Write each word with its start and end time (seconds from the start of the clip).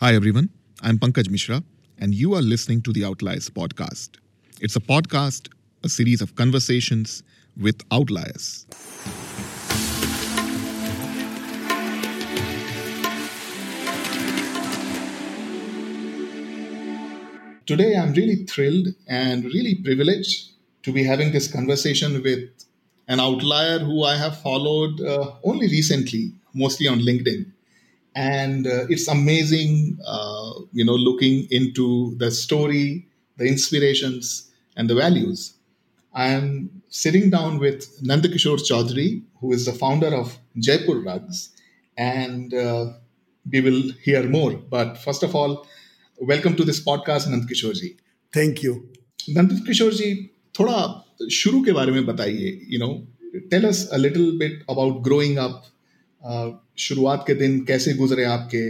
Hi, 0.00 0.14
everyone. 0.14 0.50
I'm 0.80 0.96
Pankaj 0.96 1.28
Mishra, 1.28 1.60
and 1.98 2.14
you 2.14 2.34
are 2.34 2.40
listening 2.40 2.82
to 2.82 2.92
the 2.92 3.04
Outliers 3.04 3.50
podcast. 3.50 4.10
It's 4.60 4.76
a 4.76 4.80
podcast, 4.80 5.48
a 5.82 5.88
series 5.88 6.22
of 6.22 6.36
conversations 6.36 7.24
with 7.60 7.82
outliers. 7.90 8.64
Today, 17.66 17.96
I'm 17.96 18.12
really 18.12 18.44
thrilled 18.44 18.94
and 19.08 19.42
really 19.46 19.74
privileged 19.82 20.52
to 20.84 20.92
be 20.92 21.02
having 21.02 21.32
this 21.32 21.52
conversation 21.52 22.22
with 22.22 22.48
an 23.08 23.18
outlier 23.18 23.80
who 23.80 24.04
I 24.04 24.16
have 24.16 24.40
followed 24.40 25.00
uh, 25.00 25.32
only 25.42 25.66
recently, 25.66 26.34
mostly 26.54 26.86
on 26.86 27.00
LinkedIn 27.00 27.50
and 28.18 28.66
uh, 28.66 28.86
it's 28.94 29.06
amazing 29.06 29.96
uh, 30.04 30.50
you 30.72 30.84
know 30.84 30.98
looking 31.08 31.46
into 31.58 32.16
the 32.22 32.30
story 32.30 33.06
the 33.36 33.46
inspirations 33.46 34.50
and 34.76 34.90
the 34.90 34.94
values. 34.94 35.54
I 36.12 36.28
am 36.38 36.82
sitting 36.88 37.30
down 37.30 37.60
with 37.64 37.80
nandakishore 38.10 38.60
chaudhary 38.68 39.22
who 39.40 39.52
is 39.52 39.66
the 39.66 39.72
founder 39.72 40.12
of 40.22 40.36
jaipur 40.58 40.98
rugs 41.08 41.50
and 41.96 42.52
uh, 42.52 42.86
we 43.52 43.60
will 43.60 43.82
hear 44.02 44.24
more. 44.28 44.52
But 44.76 44.98
first 44.98 45.22
of 45.22 45.36
all 45.36 45.66
welcome 46.32 46.56
to 46.56 46.64
this 46.64 46.80
podcast 46.90 47.28
nandakishore 47.32 47.76
ji. 47.82 47.96
Thank 48.32 48.64
you. 48.64 48.74
Nandakishore 49.36 49.96
ji 50.00 50.10
thoda 50.52 50.78
shuru 51.38 51.62
ke 51.68 51.76
mein 51.98 52.10
bataiye 52.12 52.50
you 52.74 52.80
know. 52.84 52.92
Tell 53.52 53.64
us 53.66 53.80
a 53.92 53.98
little 53.98 54.28
bit 54.42 54.62
about 54.68 55.02
growing 55.02 55.38
up 55.38 55.66
शुरुआत 56.78 57.24
के 57.26 57.34
दिन 57.34 57.64
कैसे 57.64 57.94
गुजरे 57.94 58.24
आपके? 58.24 58.68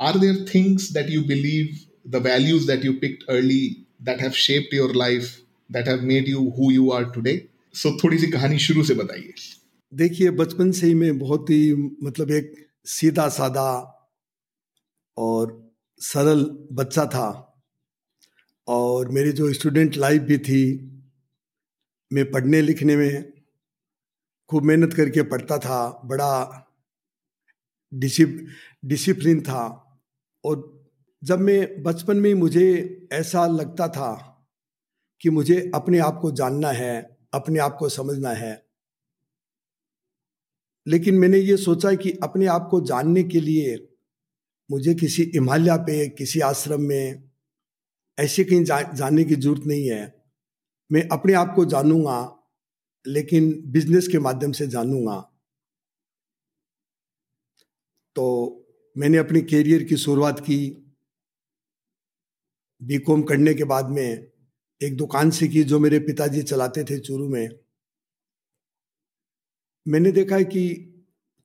Are 0.00 0.18
there 0.18 0.44
things 0.54 0.90
that 0.92 1.10
you 1.10 1.22
believe 1.24 1.76
the 2.10 2.22
values 2.22 2.66
that 2.66 2.84
you 2.84 2.92
picked 2.92 3.30
early 3.30 3.86
that 4.02 4.20
have 4.20 4.30
shaped 4.30 4.74
your 4.74 4.94
life 4.96 5.30
that 5.70 5.88
have 5.88 6.02
made 6.02 6.28
you 6.28 6.48
who 6.58 6.70
you 6.70 6.90
are 6.90 7.04
today 7.10 7.36
so 7.74 7.96
थोड़ी 8.04 8.18
सी 8.18 8.26
कहानी 8.26 8.58
शुरू 8.58 8.82
से 8.84 8.94
बताइए। 8.94 9.32
देखिए, 9.92 10.30
बचपन 10.30 10.70
से 10.72 10.86
ही 10.86 10.94
मैं 10.94 11.18
बहुत 11.18 11.50
ही 11.50 11.72
मतलब 12.02 12.30
एक 12.30 12.54
सीधा 12.86 13.28
सादा 13.28 13.68
और 15.16 15.72
सरल 16.00 16.44
बच्चा 16.72 17.04
था 17.06 17.28
और 18.68 19.08
मेरी 19.08 19.32
जो 19.32 19.52
स्टूडेंट 19.52 19.96
लाइफ 19.96 20.22
भी 20.22 20.38
थी, 20.38 20.62
मैं 22.10 22.30
पढ़ने 22.30 22.60
लिखने 22.62 22.96
में 22.96 23.32
खूब 24.50 24.64
मेहनत 24.64 24.94
करके 24.94 25.22
पढ़ता 25.22 25.58
था, 25.58 26.02
बड़ा 26.04 26.62
डिसिप्लिन 27.92 29.40
था। 29.40 29.64
और 30.44 30.86
जब 31.22 31.40
मैं 31.40 31.82
बचपन 31.82 32.16
में 32.16 32.32
मुझे 32.34 33.08
ऐसा 33.12 33.46
लगता 33.46 33.88
था 33.88 34.12
कि 35.20 35.30
मुझे 35.30 35.70
अपने 35.74 35.98
आप 35.98 36.18
को 36.22 36.30
जानना 36.32 36.70
है 36.70 36.94
अपने 37.34 37.58
आप 37.58 37.76
को 37.78 37.88
समझना 37.88 38.30
है 38.30 38.66
लेकिन 40.86 41.14
मैंने 41.14 41.38
ये 41.38 41.56
सोचा 41.56 41.92
कि 41.94 42.10
अपने 42.22 42.46
आप 42.46 42.68
को 42.70 42.80
जानने 42.80 43.22
के 43.22 43.40
लिए 43.40 43.76
मुझे 44.70 44.94
किसी 44.94 45.22
हिमालय 45.34 45.76
पे 45.78 46.08
किसी 46.08 46.40
आश्रम 46.40 46.82
में 46.82 47.22
ऐसे 48.18 48.44
कहीं 48.44 48.64
जा, 48.64 48.80
जाने 48.82 49.24
की 49.24 49.34
ज़रूरत 49.34 49.66
नहीं 49.66 49.88
है। 49.88 50.14
मैं 50.90 51.08
अपने 51.12 51.32
आप 51.34 51.52
को 51.56 51.64
जानूँगा 51.64 52.18
लेकिन 53.04 53.52
बिज़नेस 53.66 54.08
के 54.08 54.18
माध्यम 54.18 54.52
से 54.52 54.66
जानूँगा। 54.66 55.16
तो 58.16 58.66
मैंने 58.98 59.18
अपने 59.18 59.40
कैरियर 59.40 59.82
की 59.82 59.96
शुरुआत 59.96 60.40
की 60.40 60.86
बीकॉम 62.82 63.22
करने 63.22 63.54
के 63.54 63.64
बाद 63.64 63.90
में 63.90 64.32
एक 64.82 64.96
दुकान 64.96 65.30
से 65.30 65.48
की 65.48 65.64
जो 65.64 65.78
मेरे 65.78 65.98
पिताजी 65.98 66.42
चलाते 66.42 66.84
थे 66.84 66.98
चूरू 66.98 67.28
में। 67.28 67.48
मैंने 69.88 70.12
देखा 70.12 70.40
कि 70.40 70.92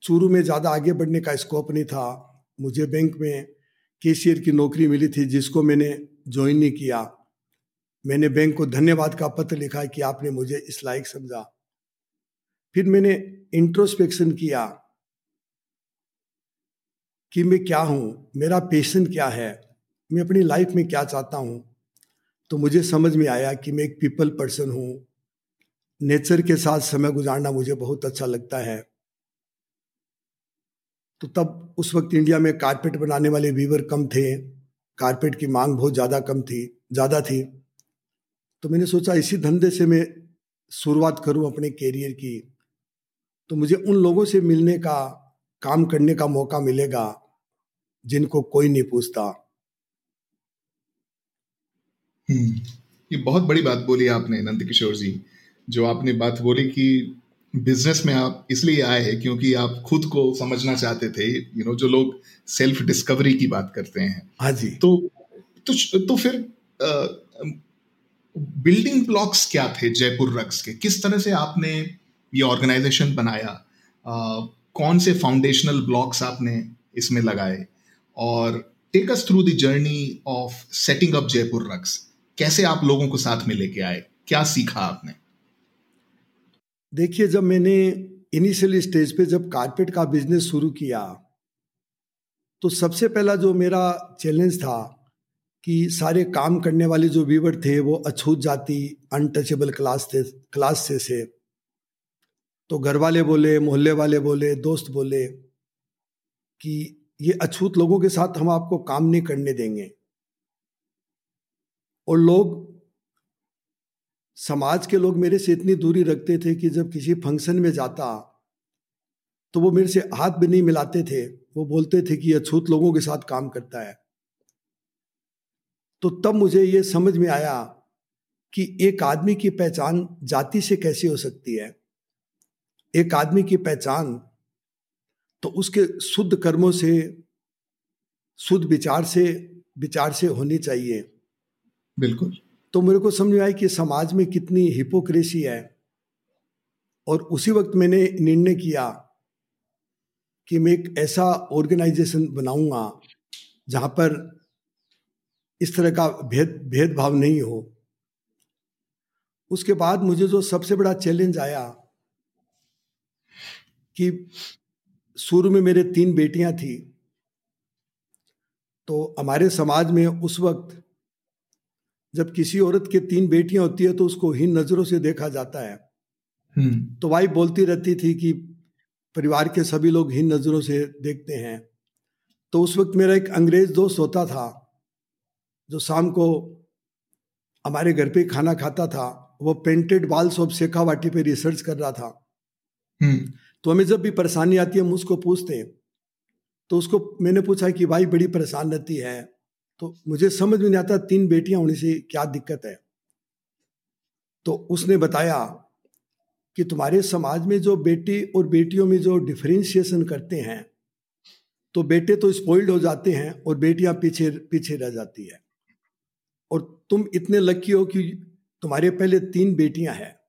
चूरू 0.04 0.30
में 0.30 0.44
ज़्यादा 0.44 0.70
आगे 0.70 0.94
बढ़ने 0.94 1.22
का 1.22 1.36
स्कोप 1.36 1.72
नहीं 1.72 1.86
था। 1.86 2.28
मुझे 2.62 2.86
बैंक 2.86 3.16
में 3.16 3.46
कैशियर 4.02 4.40
की 4.40 4.52
नौकरी 4.52 4.88
मिली 4.88 5.08
थी 5.08 5.26
जिसको 5.26 5.64
मैंने 5.64 6.08
ज्वाइन 6.28 6.58
नहीं 6.58 6.72
किया। 6.72 7.18
मैंने 8.06 8.30
बैंक 8.30 8.58
को 8.58 8.66
धन्यवाद 8.66 9.16
का 9.16 9.28
पत्र 9.28 9.58
लिखा 9.58 9.86
कि 9.86 10.02
आपने 10.02 10.30
मुझे 10.30 10.58
इस 10.58 10.84
लायक 10.84 11.08
समझा। 11.08 11.58
फिर 12.74 12.86
मैंने 12.86 13.14
इंट्रोस्पेक्शन 13.54 14.32
किया। 14.32 14.81
कि 17.34 17.44
मैं 17.44 17.66
क्या 17.66 17.80
हूँ? 17.80 18.32
मेरा 18.36 18.60
पेशन 18.60 19.06
क्या 19.06 19.28
है? 19.28 19.62
मैं 20.14 20.22
अपनी 20.22 20.42
लाइफ 20.42 20.72
में 20.72 20.88
क्या 20.88 21.04
चाहता 21.04 21.38
हूँ? 21.38 21.76
तो 22.50 22.58
मुझे 22.58 22.84
समझ 22.84 23.16
में 23.16 23.28
आया 23.28 23.54
कि 23.54 23.72
मैं 23.72 23.84
एक 23.84 23.98
पीपल 24.02 24.30
पर्सन 24.30 24.70
हूँ। 24.70 25.08
नेचर 26.02 26.42
के 26.42 26.56
साथ 26.56 26.80
समय 26.80 27.12
गुजारना 27.12 27.52
मुझे 27.52 27.74
बहुत 27.74 28.06
अच्छा 28.06 28.26
लगता 28.26 28.58
है। 28.58 28.88
तो 31.22 31.28
तब 31.28 31.76
उस 31.78 31.96
वक्त 31.96 32.14
इंडिया 32.14 32.40
में 32.40 32.58
कारपेट 32.58 32.98
बनाने 32.98 33.30
वाले 33.30 33.52
वीवर 33.52 33.82
कम 33.82 34.08
थे। 34.08 34.38
कारपेट 34.98 35.36
की 35.36 35.48
मांग 35.48 35.78
बहुत 35.78 35.94
ज़्यादा 35.94 36.20
कम 36.20 36.42
थी, 36.42 36.80
ज़्यादा 36.94 37.22
थी। 37.22 37.64
तो 38.64 38.70
मैंने 38.70 38.86
सोचा, 38.86 39.14
इसी 39.14 39.38
धंधे 39.38 39.70
से 39.70 39.86
मैं 39.86 40.06
शुरुआत 40.70 41.22
करूँ 41.26 41.54
अपने 41.54 41.70
कैरियर 41.70 42.12
की। 42.12 42.56
तो 43.50 43.56
मुझे 43.56 43.76
उन 43.76 43.96
लोगों 43.96 44.26
से 44.26 44.42
मिलने 44.42 44.78
का 44.78 45.21
काम 45.62 45.86
करने 45.86 46.16
का 46.16 46.28
मौका 46.28 46.60
मिलेगा 46.60 47.22
जिनको 48.06 48.42
कोई 48.42 48.70
नहीं 48.70 48.84
पूछता। 48.84 49.50
हम्म, 52.30 52.56
ये 53.12 53.18
बहुत 53.18 53.44
बड़ी 53.44 53.62
बात 53.62 53.78
बोली 53.78 54.08
आपने 54.08 54.42
नंद 54.42 54.64
किशोर 54.64 54.96
जी 54.96 55.22
जो 55.70 55.86
आपने 55.86 56.14
बात 56.14 56.42
बोली 56.42 56.64
कि 56.64 57.16
बिज़नेस 57.56 58.06
में 58.06 58.14
आप 58.14 58.48
इसलिए 58.52 58.82
आए 58.82 59.02
हैं 59.04 59.22
क्योंकि 59.22 59.54
आप 59.54 59.84
खुद 59.88 60.06
को 60.06 60.36
समझना 60.36 60.76
चाहते 60.76 61.10
थे 61.10 61.38
यू 61.38 61.64
नो 61.66 61.76
जो 61.76 61.88
लोग 61.88 62.22
सेल्फ 62.48 62.82
डिस्कवरी 62.82 63.34
की 63.34 63.48
बात 63.48 63.72
करते 63.76 64.02
हैं। 64.02 64.32
हाँ 64.42 64.52
जी। 64.52 64.70
तो 64.70 65.10
तो, 65.68 66.00
तो 66.00 66.18
फिर 66.18 66.54
बिल्डिंग 68.38 69.06
ब्लॉक्स 69.06 69.52
क्या 69.52 69.74
थे 69.74 69.90
जयपुर 69.90 70.40
रक्स 70.40 70.62
के? 70.62 70.74
किस 70.74 71.04
तरह 71.04 71.18
से 71.18 71.32
आपने 71.32 71.82
ये 72.36 72.42
ऑर्गेनाइजेशन 72.42 73.16
बनाया? 73.16 73.66
आ, 74.08 74.46
कौन 74.76 75.00
से 75.00 75.14
फाउंडेशनल 75.14 75.82
ब्लॉक्स 75.82 76.24
आपने 76.24 76.56
इसमें 76.98 77.22
लगाए? 77.22 77.66
और 78.18 78.60
take 78.94 79.12
us 79.12 79.26
through 79.28 79.44
the 79.44 79.56
journey 79.60 80.22
of 80.28 80.54
setting 80.76 81.16
up 81.16 81.28
Jaipur 81.28 81.74
Rugs 81.74 81.98
कैसे 82.38 82.64
आप 82.64 82.84
लोगों 82.84 83.08
को 83.08 83.18
साथ 83.18 83.48
में 83.48 83.56
लेके 83.56 83.82
आए? 83.82 84.04
क्या 84.28 84.44
सीखा 84.44 84.80
आपने? 84.80 85.14
देखिए, 86.94 87.28
जब 87.28 87.44
मैंने 87.44 87.76
इनिशियल 88.34 88.80
स्टेज 88.82 89.18
पे 89.18 89.26
जब 89.26 89.52
कारपेट 89.52 89.90
का 89.90 90.04
बिज़नेस 90.06 90.44
शुरू 90.44 90.70
किया 90.72 91.02
तो 92.62 92.70
सबसे 92.70 93.08
पहला 93.08 93.36
जो 93.36 93.54
मेरा 93.54 94.18
चैलेंज 94.22 94.58
था 94.60 94.80
कि 95.64 95.88
सारे 95.90 96.24
काम 96.24 96.60
करने 96.60 96.86
वाले 96.86 97.10
जो 97.10 97.24
वीवर 97.26 97.56
थे, 97.62 97.80
वो 97.80 97.96
अछूत 98.08 98.40
जाति 98.40 99.08
अनटचेबल 99.14 99.72
क्लास 99.72 100.08
थे 100.14 100.24
क्लास 100.24 100.86
से 100.88 100.98
से 101.00 101.22
तो 102.72 102.80
घर 102.80 102.98
वाले 102.98 103.24
बोले, 103.24 103.60
मोहल्ले 103.60 103.92
वाले 103.92 104.20
बोले, 104.20 104.56
दोस्त 104.56 104.92
बोले 104.92 105.28
कि 106.62 107.06
ये 107.22 107.34
अछूत 107.42 107.78
लोगों 107.78 108.00
के 108.00 108.10
साथ 108.10 108.38
हम 108.38 108.50
आपको 108.50 108.78
काम 108.78 109.06
नहीं 109.06 109.22
करने 109.22 109.54
देंगे। 109.54 109.92
और 112.08 112.18
लोग, 112.18 112.82
समाज 114.36 114.88
के 114.88 114.98
लोग 114.98 115.18
मेरे 115.18 115.40
से 115.40 115.52
इतनी 115.52 115.76
दूरी 115.76 116.04
रखते 116.04 116.38
थे 116.38 116.56
कि 116.56 116.70
जब 116.70 116.92
किसी 116.92 117.14
फ़ंक्शन 117.14 117.56
में 117.56 117.72
जाता 117.72 118.28
तो 119.54 119.60
वो 119.60 119.72
मेरे 119.72 119.88
से 119.88 120.00
हाथ 120.00 120.30
भी 120.30 120.48
नहीं 120.48 120.62
मिलाते 120.62 121.04
थे। 121.04 121.26
वो 121.28 121.66
बोलते 121.66 122.02
थे 122.02 122.18
कि 122.18 122.34
अछूत 122.34 122.70
लोगों 122.70 122.94
के 122.94 123.00
साथ 123.00 123.18
काम 123.18 123.50
करता 123.50 123.88
है। 123.88 124.02
तो 126.02 126.10
तब 126.10 126.36
मुझे 126.36 126.64
ये 126.64 126.84
समझ 126.84 127.18
में 127.18 127.30
आया 127.30 127.64
कि 128.54 128.78
एक 128.82 129.04
आदमी 129.04 129.36
की 129.36 129.50
पहचान 129.50 130.18
जाति 130.24 130.62
से 130.62 130.76
कैसे 130.76 131.08
हो 131.08 131.18
सकती 131.18 131.56
है। 131.56 131.81
एक 132.94 133.14
आदमी 133.14 133.44
की 133.44 133.58
पहचान 133.58 134.14
तो 135.44 135.50
उसके 135.50 136.00
शुद्ध 136.00 136.36
कर्मों 136.36 136.72
से 136.72 137.24
शुद्ध 138.40 138.66
विचार 138.66 139.04
से 139.04 139.24
विचार 139.78 140.14
से 140.14 140.28
होनी 140.28 140.58
चाहिए। 140.58 141.02
बिल्कुल। 142.00 142.38
तो 142.74 142.82
मेरे 142.82 143.00
को 143.00 143.12
समझ 143.12 143.34
में 143.34 143.42
आया 143.42 143.52
कि 143.52 143.68
समाज 143.68 144.14
में 144.14 144.26
कितनी 144.26 144.68
हिपोक्रेसी 144.68 145.42
है। 145.42 145.78
और 147.08 147.22
उसी 147.22 147.52
वक्त 147.52 147.72
मैंने 147.76 148.04
निर्णय 148.22 148.56
किया 148.56 148.90
कि 150.48 150.60
मैं 150.60 150.72
एक 150.72 150.96
ऐसा 150.98 151.24
ऑर्गेनाइजेशन 151.26 152.28
बनाऊँगा 152.28 153.00
जहाँ 153.70 153.90
पर 153.90 154.40
इस 155.62 155.76
तरह 155.78 155.92
का 155.92 156.08
भेद 156.08 156.62
भेदभाव 156.64 157.16
नहीं 157.16 157.42
हो। 157.42 157.78
उसके 159.52 159.74
बाद 159.74 160.04
मुझे 160.04 160.28
जो 160.28 160.42
सबसे 160.42 160.76
बड़ा 160.76 160.94
चैलेंज 160.94 161.38
आया 161.38 161.81
कि 164.02 164.30
शुरू 165.18 165.50
में 165.50 165.62
मेरे 165.62 165.84
तीन 165.84 166.14
बेटियाँ 166.14 166.54
थी 166.54 166.78
तो 168.88 169.16
हमारे 169.20 169.50
समाज 169.50 169.92
में 169.92 170.08
उस 170.08 170.40
वक्त 170.40 170.84
जब 172.16 172.34
किसी 172.34 172.60
औरत 172.60 172.90
के 172.92 173.00
तीन 173.00 173.28
बेटियाँ 173.28 173.68
होती 173.68 173.84
है 173.84 173.94
तो 173.94 174.06
उसको 174.06 174.32
हीन 174.32 174.58
नज़रों 174.58 174.84
से 174.84 175.00
देखा 175.00 175.30
जाता 175.30 175.60
है। 175.60 175.76
हम्म। 176.58 176.96
तो 176.96 177.10
वाइफ 177.10 177.30
बोलती 177.30 177.66
रहती 177.66 177.96
थी 177.96 178.14
कि 178.14 178.34
परिवार 179.16 179.48
के 179.48 179.64
सभी 179.64 179.92
लोग 179.92 180.12
हीन 180.12 180.34
नज़रों 180.34 180.62
से 180.62 180.86
देखते 181.02 181.34
हैं। 181.34 181.70
तो 182.52 182.62
उस 182.62 182.78
वक्त 182.78 182.92
मेरा 182.96 183.16
एक 183.16 183.30
अंग्रेज़ 183.30 183.74
दोस्त 183.74 184.00
होता 184.00 184.26
था 184.26 184.46
जो 185.70 185.80
शाम 185.80 186.12
को 186.12 186.26
हमारे 187.66 187.94
घर 187.94 188.10
पे 188.10 188.24
खाना 188.24 188.54
खाता 188.54 188.88
था। 188.88 189.38
वो 189.42 189.54
पेंटेड 189.54 190.10
वॉल्स 190.10 190.40
ऑफ़ 190.40 190.52
शेखावाटी 190.52 191.10
पे 191.10 191.22
रिसर्च 191.22 191.62
कर 191.62 191.78
रहा 191.78 191.92
था। 191.92 192.28
हम्म। 193.02 193.32
तो 193.64 193.72
हमें 193.72 193.86
जब 193.86 194.02
भी 194.02 194.12
परेशानी 194.12 194.58
आती 194.58 194.80
है, 194.80 194.86
हम 194.86 194.94
उसको 194.94 195.16
पूछते 195.16 195.56
हैं। 195.56 195.72
तो 196.70 196.78
उसको 196.78 197.18
मैंने 197.22 197.42
पूछा 197.42 197.70
कि, 197.70 197.86
भाई, 197.86 198.06
बड़ी 198.06 198.28
परेशान 198.28 198.72
रहती 198.72 198.96
है। 198.96 199.34
तो 199.80 199.96
मुझे 200.08 200.30
समझ 200.30 200.60
में 200.60 200.70
नहीं 200.70 200.80
आता, 200.80 200.98
तीन 200.98 201.28
बेटियाँ 201.28 201.60
होने 201.62 201.76
से 201.76 202.00
क्या 202.00 202.26
दिक्कत 202.26 202.62
है? 202.66 202.80
तो 204.46 204.68
उसने 204.72 204.98
बताया 204.98 205.46
कि 206.56 206.64
तुम्हारे 206.64 207.02
समाज 207.02 207.46
में 207.46 207.62
जो 207.62 207.76
बेटी 207.76 208.24
और 208.24 208.48
बेटियों 208.48 208.86
में 208.86 208.98
जो 208.98 209.18
डिफ्रेंशिएशन 209.18 210.04
करते 210.04 210.36
हैं 210.36 210.72
तो 211.74 211.84
बेटे 211.84 212.16
तो 212.16 212.32
स्पॉइल्ड 212.32 212.70
हो 212.70 212.80
जाते 212.80 213.12
हैं 213.12 213.44
और 213.44 213.58
बेटियाँ 213.58 213.94
पीछे 213.94 214.30
पीछे 214.30 214.76
रह 214.76 214.90
जाती 214.90 215.26
है। 215.26 215.44
और 216.52 216.86
तुम 216.90 217.06
इतने 217.16 217.40
लकी 217.40 217.72
हो 217.72 217.86
कि 217.86 218.04
तुम्हारे 218.62 218.90
पहले 218.90 219.20
तीन 219.20 219.56
बेटियाँ 219.56 219.96
हैं। 219.96 220.21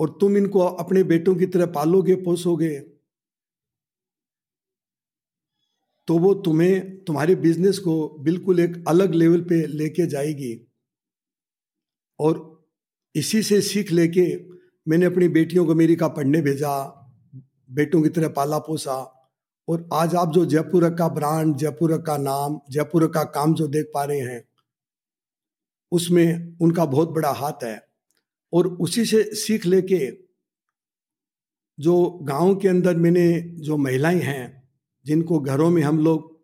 और 0.00 0.18
तुम 0.20 0.36
इनको 0.36 0.60
अपने 0.60 1.02
बेटों 1.02 1.36
की 1.36 1.46
तरह 1.46 1.66
पालोगे, 1.66 2.14
पोसोगे। 2.14 2.80
तो 6.08 6.18
वो 6.18 6.34
तुम्हें, 6.34 7.04
तुम्हारे 7.04 7.34
बिज़नेस 7.34 7.78
को 7.78 8.08
बिल्कुल 8.18 8.60
एक 8.60 8.84
अलग 8.88 9.14
लेवल 9.14 9.40
पे 9.40 9.66
लेके 9.66 10.06
जाएगी। 10.06 10.72
और 12.20 12.66
इसी 13.14 13.42
से 13.42 13.60
सीख 13.60 13.92
लेके 13.92 14.48
मैंने 14.88 15.06
अपनी 15.06 15.28
बेटियों 15.28 15.66
को 15.66 15.72
अमेरिका 15.72 16.08
पढ़ने 16.08 16.42
भेजा, 16.42 16.84
बेटों 17.70 18.02
की 18.02 18.08
तरह 18.08 18.28
पाला 18.28 18.58
पोसा। 18.58 19.14
और 19.68 19.88
आज 19.92 20.14
आप 20.14 20.32
जो 20.32 20.46
जयपुर 20.46 20.94
का 20.94 21.08
ब्रांड 21.08 21.56
जयपुर 21.56 22.02
का 22.02 22.16
नाम, 22.16 22.60
जयपुर 22.70 23.06
का 23.06 23.24
काम 23.24 23.54
जो 23.54 23.68
देख 23.68 23.90
पा 23.94 24.04
रहे 24.04 24.20
हैं, 24.20 24.48
उसमें 25.92 26.58
उनका 26.58 26.84
बहुत 26.84 27.08
बड़ा 27.08 27.30
हाथ 27.30 27.64
है। 27.64 27.87
और 28.52 28.68
उसी 28.68 29.04
से 29.04 29.22
सीख 29.22 29.66
लेके 29.66 30.28
जो 31.78 32.18
गाँव 32.22 32.56
के 32.56 32.68
अंदर 32.68 32.96
मैंने 32.96 33.40
जो 33.40 33.76
महिलाएँ 33.76 34.20
हैं, 34.20 34.68
जिनको 35.06 35.40
घरों 35.40 35.70
में 35.70 35.82
हम 35.82 35.98
लोग 35.98 36.40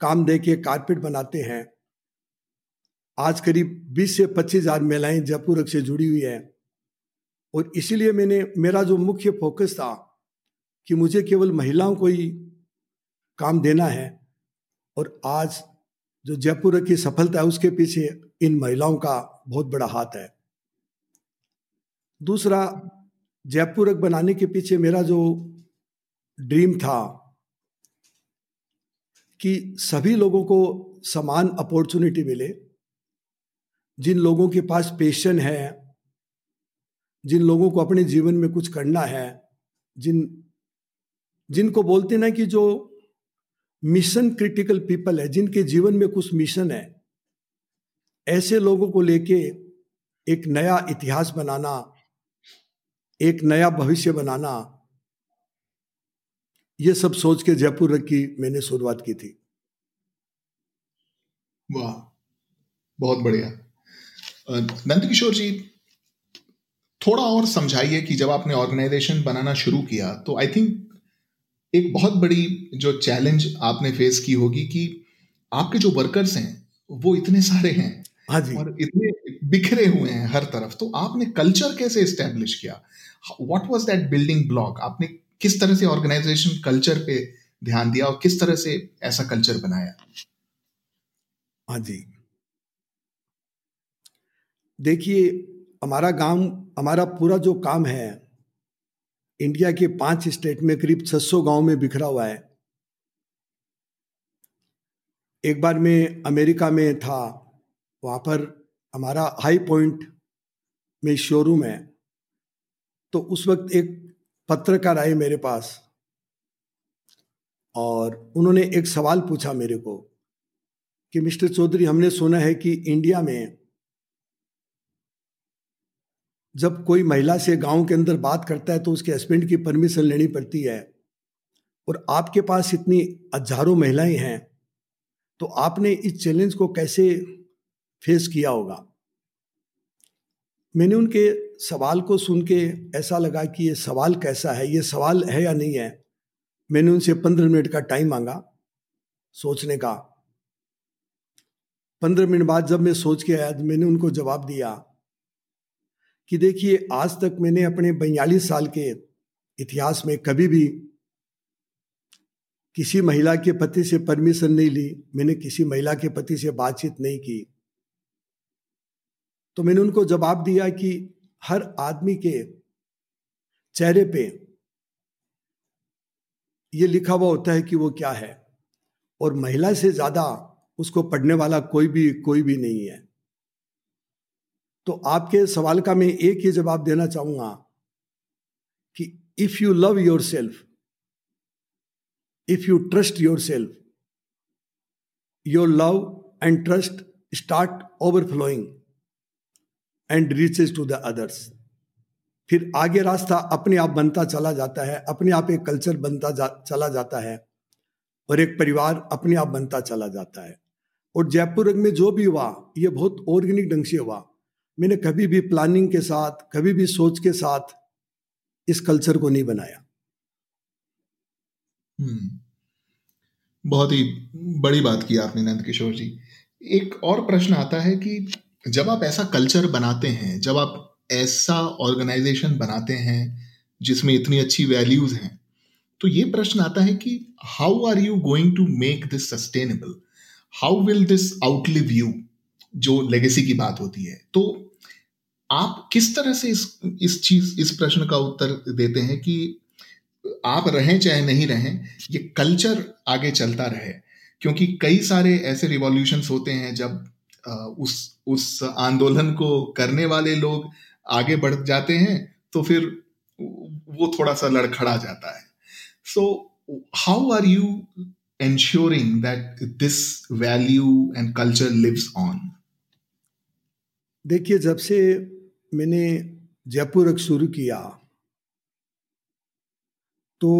काम 0.00 0.24
दे 0.24 0.38
के 0.38 0.56
कारपेट 0.56 0.98
बनाते 0.98 1.38
हैं, 1.38 1.72
आज 3.18 3.40
करीब 3.40 3.86
20 3.92 4.16
से 4.16 4.26
पच्चीस 4.26 4.62
हज़ार 4.62 4.82
महिलाएँ 4.82 5.20
जयपुर 5.20 5.68
से 5.68 5.82
जुड़ी 5.82 6.06
हुई 6.06 6.20
है। 6.20 6.54
और 7.54 7.72
इसीलिए 7.76 8.12
मैंने, 8.12 8.52
मेरा 8.58 8.82
जो 8.82 8.96
मुख्य 8.96 9.30
फोकस 9.30 9.74
था 9.74 10.18
कि 10.86 10.94
मुझे 10.94 11.22
केवल 11.22 11.52
महिलाओं 11.52 11.96
को 11.96 12.06
ही 12.06 12.28
काम 13.38 13.60
देना 13.60 13.86
है। 13.86 14.26
और 14.96 15.20
आज 15.24 15.62
जो 16.26 16.36
जयपुर 16.36 16.84
की 16.84 16.96
सफलता 16.96 17.40
है, 17.40 17.46
उसके 17.46 17.70
पीछे 17.70 18.20
इन 18.40 18.58
महिलाओं 18.58 18.96
का 18.96 19.44
बहुत 19.48 19.66
बड़ा 19.66 19.86
हाथ 19.86 20.16
है। 20.16 20.35
दूसरा, 22.22 22.90
जयपुर 23.46 23.94
बनाने 23.94 24.34
के 24.34 24.46
पीछे 24.46 24.78
मेरा 24.78 25.02
जो 25.02 25.48
ड्रीम 26.40 26.78
था 26.78 27.22
कि 29.40 29.76
सभी 29.78 30.14
लोगों 30.14 30.44
को 30.44 30.92
समान 31.02 31.48
अपॉर्चुनिटी 31.48 32.24
मिले। 32.24 32.66
जिन 33.98 34.18
लोगों 34.18 34.48
के 34.48 34.60
पास 34.60 34.96
पेशन 34.98 35.38
है, 35.38 35.94
जिन 37.26 37.42
लोगों 37.42 37.70
को 37.70 37.80
अपने 37.80 38.04
जीवन 38.04 38.34
में 38.34 38.52
कुछ 38.52 38.68
करना 38.68 39.00
है, 39.00 39.48
जिन, 39.98 40.44
जिनको 41.50 41.82
बोलते 41.82 42.16
ना 42.16 42.30
कि 42.30 42.46
जो 42.46 42.96
मिशन 43.84 44.34
क्रिटिकल 44.34 44.78
पीपल 44.78 45.20
है, 45.20 45.28
जिनके 45.28 45.62
जीवन 45.62 45.94
में 45.94 46.08
कुछ 46.08 46.34
मिशन 46.34 46.70
है, 46.70 47.02
ऐसे 48.28 48.58
लोगों 48.58 48.90
को 48.90 49.00
लेके 49.00 49.66
एक 50.32 50.46
नया 50.46 50.86
इतिहास 50.90 51.32
बनाना 51.36 51.92
एक 53.20 53.42
नया 53.42 53.70
भविष्य 53.70 54.12
बनाना 54.12 54.72
ये 56.80 56.94
सब 56.94 57.12
सोच 57.12 57.42
के 57.42 57.54
जयपुर 57.54 57.98
की 57.98 58.36
मैंने 58.40 58.60
शुरुआत 58.60 59.02
की 59.06 59.14
थी। 59.14 59.42
वाह 61.70 61.94
बहुत 63.00 63.18
बढ़िया। 63.18 63.48
नंद 64.86 65.08
किशोर 65.08 65.34
जी 65.34 65.70
थोड़ा 67.06 67.22
और 67.22 67.46
समझाइए 67.46 68.02
कि 68.02 68.14
जब 68.14 68.30
आपने 68.30 68.54
ऑर्गेनाइजेशन 68.54 69.22
बनाना 69.22 69.54
शुरू 69.54 69.82
किया 69.82 70.14
तो 70.14 70.38
आई 70.38 70.46
थिंक 70.46 71.00
एक 71.74 71.92
बहुत 71.92 72.12
बड़ी 72.12 72.70
जो 72.74 72.92
चैलेंज 72.98 73.54
आपने 73.62 73.92
फेस 73.92 74.18
की 74.20 74.32
होगी 74.32 74.66
कि 74.68 75.04
आपके 75.52 75.78
जो 75.78 75.90
वर्कर्स 75.90 76.36
हैं 76.36 76.68
वो 76.90 77.16
इतने 77.16 77.42
सारे 77.42 77.70
हैं 77.70 78.04
हाँ 78.30 78.40
जी। 78.40 78.56
और 78.56 78.76
इतने 78.80 79.08
बिखरे 79.46 79.86
हुए 79.86 80.10
हैं 80.10 80.26
हर 80.26 80.44
तरफ़। 80.44 80.74
तो 80.74 80.90
आपने 80.96 81.26
कल्चर 81.26 81.76
कैसे 81.76 82.00
इस्टेब्लिश 82.00 82.54
किया? 82.60 82.82
What 83.40 83.70
was 83.70 83.82
that 83.82 84.10
building 84.10 84.48
block 84.48 84.80
आपने 84.80 85.06
किस 85.40 85.60
तरह 85.60 85.74
से 85.74 85.86
ऑर्गेनाइजेशन 85.86 86.60
कल्चर 86.64 86.98
पे 86.98 87.34
ध्यान 87.64 87.90
दिया 87.90 88.06
और 88.06 88.18
किस 88.22 88.40
तरह 88.40 88.54
से 88.54 88.90
ऐसा 89.02 89.24
कल्चर 89.24 89.58
बनाया? 89.58 89.94
हाँ 91.68 91.78
जी। 91.80 92.06
देखिए, 94.78 95.28
हमारा 95.84 96.10
गाँव, 96.10 96.40
हमारा 96.78 97.04
पूरा 97.04 97.36
जो 97.36 97.54
काम 97.54 97.86
है 97.86 98.26
इंडिया 99.40 99.72
के 99.72 99.86
पाँच 99.86 100.28
स्टेट 100.28 100.62
में 100.62 100.76
करीब 100.78 101.02
600 101.02 101.42
गाँव 101.42 101.62
में 101.62 101.78
बिखरा 101.78 102.06
हुआ 102.06 102.26
है। 102.26 102.56
एक 105.44 105.60
बार 105.60 105.78
मैं 105.78 106.22
अमेरिका 106.22 106.70
में 106.70 106.98
था, 106.98 107.18
वहाँ 108.04 108.18
पर 108.18 108.65
हमारा 108.94 109.36
हाई 109.42 109.58
पॉइंट 109.58 110.20
में 111.04 111.16
शोरूम 111.16 111.64
है 111.64 111.94
तो 113.12 113.18
उस 113.18 113.46
वक्त 113.46 113.72
एक 113.72 114.16
पत्रकार 114.48 114.98
आए 114.98 115.14
मेरे 115.14 115.36
पास 115.36 115.92
और 117.74 118.32
उन्होंने 118.36 118.62
एक 118.62 118.86
सवाल 118.86 119.20
पूछा 119.20 119.52
मेरे 119.52 119.78
को 119.78 119.98
कि, 121.12 121.20
मिस्टर 121.20 121.48
चौधरी, 121.48 121.84
हमने 121.84 122.10
सुना 122.10 122.38
है 122.38 122.54
कि 122.54 122.72
इंडिया 122.72 123.22
में 123.22 123.58
जब 126.56 126.84
कोई 126.84 127.02
महिला 127.02 127.38
से 127.38 127.56
गाँव 127.56 127.84
के 127.84 127.94
अंदर 127.94 128.16
बात 128.16 128.44
करता 128.48 128.72
है 128.72 128.78
तो 128.78 128.92
उसके 128.92 129.12
हस्बैंड 129.12 129.48
की 129.48 129.56
परमिशन 129.56 130.02
लेनी 130.02 130.26
पड़ती 130.26 130.62
है 130.62 130.94
और 131.88 132.06
आपके 132.10 132.40
पास 132.40 132.74
इतनी 132.74 133.30
हज़ारों 133.34 133.76
महिलाएँ 133.76 134.16
हैं 134.16 134.60
तो 135.40 135.46
आपने 135.46 135.92
इस 135.92 136.24
चैलेंज 136.24 136.54
को 136.54 136.68
कैसे 136.68 137.32
फेस 138.02 138.28
किया 138.28 138.50
होगा। 138.50 138.84
मैंने 140.74 140.94
उनके 140.94 141.28
सवाल 141.58 142.00
को 142.00 142.18
सुन 142.18 142.42
के 142.46 142.56
ऐसा 142.98 143.18
लगा 143.18 143.44
कि 143.44 143.68
ये 143.68 143.74
सवाल 143.74 144.14
कैसा 144.14 144.52
है, 144.52 144.66
ये 144.72 144.82
सवाल 144.82 145.24
है 145.24 145.42
या 145.42 145.52
नहीं 145.52 145.74
है, 145.74 146.04
मैंने 146.70 146.90
उनसे 146.90 147.14
पंद्रह 147.14 147.48
मिनट 147.48 147.68
का 147.68 147.80
टाइम 147.82 148.08
मांगा 148.08 148.42
सोचने 149.36 149.76
का। 149.76 149.92
पंद्रह 152.02 152.26
मिनट 152.26 152.44
बाद 152.44 152.66
जब 152.66 152.80
मैं 152.80 152.92
सोच 152.94 153.22
के 153.22 153.32
आया 153.32 153.50
मैंने 153.58 153.86
उनको 153.86 154.10
जवाब 154.10 154.46
दिया 154.46 154.74
कि 156.30 156.38
देखिए, 156.38 156.86
आज 156.92 157.10
तक 157.14 157.36
मैंने 157.40 157.62
अपने 157.62 157.92
बयालीस 157.92 158.48
साल 158.48 158.66
के 158.68 158.90
इतिहास 159.58 160.02
में 160.06 160.16
कभी 160.18 160.46
भी 160.48 160.66
किसी 162.76 163.00
महिला 163.00 163.34
के 163.36 163.52
पति 163.52 163.84
से 163.84 163.98
परमिशन 163.98 164.52
नहीं 164.52 164.70
ली, 164.70 165.04
मैंने 165.14 165.34
किसी 165.34 165.64
महिला 165.64 165.94
के 165.94 166.08
पति 166.08 166.36
से 166.36 166.50
बातचीत 166.52 166.96
नहीं 167.00 167.18
की। 167.18 167.55
तो 169.56 169.62
मैंने 169.62 169.80
उनको 169.80 170.04
जवाब 170.04 170.42
दिया 170.44 170.68
कि 170.68 170.90
हर 171.42 171.62
आदमी 171.80 172.14
के 172.16 172.42
चेहरे 173.74 174.04
पे 174.04 174.24
ये 176.72 176.86
लिखा 176.86 177.12
हुआ 177.12 177.28
होता 177.28 177.52
है 177.52 177.62
कि 177.62 177.76
वो 177.76 177.90
क्या 177.90 178.10
है। 178.12 178.30
और 179.20 179.34
महिला 179.34 179.72
से 179.72 179.90
ज़्यादा 179.92 180.22
उसको 180.78 181.02
पढ़ने 181.02 181.34
वाला 181.34 181.60
कोई 181.72 181.88
भी 181.88 182.10
कोई 182.20 182.42
भी 182.42 182.56
नहीं 182.56 182.86
है। 182.86 182.98
तो 184.86 184.92
आपके 185.06 185.46
सवाल 185.46 185.80
का 185.80 185.94
मैं 185.94 186.06
एक 186.06 186.44
ही 186.44 186.52
जवाब 186.52 186.84
देना 186.84 187.06
चाहूँगा 187.06 187.50
कि 188.96 189.04
if 189.38 189.62
you 189.62 189.72
love 189.72 189.98
yourself 190.22 190.62
if 192.48 192.66
you 192.68 192.78
trust 192.88 193.20
yourself 193.40 193.76
your 195.46 195.68
love 195.68 195.98
and 196.42 196.64
trust 196.64 197.04
start 197.34 197.82
overflowing 198.00 198.66
and 200.10 200.32
reaches 200.32 200.76
to 200.76 200.84
the 200.86 200.92
others 200.92 201.52
फिर 202.50 202.72
आगे 202.76 203.00
रास्ता 203.00 203.36
अपने 203.36 203.76
आप 203.76 203.90
बनता 203.90 204.24
चला 204.24 204.52
जाता 204.52 204.84
है 204.84 205.04
अपने 205.08 205.30
आप 205.30 205.50
एक 205.50 205.60
कल्चर 205.60 205.96
बनता 205.96 206.30
जा, 206.30 206.64
चला 206.68 206.88
जाता 206.88 207.20
है 207.20 207.48
और 208.28 208.40
एक 208.40 208.58
परिवार 208.58 209.08
अपने 209.12 209.36
आप 209.36 209.48
बनता 209.48 209.80
चला 209.80 210.08
जाता 210.08 210.46
है। 210.46 210.60
और 211.16 211.30
जयपुर 211.30 211.72
में 211.74 211.90
जो 211.94 212.10
भी 212.10 212.24
हुआ 212.24 212.72
ये 212.78 212.88
बहुत 212.88 213.24
ऑर्गेनिक 213.28 213.68
ढंग 213.70 213.84
से 213.84 213.96
हुआ। 213.96 214.24
मैंने 214.80 214.96
कभी 214.96 215.26
भी 215.26 215.40
प्लानिंग 215.40 215.90
के 215.92 216.00
साथ 216.00 216.30
कभी 216.52 216.72
भी 216.72 216.86
सोच 216.86 217.18
के 217.18 217.32
साथ 217.32 217.74
इस 218.68 218.80
कल्चर 218.80 219.18
को 219.18 219.28
नहीं 219.28 219.44
बनाया। 219.44 219.84
हम्म 221.98 222.40
बहुत 223.64 223.92
ही 223.92 224.30
बड़ी 224.34 224.80
बात 224.80 225.02
की 225.02 225.16
आपने 225.16 225.42
नंद 225.42 225.62
किशोर 225.62 225.92
जी। 225.94 226.18
एक 226.62 227.04
और 227.04 227.20
प्रश्न 227.26 227.54
आता 227.54 227.80
है 227.80 227.96
कि 227.96 228.32
जब 228.66 228.88
आप 228.90 229.02
ऐसा 229.04 229.24
कल्चर 229.24 229.66
बनाते 229.66 230.08
हैं, 230.08 230.40
जब 230.40 230.56
आप 230.56 230.96
ऐसा 231.12 231.60
ऑर्गेनाइजेशन 231.60 232.56
बनाते 232.58 232.92
हैं, 232.92 233.50
जिसमें 233.80 234.14
इतनी 234.14 234.38
अच्छी 234.38 234.64
वैल्यूज़ 234.64 235.14
हैं 235.14 235.40
तो 236.00 236.08
ये 236.08 236.24
प्रश्न 236.24 236.60
आता 236.60 236.82
है 236.84 236.94
कि 236.94 237.34
how 237.44 237.84
are 237.86 237.98
you 237.98 238.16
going 238.16 238.56
to 238.56 238.66
make 238.68 239.06
this 239.06 239.30
sustainable 239.30 239.94
how 240.62 240.80
will 240.86 241.04
this 241.04 241.32
outlive 241.44 241.90
you 241.92 242.12
जो 242.76 243.00
लेगेसी 243.08 243.42
की 243.42 243.54
बात 243.54 243.80
होती 243.80 244.04
है। 244.04 244.20
तो 244.34 244.72
आप 245.50 245.88
किस 245.92 246.14
तरह 246.16 246.32
से 246.32 246.48
इस 246.48 246.80
इस 247.02 247.22
चीज़, 247.22 247.60
इस 247.60 247.70
प्रश्न 247.70 248.06
का 248.08 248.16
उत्तर 248.16 248.72
देते 248.72 249.00
हैं 249.00 249.18
कि 249.18 249.58
आप 250.44 250.68
रहें 250.68 250.98
चाहे 251.00 251.24
नहीं 251.26 251.46
रहें, 251.46 251.88
ये 252.10 252.18
कल्चर 252.36 252.84
आगे 253.08 253.30
चलता 253.30 253.66
रहे। 253.66 253.92
क्योंकि 254.40 254.66
कई 254.82 254.98
सारे 254.98 255.36
ऐसे 255.38 255.66
रिवॉल्यूशन 255.66 256.22
होते 256.30 256.52
हैं 256.52 256.74
जब 256.74 257.76
उस 257.78 258.15
उस 258.26 258.62
आंदोलन 258.62 259.32
को 259.32 259.74
करने 259.76 260.04
वाले 260.04 260.34
लोग 260.34 260.70
आगे 261.10 261.36
बढ़ 261.36 261.64
जाते 261.64 261.96
हैं 261.96 262.36
तो 262.52 262.62
फिर 262.62 263.02
वो 263.88 264.16
थोड़ा 264.18 264.34
सा 264.34 264.48
लड़खड़ा 264.48 264.96
जाता 264.96 265.36
है। 265.36 265.44
So 266.04 266.52
how 266.96 267.30
are 267.30 267.44
you 267.44 267.86
ensuring 268.42 269.22
that 269.22 269.60
this 269.78 270.26
value 270.32 271.12
and 271.16 271.34
culture 271.36 271.70
lives 271.72 272.06
on? 272.18 272.38
देखिए, 274.26 274.58
जब 274.58 274.76
से 274.76 275.16
मैंने 275.74 276.36
जयपुर 276.68 277.18
शुरू 277.18 277.46
किया 277.46 277.80
तो 280.40 280.50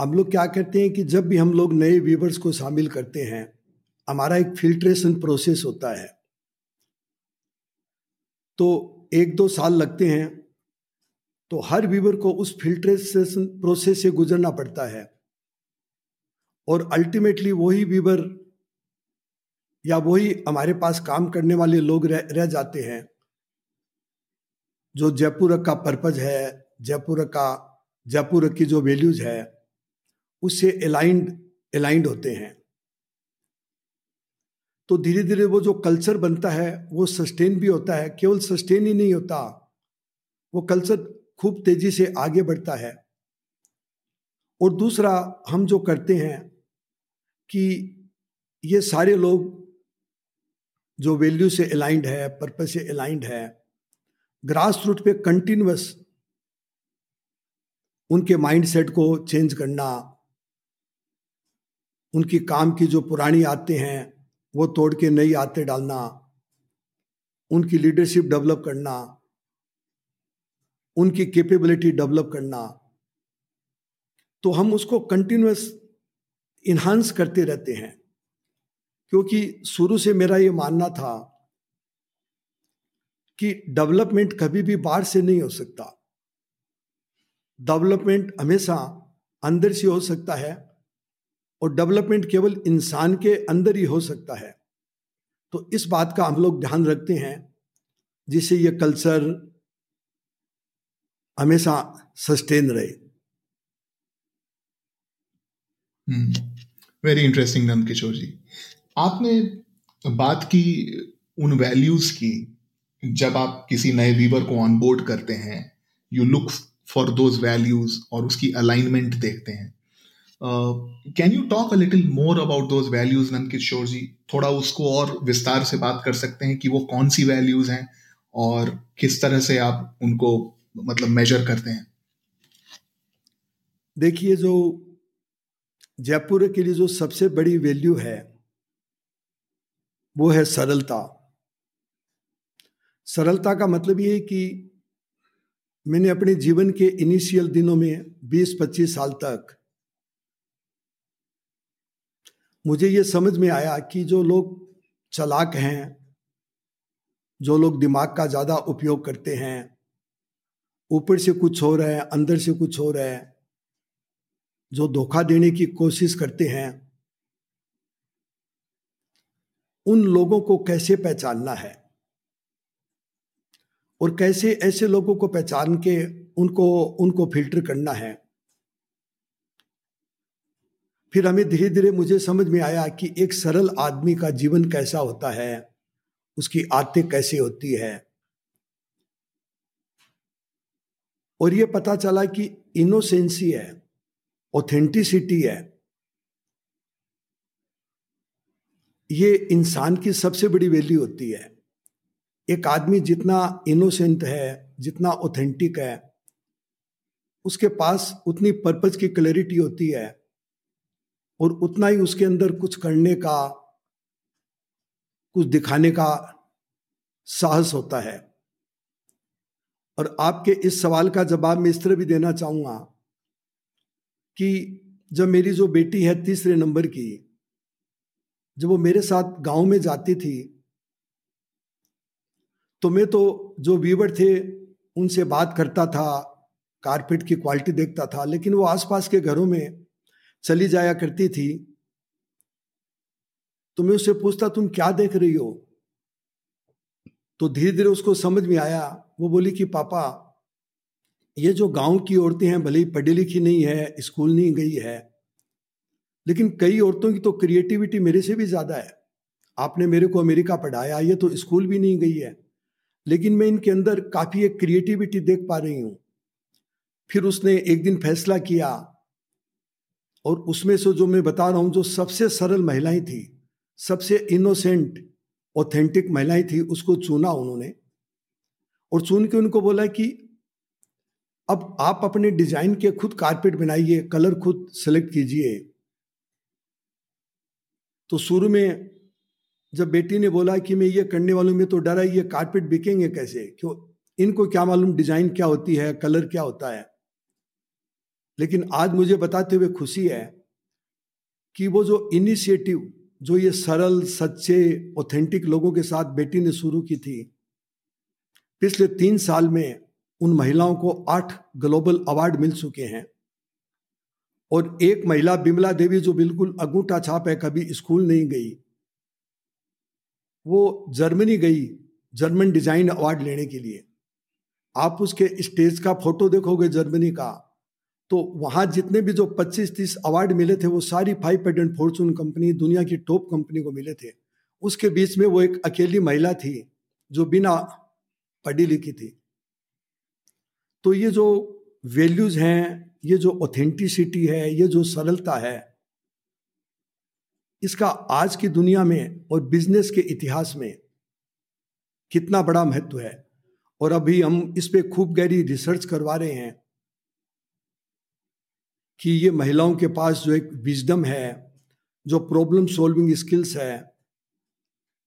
हम 0.00 0.14
लोग 0.14 0.30
क्या 0.30 0.46
करते 0.46 0.80
हैं 0.80 0.92
कि 0.92 1.04
जब 1.04 1.28
भी 1.28 1.36
हम 1.36 1.52
लोग 1.52 1.72
नए 1.72 1.98
व्यूवर्स 2.00 2.38
को 2.38 2.52
शामिल 2.52 2.88
करते 2.88 3.20
हैं 3.20 3.53
हमारा 4.08 4.36
एक 4.36 4.54
फिल्ट्रेशन 4.56 5.14
प्रोसेस 5.20 5.62
होता 5.66 5.94
है। 5.94 6.06
तो 8.58 9.08
एक 9.14 9.36
दो 9.36 9.48
साल 9.48 9.74
लगते 9.74 10.08
हैं 10.08 10.28
तो 11.50 11.60
हर 11.60 11.86
व्यूवर 11.86 12.16
को 12.16 12.32
उस 12.32 12.56
फिल्ट्रेशन 12.62 13.46
प्रोसेस 13.60 14.02
से 14.02 14.10
गुजरना 14.10 14.50
पड़ता 14.50 14.86
है। 14.86 15.02
और 16.68 16.88
अल्टीमेटली 16.92 17.52
वही 17.52 17.84
व्यूवर 17.84 18.22
या 19.84 19.96
वही 19.96 20.32
हमारे 20.48 20.74
पास 20.74 21.00
काम 21.00 21.28
करने 21.30 21.54
वाले 21.54 21.80
लोग 21.80 22.06
रह, 22.06 22.18
रह 22.18 22.46
जाते 22.46 22.82
हैं 22.82 23.06
जो 24.94 25.10
जयपुर 25.10 25.56
का 25.62 25.74
पर्पज 25.74 26.18
है 26.18 26.66
जयपुर 26.82 27.24
का 27.24 27.46
जयपुर 28.06 28.48
की 28.54 28.64
जो 28.64 28.80
वैल्यूज़ 28.80 29.22
है 29.22 29.38
उससे 30.42 30.70
अलाइंड 30.84 31.30
अलाइंड 31.74 32.06
होते 32.06 32.30
हैं। 32.30 32.63
तो 34.88 34.98
धीरे 34.98 35.22
धीरे 35.22 35.44
वो 35.44 35.60
जो 35.60 35.72
कल्चर 35.74 36.16
बनता 36.16 36.50
है, 36.50 36.88
वो 36.92 37.06
सस्टेन 37.06 37.60
भी 37.60 37.66
होता 37.66 37.94
है। 37.94 38.08
केवल 38.10 38.38
सस्टेन 38.38 38.86
ही 38.86 38.94
नहीं 38.94 39.14
होता, 39.14 39.70
वो 40.54 40.62
कल्चर 40.62 40.96
खूब 41.38 41.62
तेज़ी 41.64 41.90
से 41.90 42.12
आगे 42.18 42.42
बढ़ता 42.42 42.74
है। 42.74 42.94
और 44.60 44.74
दूसरा, 44.76 45.42
हम 45.48 45.66
जो 45.66 45.78
करते 45.78 46.14
हैं 46.14 46.48
कि 47.50 47.64
ये 48.64 48.80
सारे 48.80 49.16
लोग 49.16 49.62
जो 51.00 51.16
वैल्यू 51.16 51.48
से 51.50 51.64
अलाइंड 51.64 52.06
है 52.06 52.28
पर्पज 52.28 52.68
से 52.68 52.88
अलाइंड 52.88 53.24
है 53.24 53.64
ग्रास 54.44 54.82
रूट 54.86 55.00
पे 55.04 55.12
कंटिन्यूस 55.14 56.04
उनके 58.10 58.36
माइंडसेट 58.36 58.90
को 58.90 59.04
चेंज 59.26 59.54
करना, 59.54 59.86
उनकी 62.14 62.38
काम 62.38 62.72
की 62.72 62.86
जो 62.86 63.00
पुरानी 63.00 63.42
आते 63.42 63.76
हैं 63.76 64.13
वो 64.54 64.66
तोड़ 64.66 64.94
के 64.94 65.10
नई 65.10 65.32
आते 65.32 65.64
डालना, 65.64 66.30
उनकी 67.50 67.78
लीडरशिप 67.78 68.24
डेवलप 68.24 68.62
करना, 68.64 69.20
उनकी 70.96 71.26
कैपेबिलिटी 71.26 71.90
डेवलप 71.90 72.30
करना 72.32 72.80
तो 74.42 74.52
हम 74.52 74.74
उसको 74.74 75.00
कंटिन्यूस 75.00 75.80
इन्हांस 76.66 77.10
करते 77.12 77.44
रहते 77.44 77.72
हैं। 77.72 78.02
क्योंकि 79.08 79.62
शुरू 79.66 79.98
से 79.98 80.14
मेरा 80.14 80.36
ये 80.36 80.50
मानना 80.50 80.88
था 80.88 81.30
कि 83.38 83.52
डेवलपमेंट 83.68 84.40
कभी 84.40 84.62
भी 84.62 84.76
बाहर 84.76 85.04
से 85.04 85.22
नहीं 85.22 85.42
हो 85.42 85.48
सकता। 85.48 86.04
डेवलपमेंट 87.60 88.32
हमेशा 88.40 88.76
अंदर 89.44 89.72
से 89.72 89.86
हो 89.86 90.00
सकता 90.00 90.34
है 90.34 90.63
और 91.62 91.74
डेवलपमेंट 91.74 92.30
केवल 92.30 92.60
इंसान 92.66 93.14
के 93.14 93.34
अंदर 93.44 93.76
ही 93.76 93.84
हो 93.84 94.00
सकता 94.00 94.38
है। 94.38 94.60
तो 95.52 95.70
इस 95.72 95.86
बात 95.86 96.14
का 96.16 96.24
हम 96.24 96.42
लोग 96.42 96.60
ध्यान 96.60 96.86
रखते 96.86 97.14
हैं, 97.14 97.54
जिससे 98.28 98.56
ये 98.56 98.70
कल्चर 98.70 99.52
हमेशा 101.38 101.74
सस्टेन 102.16 102.70
रहे। 102.70 103.04
Very 107.04 107.20
interesting 107.20 107.66
Nand 107.66 107.88
Kishore 107.88 108.14
ji. 108.14 108.40
आपने 108.98 109.40
बात 110.06 110.44
की 110.44 110.62
उन 111.38 111.52
वैल्यूज़ 111.52 112.12
की, 112.14 112.58
जब 113.04 113.36
आप 113.36 113.66
किसी 113.68 113.92
नए 113.92 114.12
वीवर 114.14 114.42
को 114.42 114.56
ऑनबोर्ड 114.56 115.06
करते 115.06 115.32
हैं 115.32 115.72
you 116.12 116.24
look 116.24 116.50
for 116.86 117.12
those 117.12 117.40
values 117.40 118.00
और 118.12 118.26
उसकी 118.26 118.52
अलाइनमेंट 118.52 119.14
देखते 119.14 119.52
हैं। 119.52 119.74
Can 120.42 121.32
you 121.32 121.42
talk 121.42 121.72
a 121.72 121.76
little 121.76 122.08
more 122.08 122.40
about 122.40 122.68
those 122.68 122.88
values 122.88 123.32
Nand 123.34 123.50
Kishore 123.50 123.86
ji 123.86 124.16
थोड़ा 124.34 124.48
उसको 124.48 124.92
और 124.94 125.18
विस्तार 125.24 125.64
से 125.64 125.76
बात 125.76 126.02
कर 126.04 126.12
सकते 126.12 126.46
हैं 126.46 126.58
कि 126.58 126.68
वो 126.68 126.80
कौन 126.80 127.08
सी 127.08 127.24
वैल्यूज़ 127.24 127.70
हैं 127.70 127.88
और 128.34 128.70
किस 128.98 129.22
तरह 129.22 129.40
से 129.40 129.58
आप 129.58 129.98
उनको 130.02 130.60
मतलब 130.76 131.08
मेजर 131.08 131.46
करते 131.46 131.70
हैं? 131.70 131.86
देखिए, 133.98 134.36
जो 134.36 134.80
जयपुर 136.00 136.52
के 136.52 136.62
लिए 136.62 136.74
जो 136.74 136.86
सबसे 136.86 137.28
बड़ी 137.28 137.58
वैल्यू 137.58 137.94
है, 137.94 138.34
वो 140.16 140.28
है 140.30 140.44
सरलता। 140.44 141.20
सरलता 143.04 143.54
का 143.54 143.66
मतलब 143.66 144.00
ये 144.00 144.12
है 144.12 144.20
कि 144.20 144.70
मैंने 145.86 146.08
अपने 146.08 146.34
जीवन 146.34 146.70
के 146.70 146.86
इनिशियल 146.86 147.48
दिनों 147.48 147.76
में 147.76 148.04
20-25 148.24 148.94
साल 148.94 149.10
तक 149.10 149.56
मुझे 152.66 152.88
ये 152.88 153.04
समझ 153.04 153.38
में 153.38 153.50
आया 153.50 153.78
कि 153.78 154.04
जो 154.04 154.22
लोग 154.22 154.74
चलाक 155.12 155.54
हैं, 155.54 155.96
जो 157.40 157.58
लोग 157.58 157.80
दिमाग 157.80 158.16
का 158.16 158.26
ज़्यादा 158.26 158.56
उपयोग 158.56 159.04
करते 159.04 159.34
हैं, 159.34 159.76
ऊपर 160.90 161.18
से 161.18 161.32
कुछ 161.32 161.62
हो 161.62 161.76
रहा 161.76 161.88
है, 161.88 162.00
अंदर 162.00 162.38
से 162.38 162.52
कुछ 162.52 162.80
हो 162.80 162.90
रहा 162.90 163.04
है, 163.04 163.34
जो 164.72 164.88
धोखा 164.88 165.22
देने 165.22 165.50
की 165.50 165.66
कोशिश 165.66 166.14
करते 166.14 166.44
हैं, 166.44 166.90
उन 169.86 170.04
लोगों 170.04 170.40
को 170.40 170.58
कैसे 170.58 170.96
पहचानना 170.96 171.52
है? 171.52 171.84
और 174.00 174.16
कैसे 174.16 174.52
ऐसे 174.52 174.86
लोगों 174.86 175.14
को 175.16 175.28
पहचान 175.28 175.74
के 175.74 176.24
उनको 176.34 176.82
उनको 176.82 177.26
फ़िल्टर 177.26 177.60
करना 177.60 177.92
है? 177.92 178.23
फिर 181.14 181.26
हमें 181.26 181.48
धीरे 181.48 181.68
धीरे 181.68 181.90
मुझे 181.90 182.18
समझ 182.18 182.48
में 182.48 182.60
आया 182.60 182.88
कि 182.88 183.14
एक 183.18 183.32
सरल 183.32 183.70
आदमी 183.78 184.14
का 184.14 184.30
जीवन 184.30 184.70
कैसा 184.70 184.98
होता 184.98 185.30
है, 185.30 185.76
उसकी 186.38 186.62
आदतें 186.72 187.08
कैसे 187.08 187.38
होती 187.38 187.72
है। 187.72 188.06
और 191.40 191.54
ये 191.54 191.66
पता 191.66 191.96
चला 191.96 192.24
कि 192.24 192.72
इनोसेंसी 192.76 193.50
है, 193.50 193.82
ऑथेंटिसिटी 194.54 195.40
है। 195.42 195.80
ये 199.10 199.34
इंसान 199.34 199.96
की 199.96 200.12
सबसे 200.12 200.48
बड़ी 200.48 200.68
वैल्यू 200.68 201.00
होती 201.00 201.30
है। 201.30 201.58
एक 202.50 202.66
आदमी 202.66 203.00
जितना 203.00 203.64
इनोसेंट 203.68 204.24
है, 204.24 204.74
जितना 204.80 205.10
ऑथेंटिक 205.10 205.78
है, 205.78 206.14
उसके 207.44 207.68
पास 207.68 208.22
उतनी 208.26 208.52
पर्पज 208.52 208.96
की 208.96 209.08
क्लैरिटी 209.08 209.56
होती 209.56 209.88
है। 209.88 210.23
और 211.44 211.52
उतना 211.52 211.86
ही 211.86 211.96
उसके 211.96 212.24
अंदर 212.24 212.52
कुछ 212.52 212.76
करने 212.76 213.14
का, 213.14 213.46
कुछ 215.34 215.46
दिखाने 215.46 215.90
का 215.90 216.08
साहस 217.24 217.74
होता 217.74 218.00
है। 218.00 218.34
और 219.98 220.16
आपके 220.20 220.52
इस 220.52 220.82
सवाल 220.82 221.10
का 221.10 221.24
जवाब 221.24 221.58
मैं 221.58 221.70
इस 221.70 221.82
तरह 221.82 221.96
भी 221.96 222.04
देना 222.04 222.32
चाहूँगा 222.32 222.78
कि 224.36 224.80
जब 225.12 225.28
मेरी 225.28 225.52
जो 225.52 225.68
बेटी 225.68 226.02
है 226.02 226.24
तीसरे 226.24 226.56
नंबर 226.56 226.86
की, 226.86 227.36
जब 228.58 228.68
वो 228.68 228.78
मेरे 228.78 229.00
साथ 229.00 229.40
गाँव 229.40 229.64
में 229.64 229.80
जाती 229.80 230.14
थी 230.14 230.50
तो 232.82 232.90
मैं 232.90 233.06
तो 233.06 233.54
जो 233.60 233.76
वीवर 233.76 234.14
थे 234.14 234.34
उनसे 234.96 235.24
बात 235.24 235.54
करता 235.56 235.86
था, 235.86 236.20
कारपेट 236.82 237.22
की 237.22 237.34
क्वालिटी 237.34 237.72
देखता 237.72 238.06
था, 238.06 238.24
लेकिन 238.24 238.54
वो 238.54 238.64
आसपास 238.64 239.08
के 239.08 239.20
घरों 239.20 239.46
में 239.46 239.83
चली 240.44 240.68
जाया 240.68 240.92
करती 240.94 241.28
थी। 241.28 241.48
तो 243.78 243.82
मैं 243.82 243.94
उससे 243.94 244.12
पूछता, 244.12 244.48
तुम 244.48 244.68
क्या 244.68 244.90
देख 244.92 245.16
रही 245.16 245.32
हो? 245.34 245.60
तो 247.40 247.48
धीरे 247.48 247.72
धीरे 247.72 247.88
उसको 247.88 248.14
समझ 248.14 248.46
में 248.46 248.56
आया। 248.56 248.82
वो 249.20 249.28
बोली 249.28 249.50
कि, 249.52 249.64
पापा, 249.66 250.20
ये 251.36 251.52
जो 251.52 251.68
गाँव 251.68 251.98
की 251.98 252.16
औरतें 252.16 252.46
हैं, 252.46 252.62
भले 252.62 252.78
ही 252.78 252.84
पढ़ी 252.86 253.14
लिखी 253.14 253.40
नहीं 253.40 253.64
है, 253.64 253.94
स्कूल 254.00 254.34
नहीं 254.36 254.52
गई 254.54 254.72
है, 254.72 254.96
लेकिन 256.26 256.50
कई 256.60 256.78
औरतों 256.80 257.12
की 257.12 257.18
तो 257.18 257.32
क्रिएटिविटी 257.34 257.98
मेरे 257.98 258.20
से 258.22 258.34
भी 258.34 258.46
ज़्यादा 258.46 258.76
है। 258.76 258.92
आपने 259.58 259.86
मेरे 259.86 260.06
को 260.06 260.18
अमेरिका 260.18 260.56
पढ़ाया, 260.56 260.98
ये 261.00 261.14
तो 261.14 261.28
स्कूल 261.36 261.66
भी 261.66 261.78
नहीं 261.78 261.98
गई 261.98 262.12
है, 262.12 262.36
लेकिन 263.06 263.32
मैं 263.32 263.46
इनके 263.46 263.70
अंदर 263.70 264.00
काफ़ी 264.10 264.44
एक 264.44 264.58
क्रिएटिविटी 264.60 265.20
देख 265.22 265.46
पा 265.48 265.58
रही 265.58 265.80
हूँ। 265.80 265.98
फिर 267.10 267.24
उसने 267.24 267.56
एक 267.66 267.82
दिन 267.82 267.96
फैसला 267.98 268.38
किया 268.40 268.68
और 270.24 270.40
उसमें 270.40 270.76
से 270.76 270.92
जो 270.92 271.06
मैं 271.06 271.22
बता 271.22 271.48
रहा 271.48 271.58
हूँ, 271.58 271.72
जो 271.72 271.82
सबसे 271.82 272.28
सरल 272.28 272.62
महिलाएँ 272.62 273.00
थी, 273.00 273.46
सबसे 273.76 274.16
इनोसेंट 274.16 275.14
ऑथेंटिक 275.56 276.10
महिलाएँ 276.10 276.42
थी, 276.42 276.60
उसको 276.60 276.96
चुना 276.96 277.30
उन्होंने। 277.30 277.74
और 278.92 279.02
चुन 279.02 279.26
के 279.26 279.36
उनको 279.36 279.60
बोला 279.60 279.86
कि 279.86 280.20
अब 281.50 281.76
आप 281.80 282.00
अपने 282.04 282.30
डिज़ाइन 282.30 282.74
के 282.74 282.90
खुद 282.90 283.14
कारपेट 283.14 283.56
बनाइए, 283.56 284.02
कलर 284.02 284.34
खुद 284.34 284.66
सेलेक्ट 284.72 285.12
कीजिए। 285.12 285.58
तो 288.10 288.18
शुरू 288.18 288.48
में 288.48 288.90
जब 289.74 289.90
बेटी 289.90 290.18
ने 290.18 290.28
बोला 290.28 290.58
कि 290.58 290.74
मैं 290.74 290.86
ये 290.86 291.04
करने 291.04 291.32
वालों 291.32 291.54
में 291.54 291.66
तो 291.66 291.78
डरा, 291.78 292.02
ये 292.02 292.22
कारपेट 292.22 292.62
बिकेंगे 292.62 293.08
कैसे? 293.08 293.46
क्यों? 293.46 293.94
इनको 294.18 294.46
क्या 294.46 294.64
मालूम 294.64 294.96
डिज़ाइन 294.96 295.28
क्या 295.28 295.46
होती 295.46 295.74
है, 295.74 295.94
कलर 295.94 296.26
क्या 296.26 296.42
होता 296.42 296.70
है? 296.70 296.93
लेकिन 298.38 298.68
आज 298.74 298.94
मुझे 298.94 299.16
बताते 299.16 299.56
हुए 299.56 299.68
खुशी 299.68 300.06
है 300.08 300.24
कि 301.56 301.66
वो 301.68 301.84
जो 301.84 302.08
इनिशिएटिव 302.14 302.92
जो 303.20 303.36
ये 303.36 303.50
सरल, 303.52 304.02
सच्चे 304.02 304.94
ऑथेंटिक 304.98 305.44
लोगों 305.44 305.72
के 305.72 305.82
साथ 305.82 306.04
बेटी 306.14 306.40
ने 306.40 306.52
शुरू 306.52 306.80
की 306.82 306.96
थी, 306.96 307.22
पिछले 308.62 308.86
तीन 308.86 309.18
साल 309.18 309.48
में 309.48 309.80
उन 310.20 310.32
महिलाओं 310.32 310.74
को 310.74 310.90
आठ 311.08 311.32
ग्लोबल 311.56 312.04
अवार्ड 312.08 312.36
मिल 312.36 312.52
चुके 312.52 312.82
हैं। 312.82 313.06
और 314.52 314.78
एक 314.82 315.04
महिला 315.06 315.36
बिमला 315.36 315.72
देवी 315.72 316.00
जो 316.00 316.12
बिल्कुल 316.12 316.56
अंगूठा 316.60 316.98
छाप 316.98 317.28
है, 317.28 317.36
कभी 317.36 317.64
स्कूल 317.74 318.06
नहीं 318.06 318.26
गई, 318.26 318.50
वो 320.46 320.86
जर्मनी 320.90 321.36
गई 321.36 321.66
जर्मन 322.14 322.50
डिज़ाइन 322.50 322.88
अवार्ड 322.88 323.22
लेने 323.22 323.46
के 323.46 323.58
लिए। 323.58 323.84
आप 324.76 324.98
उसके 325.00 325.28
स्टेज 325.42 325.78
का 325.78 325.94
फ़ोटो 325.94 326.28
देखोगे 326.28 326.68
जर्मनी 326.68 327.10
का। 327.10 327.43
तो 328.14 328.22
वहाँ 328.22 328.66
जितने 328.66 329.00
भी 329.00 329.12
जो 329.12 329.26
25-30 329.26 329.96
अवार्ड 330.06 330.32
मिले 330.32 330.56
थे, 330.56 330.66
वो 330.66 330.80
सारी 330.80 331.14
फाइव 331.14 331.44
पेटेंट 331.44 331.78
फॉर्चून 331.78 332.14
कंपनी 332.14 332.52
दुनिया 332.52 332.82
की 332.82 332.96
टॉप 332.96 333.28
कंपनी 333.30 333.62
को 333.62 333.72
मिले 333.72 333.94
थे। 333.94 334.12
उसके 334.62 334.88
बीच 334.88 335.18
में 335.18 335.26
वो 335.26 335.42
एक 335.42 335.62
अकेली 335.64 335.98
महिला 336.00 336.32
थी, 336.32 336.72
जो 337.12 337.24
बिना 337.24 337.56
पढ़ी 338.44 338.66
लिखी 338.66 338.92
थी। 338.92 339.22
तो 340.84 340.92
ये 340.92 341.10
जो 341.10 341.26
वैल्यूज़ 341.84 342.38
हैं, 342.38 342.96
ये 343.04 343.16
जो 343.16 343.30
ऑथेंटिसिटी 343.30 344.26
है, 344.26 344.54
ये 344.54 344.68
जो 344.68 344.84
सरलता 344.84 345.32
है, 345.32 345.78
इसका 347.62 347.88
आज 347.88 348.36
की 348.36 348.48
दुनिया 348.48 348.84
में 348.84 349.26
और 349.32 349.42
बिज़नेस 349.42 349.90
के 349.90 350.00
इतिहास 350.00 350.54
में 350.56 350.78
कितना 352.10 352.42
बड़ा 352.42 352.64
महत्व 352.64 353.00
है। 353.00 353.30
और 353.80 353.92
अभी 353.92 354.22
हम 354.22 354.54
इस 354.58 354.68
पर 354.68 354.88
खूब 354.88 355.14
गहरी 355.14 355.42
रिसर्च 355.42 355.84
करवा 355.84 356.16
रहे 356.16 356.32
हैं। 356.32 356.63
कि 359.00 359.10
ये 359.10 359.30
महिलाओं 359.30 359.74
के 359.74 359.86
पास 359.86 360.22
जो 360.26 360.32
एक 360.32 360.50
विजडम 360.52 361.04
है, 361.04 361.52
जो 362.06 362.18
प्रॉब्लम 362.18 362.66
सॉल्विंग 362.66 363.14
स्किल्स 363.14 363.56
है, 363.56 363.94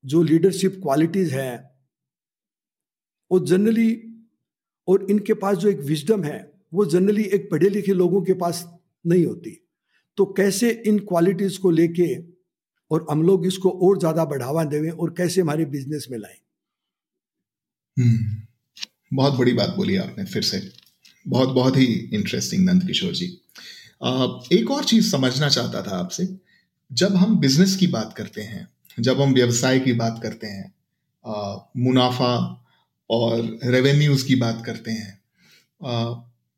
जो 0.05 0.23
लीडरशिप 0.23 0.71
क्वालिटीज 0.71 1.33
है, 1.33 1.75
वो 3.31 3.39
जनरली 3.39 4.03
और 4.87 5.07
इनके 5.11 5.33
पास 5.33 5.57
जो 5.57 5.69
एक 5.69 5.79
विजडम 5.79 6.23
है, 6.23 6.51
वो 6.73 6.85
जनरली 6.85 7.23
एक 7.23 7.51
पढ़े 7.51 7.69
लिखे 7.69 7.93
लोगों 7.93 8.21
के 8.21 8.33
पास 8.33 8.79
नहीं 9.05 9.25
होती। 9.25 9.67
तो 10.17 10.25
कैसे 10.25 10.83
इन 10.87 10.99
क्वालिटीज 10.99 11.57
को 11.57 11.71
लेके 11.71 12.37
और 12.91 13.07
हम 13.11 13.23
लोग 13.23 13.47
इसको 13.47 13.69
और 13.69 13.99
ज़्यादा 13.99 14.25
बढ़ावा 14.25 14.63
देवें 14.63 14.89
और 14.89 15.15
कैसे 15.17 15.41
हमारे 15.41 15.65
बिज़नेस 15.65 16.07
में 16.11 16.17
लाएँ? 16.17 16.37
हम्म। 17.99 18.41
बहुत 19.13 19.33
बड़ी 19.33 19.53
बात 19.53 19.69
बोली 19.69 19.95
आपने 19.95 20.25
फिर 20.25 20.41
से। 20.43 20.71
बहुत 21.27 21.49
बहुत 21.49 21.77
ही 21.77 21.85
इंटरेस्टिंग 21.85 22.65
नंद 22.65 22.87
किशोर 22.87 23.13
जी। 23.13 23.41
एक 24.01 24.71
और 24.71 24.83
चीज़ 24.83 25.09
समझना 25.11 25.49
चाहता 25.49 25.81
था 25.81 25.97
आपसे। 25.97 26.27
जब 26.91 27.15
हम 27.15 27.37
बिज़नेस 27.39 27.75
की 27.75 27.87
बात 27.87 28.13
करते 28.17 28.41
हैं, 28.41 28.67
जब 28.97 29.21
हम 29.21 29.33
व्यवसाय 29.33 29.79
की 29.79 29.93
बात 29.95 30.19
करते 30.23 30.47
हैं 30.47 30.73
मुनाफा 31.77 32.33
और 33.09 33.59
रेवेन्यूज 33.65 34.23
की 34.23 34.35
बात 34.35 34.63
करते 34.65 34.91
हैं 34.91 35.19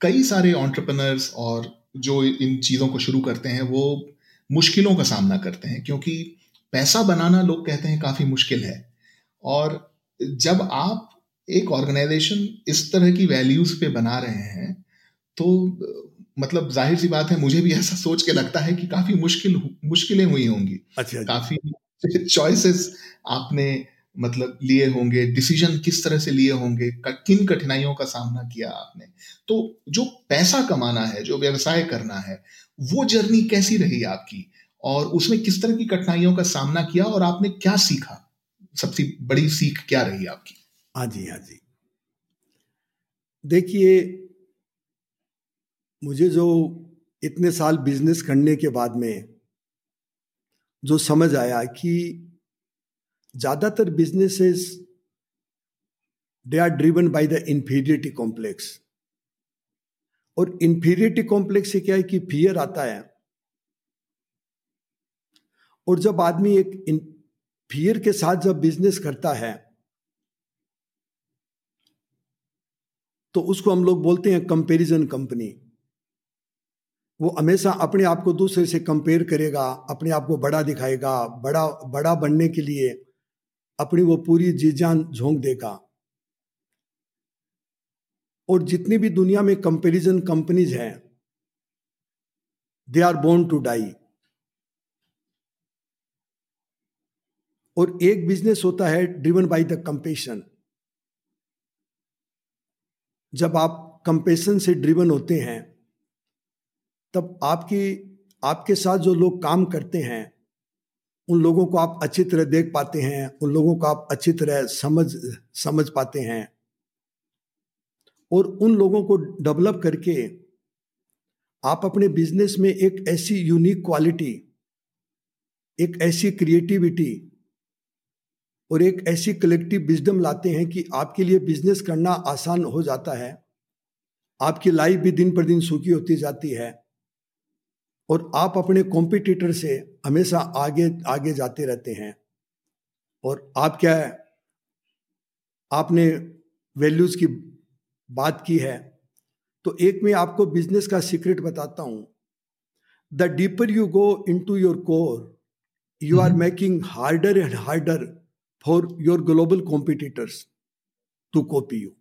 कई 0.02 0.24
सारे 0.24 0.54
ऑन्टरप्रनर्स 0.56 1.32
और 1.38 1.72
जो 1.98 2.24
इन 2.24 2.58
चीज़ों 2.60 2.88
को 2.88 3.00
शुरू 3.00 3.20
करते 3.22 3.50
हैं, 3.50 3.62
वो 3.62 4.10
मुश्किलों 4.50 4.96
का 4.96 5.04
सामना 5.04 5.38
करते 5.38 5.70
हैं, 5.70 5.84
क्योंकि 5.84 6.36
पैसा 6.74 7.02
बनाना 7.04 7.42
लोग 7.42 7.66
कहते 7.66 7.88
हैं 7.88 8.00
काफ़ी 8.00 8.26
मुश्किल 8.26 8.64
है। 8.66 8.78
और 9.44 9.94
जब 10.20 10.68
आप 10.72 11.10
एक 11.48 11.72
ऑर्गेनाइजेशन 11.72 12.48
इस 12.68 12.92
तरह 12.94 13.12
की 13.12 13.26
वैल्यूज़ 13.26 13.80
पे 13.80 13.88
बना 13.90 14.18
रहे 14.20 14.44
हैं 14.50 14.74
तो 15.38 15.46
मतलब 16.40 16.70
ज़ाहिर 16.72 16.98
सी 17.00 17.08
बात 17.08 17.32
है 17.32 17.40
मुझे 17.40 17.62
भी 17.62 17.74
ऐसा 17.74 17.96
सोच 17.96 18.24
के 18.24 18.32
लगता 18.32 18.60
है 18.60 18.74
कि 18.74 18.88
काफ़ी 18.88 19.14
मुश्किल 19.14 19.62
मुश्किलें 19.86 20.26
हुई 20.26 20.48
होंगी। 20.48 20.80
अच्छा, 20.98 21.20
अच्छा। 21.20 21.34
काफ़ी 21.34 22.28
चॉइसेस 22.28 22.98
आपने 23.30 23.86
मतलब 24.18 24.60
लिए 24.64 24.88
होंगे 24.88 25.26
डिसीज़न 25.26 25.78
किस 25.80 26.04
तरह 26.04 26.20
से 26.20 26.32
लिए 26.32 26.52
होंगे 26.52 26.92
किन 27.08 27.46
कठिनाइयों 27.46 27.94
का 27.96 28.06
सामना 28.06 28.50
किया 28.54 28.70
आपने। 28.70 29.06
तो 29.48 29.82
जो 29.90 30.04
पैसा 30.30 30.62
कमाना 30.62 31.06
है 31.06 31.24
जो 31.24 31.38
व्यवसाय 31.38 31.84
करना 31.84 32.20
है 32.20 32.44
वो 32.80 33.06
जर्नी 33.06 33.42
कैसी 33.42 33.78
रही 33.78 34.04
आपकी? 34.04 34.52
और 34.84 35.06
उसमें 35.06 35.40
किस 35.44 35.62
तरह 35.62 35.76
की 35.76 35.86
कठिनाइयों 35.86 36.36
का 36.36 36.44
सामना 36.44 36.82
किया 36.82 37.04
और 37.04 37.24
आपने 37.24 37.50
क्या 37.50 37.76
सीखा? 37.76 38.26
सबसे 38.76 39.18
बड़ी 39.22 39.50
सीख 39.50 39.86
क्या 39.90 40.02
रही 40.02 40.26
आपकी? 40.26 40.56
हाँ 40.96 41.08
जी 41.08 41.28
हाँ 41.28 41.38
जी। 41.38 41.60
देखिए 43.46 44.00
मुझे 46.04 46.30
जो 46.30 46.46
इतने 47.24 47.52
साल 47.52 47.78
बिज़नेस 47.78 48.22
करने 48.22 48.56
के 48.56 48.70
बाद 48.70 48.96
में 48.96 49.36
जो 50.86 50.98
समझ 50.98 51.36
आया 51.36 51.64
कि 51.64 51.92
ज़्यादातर 53.36 53.90
businesses 53.90 54.86
they 56.48 56.58
are 56.58 56.70
driven 56.70 57.08
by 57.08 57.28
the 57.28 57.34
inferiority 57.50 58.10
complex 58.10 58.80
और 60.38 60.58
इंफीरियरिटी 60.62 61.24
कॉम्प्लेक्स 61.24 61.72
से 61.72 61.80
क्या 61.80 61.96
है 61.96 62.04
कि 62.04 62.20
फियर 62.20 62.58
आता 62.58 62.84
है। 62.84 63.00
और 65.88 66.00
जब 66.00 66.22
आदमी 66.22 66.58
एक 66.58 66.72
फियर 67.72 68.00
के 68.00 68.14
साथ 68.14 68.36
जब 68.36 68.60
बिज़नेस 68.60 69.00
करता 69.00 69.34
है 69.34 69.54
तो 73.36 73.42
उसको 73.42 73.72
हम 73.72 73.84
लोग 73.84 74.04
बोलते 74.04 74.32
हैं 74.32 74.46
कंपैरिजन 74.48 75.06
कंपनी 75.08 75.48
वो 77.20 77.30
हमेशा 77.30 77.72
अपने 77.72 78.04
आप 78.04 78.22
को 78.24 78.34
दूसरे 78.34 78.66
से 78.66 78.80
कंपेयर 78.80 79.24
करेगा, 79.24 79.64
अपने 79.90 80.10
आप 80.10 80.26
को 80.28 80.38
बड़ा 80.38 80.62
दिखाएगा, 80.62 81.28
बड़ा 81.28 81.68
बड़ा 81.68 82.16
बनने 82.16 82.48
के 82.48 82.62
लिए 82.62 82.90
अपनी 83.80 84.02
वो 84.02 84.18
पूरी 84.18 84.52
जी 84.52 84.72
जान 84.72 85.04
झोंक 85.04 85.40
देगा। 85.40 85.80
और 88.50 88.64
जितनी 88.64 88.98
भी 88.98 89.10
दुनिया 89.10 89.42
में 89.42 89.56
कंपैरिजन 89.62 90.20
कंपनीज़ 90.20 90.76
हैं 90.76 90.94
they 92.90 93.02
are 93.02 93.16
born 93.16 93.48
to 93.48 93.58
die 93.60 93.92
और 97.78 97.98
एक 98.04 98.28
बिज़नेस 98.28 98.62
होता 98.66 98.88
है 98.88 99.06
ड्रिवन 99.06 99.46
बाय 99.46 99.64
द 99.64 99.84
कंपेशन 99.88 100.42
जब 103.34 103.58
आप 103.58 104.04
कंपेशन 104.06 104.60
से 104.60 104.74
ड्रिवन 104.74 105.10
होते 105.10 105.40
हैं 105.40 105.79
तब 107.14 107.40
आपकी, 107.44 107.84
आपके 108.44 108.76
साथ 108.76 108.98
जो 108.98 109.14
लोग 109.14 109.42
काम 109.44 109.66
करते 109.66 109.98
हैं, 109.98 110.32
उन 111.30 111.42
लोगों 111.42 111.66
को 111.66 111.78
आप 111.78 112.00
अच्छी 112.04 112.24
तरह 112.24 112.44
देख 112.44 112.72
पाते 112.74 113.02
हैं, 113.02 113.38
उन 113.42 113.54
लोगों 113.54 113.76
को 113.76 113.86
आप 113.86 114.08
अच्छी 114.12 114.32
तरह 114.34 114.66
समझ 114.66 115.06
समझ 115.54 115.90
पाते 115.90 116.20
हैं। 116.20 116.48
और 118.32 118.48
उन 118.48 118.76
लोगों 118.76 119.04
को 119.04 119.16
डेवलप 119.16 119.80
करके 119.84 120.28
आप 121.64 121.86
अपने 121.86 122.08
बिज़नेस 122.08 122.56
में 122.60 122.70
एक 122.70 123.08
ऐसी 123.10 123.36
यूनिक 123.38 123.86
क्वालिटी, 123.86 124.58
एक 125.80 125.98
ऐसी 126.02 126.32
क्रिएटिविटी 126.32 127.32
और 128.72 128.82
एक 128.82 129.04
ऐसी 129.08 129.34
कलेक्टिव 129.34 129.82
विजडम 129.82 130.20
लाते 130.20 130.50
हैं 130.50 130.70
कि 130.70 130.86
आपके 130.94 131.24
लिए 131.24 131.40
बिज़नेस 131.40 131.82
करना 131.82 132.12
आसान 132.12 132.64
हो 132.64 132.84
जाता 132.84 133.14
है, 133.14 133.32
आपकी 134.42 134.72
लाइफ 134.72 135.00
भी 135.00 135.12
दिन 135.12 135.36
पर 135.36 135.46
दिन 135.46 135.60
सुखी 135.60 135.90
होती 135.90 136.16
जाती 136.16 136.50
है। 136.50 136.89
और 138.10 138.32
आप 138.36 138.54
अपने 138.58 138.84
कॉम्पिटिटर 138.84 139.52
से 139.52 140.00
हमेशा 140.06 140.40
आगे 140.40 140.98
आगे 141.08 141.34
जाते 141.34 141.66
रहते 141.66 141.94
हैं। 141.94 142.18
और 143.24 143.54
आप 143.58 143.78
क्या 143.80 143.96
है? 143.96 144.26
आपने 145.72 146.08
वैल्यूज़ 146.78 147.18
की 147.18 147.26
बात 148.12 148.44
की 148.48 148.58
है। 148.58 149.00
तो 149.64 149.78
एक 149.82 150.00
मैं 150.04 150.14
आपको 150.14 150.46
बिज़नेस 150.46 150.88
का 150.88 151.00
सीक्रेट 151.00 151.40
बताता 151.40 151.84
हूँ। 151.84 152.16
The 153.14 153.22
deeper 153.22 153.72
you 153.72 153.88
go 153.88 154.26
into 154.40 154.56
your 154.56 154.78
core 154.78 155.42
you 156.04 156.20
are 156.20 156.34
making 156.34 156.82
harder 156.86 157.38
and 157.38 157.56
harder 157.56 158.06
for 158.66 158.98
your 159.02 159.22
global 159.24 159.62
competitors 159.62 160.48
to 161.34 161.44
copy 161.44 161.78
you 161.78 161.92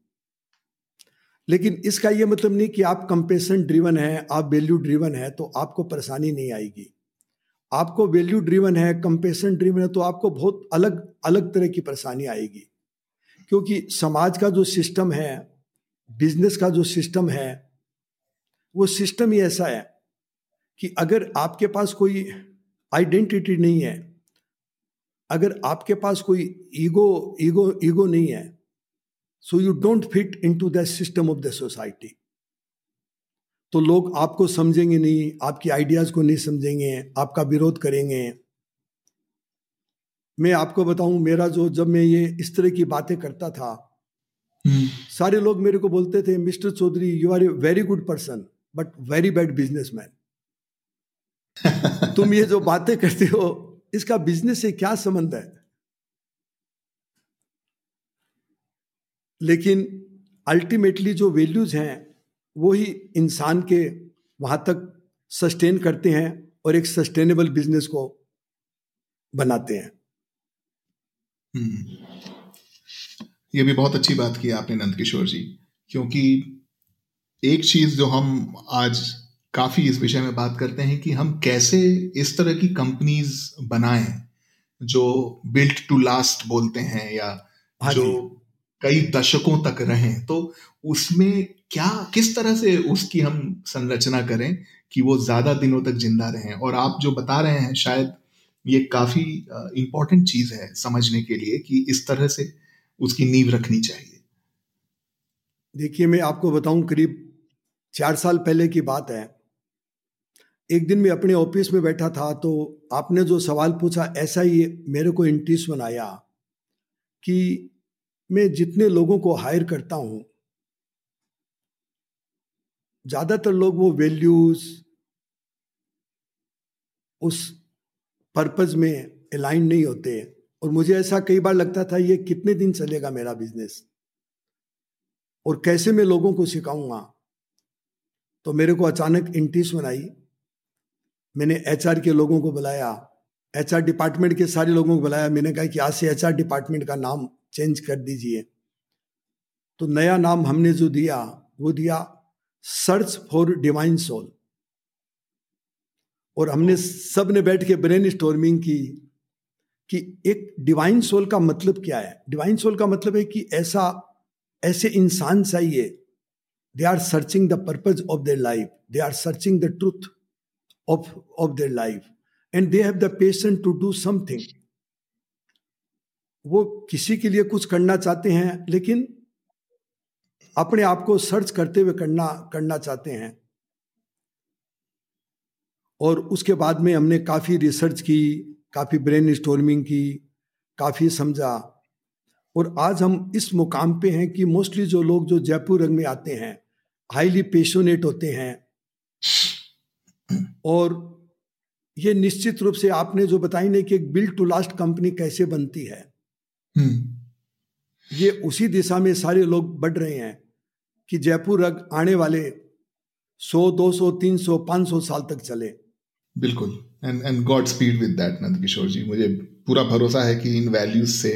लेकिन 1.49 1.75
इसका 1.85 2.11
यह 2.11 2.27
मतलब 2.27 2.53
नहीं 2.53 2.69
कि 2.69 2.83
आप 2.83 3.07
कंपेशन 3.11 3.63
ड्रिवन 3.63 3.97
है, 3.97 4.27
आप 4.33 4.51
वैल्यू 4.51 4.77
ड्रिवन 4.77 5.15
है 5.15 5.31
तो 5.31 5.53
आपको 5.57 5.85
परेशानी 5.85 6.33
नहीं 6.33 6.53
आएगी। 6.53 6.95
आपको 7.73 8.07
वैल्यू 8.07 8.41
ड्रिवन 8.41 8.77
है 8.77 8.95
कंपेशन 8.95 9.57
ड्रिवन 9.57 9.81
है 9.81 9.89
तो 9.89 10.01
आपको 10.01 10.31
बहुत 10.31 10.69
अलग 10.73 11.15
अलग 11.25 11.55
तरह 11.55 11.69
की 11.69 11.81
परेशानी 11.81 12.27
आएगी। 12.27 12.65
क्योंकि 13.49 13.87
समाज 13.91 14.39
का 14.39 14.51
जो 14.51 14.65
सिस्टम 14.65 15.13
है 15.13 15.59
बिज़नेस 16.11 16.57
का 16.57 16.69
जो 16.69 16.83
सिस्टम 16.83 17.29
है, 17.29 17.71
वो 18.77 18.87
सिस्टम 18.87 19.33
ही 19.33 19.41
ऐसा 19.41 19.67
है 19.67 20.01
कि 20.81 20.95
अगर 20.99 21.33
आपके 21.37 21.67
पास 21.67 21.93
कोई 21.93 22.31
आइडेंटिटी 22.95 23.57
नहीं 23.57 23.81
है, 23.81 24.17
अगर 25.31 25.61
आपके 25.65 25.95
पास 25.95 26.21
कोई 26.21 26.71
ईगो 26.75 27.37
ईगो 27.41 27.81
ईगो 27.85 28.07
नहीं 28.07 28.29
है 28.29 28.58
so 29.41 29.61
you 29.61 29.73
don't 29.73 30.05
fit 30.05 30.41
into 30.59 30.71
the 30.71 30.85
system 30.85 31.31
of 31.31 31.39
the 31.39 31.51
society 31.51 32.15
तो 33.73 33.81
लोग 33.81 34.13
आपको 34.17 34.47
समझेंगे 34.47 34.99
नहीं 34.99 35.33
आपकी 35.43 35.71
आइडियाज़ 35.71 36.13
को 36.13 36.23
नहीं 36.23 36.37
समझेंगे 36.37 37.13
आपका 37.19 37.43
विरोध 37.43 37.79
करेंगे। 37.79 38.39
मैं 40.41 40.53
आपको 40.53 40.85
बताऊँ 40.85 41.19
मेरा 41.19 41.49
जो 41.49 41.69
जब 41.69 41.87
मैं 41.87 42.03
ये 42.03 42.37
इस 42.41 42.57
तरह 42.57 42.71
की 42.71 42.85
बातें 42.85 43.17
करता 43.17 43.51
था 43.51 44.01
hmm. 44.67 44.87
सारे 45.19 45.41
लोग 45.41 45.61
मेरे 45.61 45.79
को 45.79 45.89
बोलते 45.89 46.23
थे 46.23 46.39
mister 46.39 46.71
Chaudhary 46.71 47.11
you 47.11 47.33
are 47.33 47.43
a 47.43 47.49
very 47.49 47.83
good 47.83 48.07
person 48.07 48.47
but 48.77 48.87
very 49.01 49.31
bad 49.31 49.55
businessman 49.55 50.09
तुम 52.13 52.35
ये 52.35 52.45
जो 52.45 52.61
बातें 52.61 52.97
करते 52.97 53.25
हो 53.25 53.65
इसका 53.95 54.17
बिज़नेस 54.17 54.63
से 54.63 54.73
क्या 54.73 54.95
संबंध 54.95 55.35
है? 55.35 55.58
लेकिन 59.41 59.87
अल्टीमेटली 60.47 61.13
जो 61.15 61.31
वैल्यूज़ 61.31 61.77
हैं 61.77 62.07
वो 62.57 62.73
ही 62.73 62.85
इंसान 63.17 63.61
के 63.63 63.81
वहाँ 64.41 64.63
तक 64.67 64.93
सस्टेन 65.33 65.79
करते 65.79 66.11
हैं 66.11 66.29
और 66.67 66.77
एक 66.77 66.87
सस्टेनेबल 66.87 67.49
बिज़नेस 67.51 67.87
को 67.87 68.07
बनाते 69.35 69.77
हैं 69.77 69.91
हम्म। 71.55 71.97
ये 73.55 73.63
भी 73.63 73.73
बहुत 73.73 73.95
अच्छी 73.95 74.15
बात 74.15 74.37
की 74.37 74.51
आपने 74.53 74.77
नंद 74.77 74.95
किशोर 74.95 75.27
जी 75.27 75.43
क्योंकि 75.91 76.23
एक 77.43 77.65
चीज़ 77.65 77.97
जो 77.97 78.07
हम 78.07 78.55
आज 78.73 79.01
काफ़ी 79.55 79.83
इस 79.89 80.01
विषय 80.01 80.21
में 80.21 80.35
बात 80.35 80.57
करते 80.61 80.83
हैं 80.83 81.01
कि 81.01 81.11
हम 81.13 81.39
कैसे 81.45 81.79
इस 82.17 82.37
तरह 82.39 82.55
की 82.55 82.69
कंपनीज़ 82.75 83.39
बनाएँ 83.69 84.07
जो 84.81 85.05
बिल्ट 85.53 85.87
टू 85.89 85.99
लास्ट 85.99 86.47
बोलते 86.47 86.81
हैं 86.89 87.11
या 87.13 87.29
हाँ 87.81 87.93
जो 87.95 88.05
कई 88.83 89.01
दशकों 89.15 89.59
तक 89.63 89.81
रहें 89.83 90.25
तो 90.27 90.37
उसमें 90.85 91.47
क्या, 91.71 91.89
किस 92.15 92.35
तरह 92.37 92.55
से 92.57 92.77
उसकी 92.89 93.21
हम 93.21 93.63
संरचना 93.67 94.21
करें 94.27 94.57
कि 94.93 95.01
वो 95.03 95.17
ज़्यादा 95.19 95.55
दिनों 95.55 95.83
तक 95.85 95.97
ज़िंदा 95.99 96.29
रहें? 96.31 96.53
और 96.53 96.75
आप 96.77 96.99
जो 97.03 97.13
बता 97.13 97.41
रहे 97.41 97.59
हैं, 97.59 97.75
शायद 97.77 98.13
ये 98.65 98.81
काफ़ी 98.93 99.23
इंपॉर्टेंट 99.77 100.27
चीज़ 100.29 100.55
है 100.55 100.73
समझने 100.77 101.23
के 101.23 101.37
लिए 101.37 101.59
कि 101.59 101.85
इस 101.91 102.07
तरह 102.09 102.29
से 102.29 102.53
उसकी 103.01 103.25
नींव 103.25 103.51
रखनी 103.51 103.81
चाहिए। 103.81 104.21
देखिए, 105.75 106.07
मैं 106.07 106.21
आपको 106.23 106.51
बताऊँ, 106.51 106.87
करीब 106.87 107.25
चार 107.95 108.17
साल 108.17 108.39
पहले 108.41 108.69
की 108.69 108.81
बात 108.83 109.11
है। 109.11 109.23
एक 110.71 110.87
दिन 110.89 110.99
मैं 110.99 111.11
अपने 111.11 111.35
ऑफ़िस 111.35 111.73
में 111.73 111.83
बैठा 111.83 112.09
था 112.11 112.33
तो 112.35 112.51
आपने 112.93 113.25
जो 113.25 113.39
सवाल 113.41 113.73
पूछा, 113.73 114.13
ऐसा 114.17 114.41
ही 114.41 114.67
मेरे 114.89 115.11
को 115.11 115.27
इंटरेस्ट 115.27 115.71
बनाया 115.71 116.07
कि 117.25 117.71
मैं 118.31 118.51
जितने 118.53 118.89
लोगों 118.89 119.19
को 119.19 119.35
हायर 119.37 119.65
करता 119.65 119.97
हूँ, 119.97 120.25
ज़्यादातर 123.07 123.53
लोग 123.53 123.77
वो 123.77 123.91
वैल्यूज़ 123.95 124.65
उस 127.23 127.49
पर्पज 128.37 128.75
में 128.75 128.93
अलाइन 129.35 129.63
नहीं 129.65 129.85
होते 129.85 130.21
और 130.63 130.71
मुझे 130.71 130.95
ऐसा 130.97 131.21
कई 131.21 131.41
बार 131.41 131.55
लगता 131.55 131.85
था, 131.85 131.97
ये 131.97 132.17
कितने 132.19 132.55
दिन 132.55 132.73
चलेगा 132.73 133.11
मेरा 133.11 133.33
बिज़नेस 133.35 133.85
और 135.47 135.61
कैसे 135.65 135.93
मैं 135.93 136.05
लोगों 136.05 136.33
को 136.35 136.47
सिखाऊँगा? 136.47 137.01
तो 138.47 138.53
मेरे 138.53 138.75
को 138.75 138.85
अचानक 138.85 139.33
इंट्रेस्ट 139.37 139.75
बनाई। 139.75 140.09
मैंने 141.37 141.55
एचआर 141.69 142.01
के 142.01 142.13
लोगों 142.13 142.41
को 142.41 142.53
बुलाया। 142.53 142.91
एचआर 143.55 143.81
डिपार्टमेंट 143.83 144.37
के 144.39 144.47
सारे 144.47 144.73
लोगों 144.73 144.97
को 144.97 145.03
बुलाया। 145.03 145.29
मैंने 145.29 145.53
कहा 145.53 145.67
कि 145.67 145.79
आज 145.79 145.93
से 145.95 146.09
एचआर 146.11 146.33
डिपार्टमेंट 146.35 146.87
का 146.87 146.97
नाम 146.97 147.29
चेंज 147.53 147.81
कर 147.81 147.97
दीजिए। 147.97 148.43
तो 149.79 149.87
नया 149.87 150.17
नाम 150.17 150.47
हमने 150.47 150.73
जो 150.73 150.89
दिया, 150.89 151.43
वो 151.61 151.73
दिया 151.73 152.15
सर्च 152.63 153.21
फॉर 153.33 153.57
डिवाइन 153.57 153.97
सोल। 153.97 154.33
और 156.37 156.51
हमने 156.51 156.77
सबने 156.77 157.43
बैठ 157.43 157.65
के 157.65 157.77
ब्रेन 157.77 158.11
स्टोर्मिंग 158.11 158.61
की 158.61 158.79
कि 159.91 160.23
एक 160.27 160.55
डिवाइन 160.61 161.01
सोल 161.01 161.27
का 161.27 161.39
मतलब 161.39 161.85
क्या 161.85 161.99
है? 161.99 162.23
डिवाइन 162.31 162.57
सोल 162.57 162.77
का 162.77 162.87
मतलब 162.87 163.17
है 163.17 163.25
कि 163.25 163.49
ऐसा, 163.53 164.15
ऐसे 164.65 164.89
इंसान 164.89 165.45
चाहिए 165.45 166.05
they 166.77 166.85
are 166.85 166.99
searching 166.99 167.49
the 167.49 167.67
purpose 167.67 168.07
of 168.11 168.23
their 168.23 168.39
life 168.39 168.69
they 168.93 168.99
are 168.99 169.13
searching 169.13 169.61
the 169.61 169.65
truth 169.65 170.09
of 170.89 171.11
of 171.41 171.57
their 171.57 171.71
life, 171.71 172.05
and 172.55 172.73
they 172.73 172.83
have 172.83 172.99
the 173.01 173.11
patience 173.11 173.59
to 173.65 173.73
do 173.81 173.93
something 173.93 174.41
वो 176.49 176.87
किसी 176.91 177.17
के 177.17 177.29
लिए 177.29 177.43
कुछ 177.43 177.65
करना 177.65 177.97
चाहते 177.97 178.31
हैं, 178.31 178.67
लेकिन 178.69 179.27
अपने 180.57 180.83
आप 180.83 181.05
को 181.07 181.19
सर्च 181.19 181.51
करते 181.51 181.81
हुए 181.81 181.93
करना 181.93 182.51
करना 182.53 182.79
चाहते 182.79 183.11
हैं। 183.11 183.39
और 186.01 186.21
उसके 186.21 186.55
बाद 186.55 186.81
में 186.81 186.95
हमने 186.95 187.19
काफ़ी 187.19 187.57
रिसर्च 187.57 188.01
की, 188.01 188.39
काफ़ी 188.73 188.99
ब्रेन 188.99 189.35
स्टोर्मिंग 189.35 189.85
की, 189.85 190.31
काफ़ी 190.79 191.09
समझा। 191.09 191.83
और 192.57 192.75
आज 192.79 193.03
हम 193.03 193.33
इस 193.37 193.55
मुकाम 193.55 194.01
पे 194.01 194.11
हैं 194.11 194.33
कि 194.33 194.45
मोस्टली 194.45 194.87
जो 194.87 195.03
लोग 195.03 195.27
जो 195.27 195.39
जयपुर 195.39 195.83
रंग 195.83 195.97
में 195.97 196.05
आते 196.05 196.35
हैं 196.35 196.63
हाईली 197.13 197.43
पेशोनेट 197.43 198.05
होते 198.05 198.27
हैं। 198.27 198.69
और 200.65 201.19
ये 201.99 202.15
निश्चित 202.15 202.63
रूप 202.63 202.75
से 202.75 202.89
आपने 202.89 203.27
जो 203.27 203.39
बताई 203.39 203.69
नहीं 203.69 203.83
कि 203.83 203.95
एक 203.95 204.13
बिल्ड 204.13 204.37
टू 204.37 204.45
लास्ट 204.45 204.73
कंपनी 204.73 205.11
कैसे 205.11 205.45
बनती 205.45 205.85
है। 205.85 206.08
ये 208.11 208.31
उसी 208.45 208.69
दिशा 208.69 208.99
में 208.99 209.13
सारे 209.15 209.43
लोग 209.45 209.79
बढ़ 209.81 209.99
रहे 209.99 210.15
हैं 210.15 210.39
कि 211.11 211.19
जयपुर 211.19 211.65
रग 211.65 211.89
आने 211.95 212.15
वाले 212.15 212.43
सौ 213.41 213.71
दो 213.71 213.91
सौ 213.93 214.11
तीन 214.11 214.37
सौ 214.37 214.59
पाँच 214.59 214.89
सौ 214.89 215.01
साल 215.01 215.21
तक 215.31 215.41
चले। 215.41 215.69
बिल्कुल। 216.37 216.79
And 217.05 217.23
and 217.25 217.43
godspeed 217.67 218.01
with 218.01 218.11
that 218.11 218.39
Nand 218.43 218.61
Kishore 218.61 218.89
ji. 218.89 219.05
मुझे 219.05 219.29
पूरा 219.67 219.83
भरोसा 219.83 220.23
है 220.23 220.37
कि 220.37 220.57
इन 220.59 220.69
वैल्यूज़ 220.69 221.17
से 221.17 221.33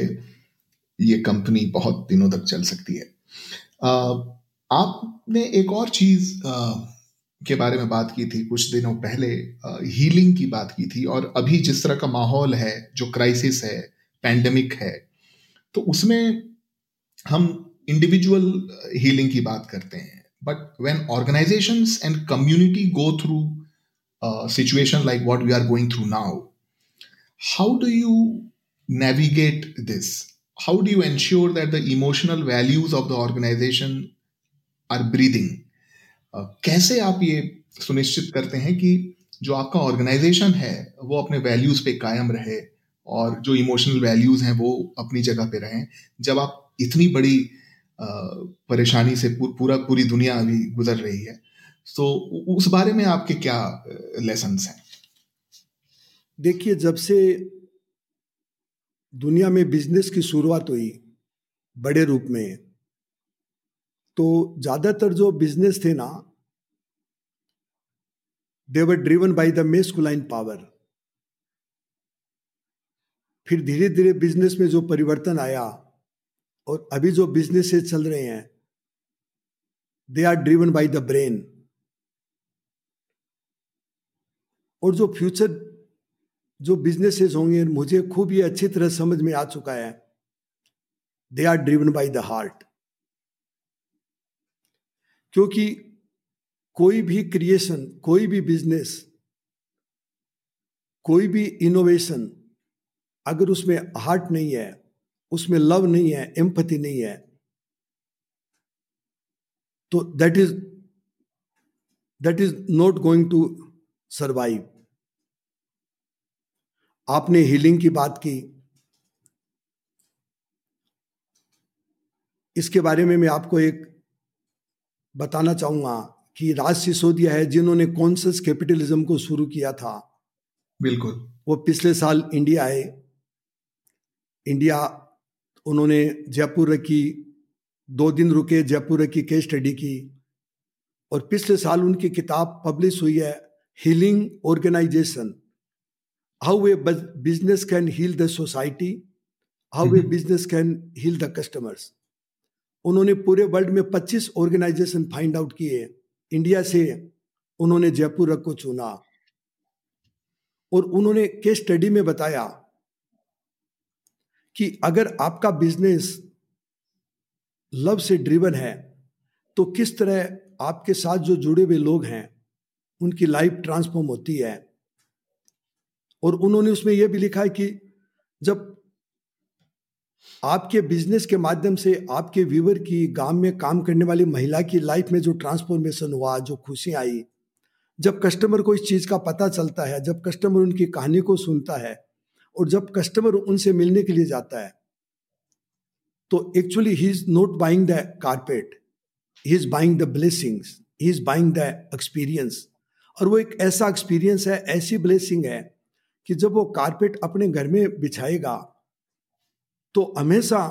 ये 0.99 1.17
कंपनी 1.19 1.65
बहुत 1.65 2.05
दिनों 2.09 2.29
तक 2.31 2.43
चल 2.43 2.63
सकती 2.63 2.95
है। 2.95 3.05
आपने 4.71 5.43
एक 5.59 5.71
और 5.71 5.89
चीज़ 5.89 6.33
के 7.41 7.55
बारे 7.55 7.77
में 7.77 7.89
बात 7.89 8.13
की 8.15 8.25
थी 8.25 8.45
कुछ 8.45 8.71
दिनों 8.71 8.95
पहले। 8.95 9.27
हीलिंग 9.91 10.35
की 10.37 10.45
बात 10.45 10.73
की 10.77 10.85
थी 10.85 11.03
और 11.05 11.33
अभी 11.37 11.57
जिस 11.59 11.83
तरह 11.83 11.95
का 11.95 12.07
माहौल 12.07 12.53
है 12.53 12.91
जो 12.95 13.09
क्राइसिस 13.11 13.63
है 13.63 13.79
पैंडेमिक 14.23 14.73
है 14.73 15.12
तो 15.73 15.81
उसमें 15.81 16.43
हम 17.27 17.75
इंडिविजुअल 17.89 18.69
हीलिंग 18.95 19.31
की 19.31 19.41
बात 19.41 19.67
करते 19.71 19.97
हैं। 19.97 20.23
But 20.43 20.73
when 20.81 21.05
organisations 21.11 21.99
and 22.05 22.25
community 22.27 22.89
go 22.91 23.11
through 23.21 23.67
situation 24.53 25.05
like 25.05 25.21
what 25.25 25.43
we 25.43 25.51
are 25.51 25.67
going 25.67 25.91
through 25.91 26.05
now 26.05 26.39
how 27.39 27.77
do 27.79 27.87
you 27.87 28.39
navigate 28.89 29.63
this? 29.87 30.07
How 30.57 30.73
do 30.77 30.91
you 30.91 31.03
ensure 31.03 31.51
that 31.53 31.69
the 31.71 31.79
emotional 31.91 32.41
values 32.47 32.93
of 32.93 33.05
the 33.11 33.19
organization 33.25 33.93
are 34.89 35.03
breathing? 35.13 35.47
कैसे 36.63 36.99
आप 36.99 37.19
ये 37.23 37.37
सुनिश्चित 37.79 38.29
करते 38.33 38.57
हैं 38.57 38.75
कि 38.75 38.91
जो 39.43 39.53
आपका 39.53 39.79
organisation 39.79 40.53
है, 40.53 40.73
वो 41.03 41.21
अपने 41.21 41.37
वैल्यूज़ 41.37 41.83
पे 41.85 41.93
कायम 41.93 42.31
रहे? 42.31 42.59
और 43.07 43.39
जो 43.41 43.55
इमोशनल 43.55 43.99
वैल्यूज़ 43.99 44.43
हैं 44.43 44.53
वो 44.57 44.95
अपनी 44.99 45.21
जगह 45.21 45.45
पे 45.45 45.59
रहें। 45.59 45.87
जब 46.21 46.39
आप 46.39 46.73
इतनी 46.81 47.07
बड़ी 47.07 47.49
परेशानी 47.99 49.15
से 49.15 49.29
पूर, 49.29 49.55
पूरा 49.59 49.77
पूरी 49.77 50.03
दुनिया 50.03 50.39
अभी 50.39 50.63
गुजर 50.71 50.97
रही 50.97 51.23
है 51.23 51.41
तो 51.87 52.05
उस 52.55 52.67
बारे 52.67 52.93
में 52.93 53.03
आपके 53.05 53.33
क्या 53.33 53.83
लेसन 54.19 54.57
हैं? 54.57 54.75
देखिए 56.39 56.75
जब 56.75 56.95
से 56.95 57.17
दुनिया 59.13 59.49
में 59.49 59.69
बिज़नेस 59.69 60.09
की 60.09 60.21
शुरुआत 60.21 60.69
हुई 60.69 60.89
बड़े 61.77 62.03
रूप 62.05 62.25
में 62.29 62.57
तो 64.17 64.55
ज़्यादातर 64.59 65.13
जो 65.13 65.31
बिज़नेस 65.31 65.83
थे 65.85 65.93
ना 65.93 66.09
they were 68.69 68.95
driven 68.95 69.33
by 69.33 69.51
the 69.51 69.59
masculine 69.59 70.21
power 70.21 70.72
फिर 73.47 73.61
धीरे 73.61 73.89
धीरे 73.89 74.13
बिज़नेस 74.13 74.55
में 74.59 74.67
जो 74.67 74.81
परिवर्तन 74.81 75.39
आया 75.39 75.63
और 76.67 76.89
अभी 76.93 77.11
जो 77.11 77.27
बिज़नेस 77.27 77.89
चल 77.91 78.07
रहे 78.07 78.21
हैं 78.21 78.49
they 80.11 80.23
are 80.23 80.35
driven 80.35 80.71
by 80.71 80.87
the 80.87 80.97
brain 80.97 81.49
और 84.83 84.95
जो 84.95 85.13
फ्यूचर 85.13 85.73
जो 86.61 86.75
बिजनेसेस 86.75 87.35
होंगे, 87.35 87.63
मुझे 87.63 88.01
खूब 88.01 88.31
ये 88.31 88.41
अच्छी 88.41 88.67
तरह 88.67 88.89
समझ 88.89 89.21
में 89.21 89.33
आ 89.33 89.43
चुका 89.43 89.73
है। 89.73 89.91
They 91.33 91.45
are 91.45 91.57
driven 91.57 91.91
by 91.91 92.09
the 92.09 92.17
heart 92.17 92.63
क्योंकि 95.33 95.73
कोई 96.73 97.01
भी 97.01 97.23
क्रिएशन 97.23 97.85
कोई 98.03 98.27
भी 98.27 98.41
बिज़नेस 98.41 99.13
कोई 101.03 101.27
भी 101.27 101.43
इनोवेशन 101.43 102.42
अगर 103.27 103.49
उसमें 103.49 103.77
हार्ट 103.97 104.23
नहीं 104.31 104.51
है 104.51 104.83
उसमें 105.31 105.59
लव 105.59 105.85
नहीं 105.85 106.11
है 106.11 106.33
एम्पति 106.37 106.77
नहीं 106.77 106.99
है 106.99 107.33
तो 109.91 110.03
that 110.03 110.37
is 110.37 110.53
that 112.21 112.41
is 112.41 112.55
not 112.69 112.99
going 112.99 113.31
to 113.31 113.57
survive 114.09 114.69
आपने 117.09 117.39
हीलिंग 117.39 117.81
की 117.81 117.89
बात 117.89 118.17
की। 118.17 118.63
इसके 122.57 122.81
बारे 122.81 123.05
में 123.05 123.17
मैं 123.17 123.27
आपको 123.27 123.59
एक 123.59 124.01
बताना 125.17 125.53
चाहूँगा 125.53 125.99
कि 126.37 126.53
राज 126.53 126.75
सिसोदिया 126.77 127.33
है 127.33 127.45
जिन्होंने 127.45 127.85
कॉन्सियस 127.85 128.39
कैपिटलिज्म 128.39 129.03
को 129.03 129.17
शुरू 129.17 129.45
किया 129.45 129.73
था। 129.73 130.23
बिल्कुल। 130.81 131.33
वो 131.47 131.55
पिछले 131.55 131.93
साल 131.93 132.29
इंडिया 132.33 132.63
आए। 132.63 133.02
इंडिया 134.45 134.79
उन्होंने 135.65 136.03
जयपुर 136.29 136.73
रखी 136.73 137.01
दो 137.89 138.11
दिन 138.11 138.31
रुके 138.31 138.61
जयपुर 138.63 139.01
रखी 139.01 139.21
केस 139.23 139.43
स्टडी 139.43 139.73
की 139.73 139.93
और 141.11 141.27
पिछले 141.31 141.57
साल 141.57 141.83
उनकी 141.83 142.09
किताब 142.09 142.61
पब्लिश 142.65 143.01
हुई 143.01 143.17
है 143.19 143.31
healing 143.79 144.29
organisation 144.45 145.33
how 146.41 146.67
a 146.67 146.75
business 147.23 147.63
can 147.65 147.87
heal 147.97 148.15
the 148.15 148.27
society 148.29 148.91
how 149.73 149.95
a 149.95 150.01
business 150.07 150.45
can 150.45 150.71
heal 150.97 151.17
the 151.17 151.33
customers 151.37 151.91
उन्होंने 152.85 153.13
पूरे 153.25 153.43
वर्ल्ड 153.45 153.69
में 153.69 153.81
25 153.91 154.29
ऑर्गेनाइजेशन 154.37 155.03
फाइंड 155.11 155.37
आउट 155.37 155.53
किए 155.57 155.83
इंडिया 156.31 156.61
से 156.63 156.81
उन्होंने 157.59 157.91
जयपुर 157.91 158.31
रख 158.31 158.41
को 158.43 158.53
चुना 158.53 158.89
और 160.71 160.83
उन्होंने 160.99 161.27
केस 161.43 161.57
स्टडी 161.57 161.89
में 161.89 162.03
बताया 162.05 162.43
कि 164.55 164.79
अगर 164.83 165.17
आपका 165.21 165.51
बिज़नेस 165.51 166.31
लव 167.73 167.97
से 167.97 168.17
ड्रिवन 168.17 168.55
है 168.55 168.93
तो 169.57 169.65
किस 169.65 169.97
तरह 169.97 170.37
आपके 170.61 170.93
साथ 170.93 171.17
जो 171.17 171.35
जुड़े 171.35 171.63
हुए 171.63 171.77
लोग 171.77 172.05
हैं, 172.05 172.41
उनकी 173.01 173.25
लाइफ 173.25 173.53
ट्रांसफॉर्म 173.53 174.07
होती 174.07 174.37
है। 174.37 174.73
और 176.23 176.35
उन्होंने 176.35 176.71
उसमें 176.71 176.93
यह 176.93 177.07
भी 177.07 177.17
लिखा 177.17 177.41
है 177.41 177.49
कि 177.49 177.97
जब 178.43 178.81
आपके 180.43 180.81
बिज़नेस 180.81 181.25
के 181.25 181.37
माध्यम 181.37 181.75
से 181.75 182.05
आपके 182.11 182.43
व्यूवर 182.43 182.79
की 182.79 183.07
गाँव 183.07 183.33
में 183.33 183.57
काम 183.57 183.81
करने 183.81 184.05
वाली 184.05 184.25
महिला 184.25 184.61
की 184.61 184.79
लाइफ 184.79 185.11
में 185.11 185.19
जो 185.19 185.31
ट्रांसफॉर्मेशन 185.31 186.13
हुआ, 186.13 186.39
जो 186.39 186.55
खुशी 186.55 186.93
आई, 186.93 187.23
जब 187.99 188.21
कस्टमर 188.21 188.61
को 188.61 188.73
इस 188.75 188.81
चीज़ 188.81 189.07
का 189.07 189.17
पता 189.17 189.49
चलता 189.49 189.83
है, 189.83 190.03
जब 190.03 190.21
कस्टमर 190.27 190.61
उनकी 190.61 190.85
कहानी 190.85 191.19
को 191.19 191.35
सुनता 191.35 191.77
है 191.77 192.02
और 192.55 192.69
जब 192.69 192.91
कस्टमर 192.95 193.33
उनसे 193.33 193.73
मिलने 193.73 194.03
के 194.03 194.13
लिए 194.13 194.25
जाता 194.25 194.63
है 194.65 194.73
तो 196.31 196.53
actually 196.57 196.93
he 196.95 197.09
is 197.09 197.25
not 197.29 197.57
buying 197.59 197.87
the 197.87 198.19
carpet 198.23 198.79
he 199.45 199.55
is 199.55 199.69
buying 199.69 199.99
the 199.99 200.03
blessings 200.03 200.79
he 201.01 201.09
is 201.09 201.23
buying 201.23 201.53
the 201.53 201.89
experience 201.93 202.67
और 203.21 203.27
वो 203.27 203.37
एक 203.37 203.57
ऐसा 203.61 203.87
एक्सपीरियंस 203.87 204.47
है, 204.47 204.57
ऐसी 204.57 204.97
ब्लेसिंग 204.97 205.45
है 205.45 205.61
कि 206.27 206.35
जब 206.35 206.51
वो 206.51 206.65
कारपेट 206.65 207.19
अपने 207.23 207.47
घर 207.49 207.67
में 207.67 207.99
बिछाएगा 207.99 208.55
तो 209.95 210.13
हमेशा 210.17 210.61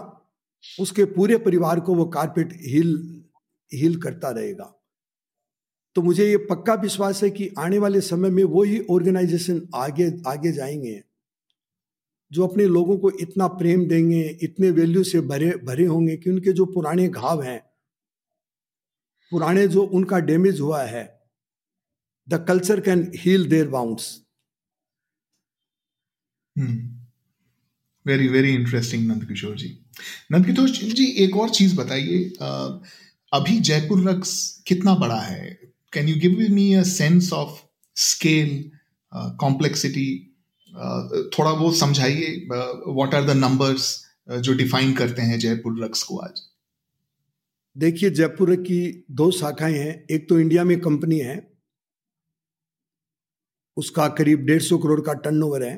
उसके 0.80 1.04
पूरे 1.04 1.36
परिवार 1.38 1.80
को 1.80 1.94
वो 1.94 2.04
कारपेट 2.06 2.52
हिल 2.52 3.24
हिल 3.74 4.00
करता 4.00 4.30
रहेगा। 4.30 4.64
तो 5.96 6.02
मुझे 6.02 6.28
ये 6.28 6.36
पक्का 6.36 6.74
विश्वास 6.74 7.22
है 7.22 7.30
कि 7.30 7.48
आने 7.58 7.78
वाले 7.78 8.00
समय 8.00 8.30
में 8.30 8.44
वो 8.44 8.62
ही 8.62 8.80
ऑर्गेनाइजेशन 8.90 9.68
आगे 9.74 10.12
आगे 10.26 10.52
जाएँगे। 10.52 11.02
जो 12.32 12.46
अपने 12.46 12.64
लोगों 12.66 12.96
को 12.98 13.10
इतना 13.20 13.46
प्रेम 13.46 13.86
देंगे, 13.88 14.22
इतने 14.42 14.70
वैल्यू 14.70 15.02
से 15.04 15.20
भरे 15.20 15.50
भरे 15.64 15.84
होंगे 15.86 16.16
कि 16.16 16.30
उनके 16.30 16.52
जो 16.52 16.64
पुराने 16.66 17.08
घाव 17.08 17.42
हैं, 17.42 17.60
पुराने 19.32 19.66
जो 19.68 19.82
उनका 19.82 20.18
डैमेज 20.20 20.60
हुआ 20.60 20.82
है 20.84 21.04
the 22.28 22.44
culture 22.48 22.80
can 22.80 23.10
heal 23.16 23.46
their 23.48 23.68
bounds 23.68 24.10
very 28.06 28.28
very 28.28 28.54
interesting 28.54 29.06
Nand 29.08 29.24
Kishore 29.24 29.56
ji 29.56 29.78
Nand 30.32 30.46
Kishore 30.46 30.68
ji, 30.68 31.04
एक 31.24 31.36
और 31.36 31.50
चीज़ 31.50 31.76
बताइए 31.76 32.24
अभी 33.32 33.58
जयपुर 33.60 34.08
रक्स 34.10 34.64
कितना 34.66 34.94
बड़ा 34.94 35.20
है? 35.20 35.58
Can 35.92 36.08
you 36.08 36.16
give 36.20 36.54
me 36.54 36.72
a 36.74 36.82
sense 36.82 37.32
of 37.32 37.62
scale 37.96 38.70
complexity 39.40 40.31
थोड़ा 40.72 41.52
बहुत 41.52 41.76
समझाइए 41.76 42.46
व्हाट 42.46 43.14
आर 43.14 43.24
द 43.24 43.36
नंबर्स 43.36 43.84
जो 44.28 44.54
डिफाइन 44.54 44.94
करते 44.94 45.22
हैं 45.22 45.38
जयपुर 45.38 45.84
रक्स 45.84 46.02
को 46.02 46.18
आज? 46.18 46.40
देखिए, 47.76 48.10
जयपुर 48.10 48.54
की 48.56 49.04
दो 49.10 49.30
शाखाएँ 49.30 49.74
हैं। 49.74 50.06
एक 50.10 50.28
तो 50.28 50.38
इंडिया 50.40 50.64
में 50.64 50.78
कंपनी 50.80 51.18
है, 51.18 51.36
उसका 53.76 54.08
करीब 54.10 54.44
डेढ़ 54.46 54.62
सौ 54.62 54.78
करोड़ 54.78 55.00
का 55.00 55.12
टर्नओवर 55.14 55.64
है, 55.64 55.74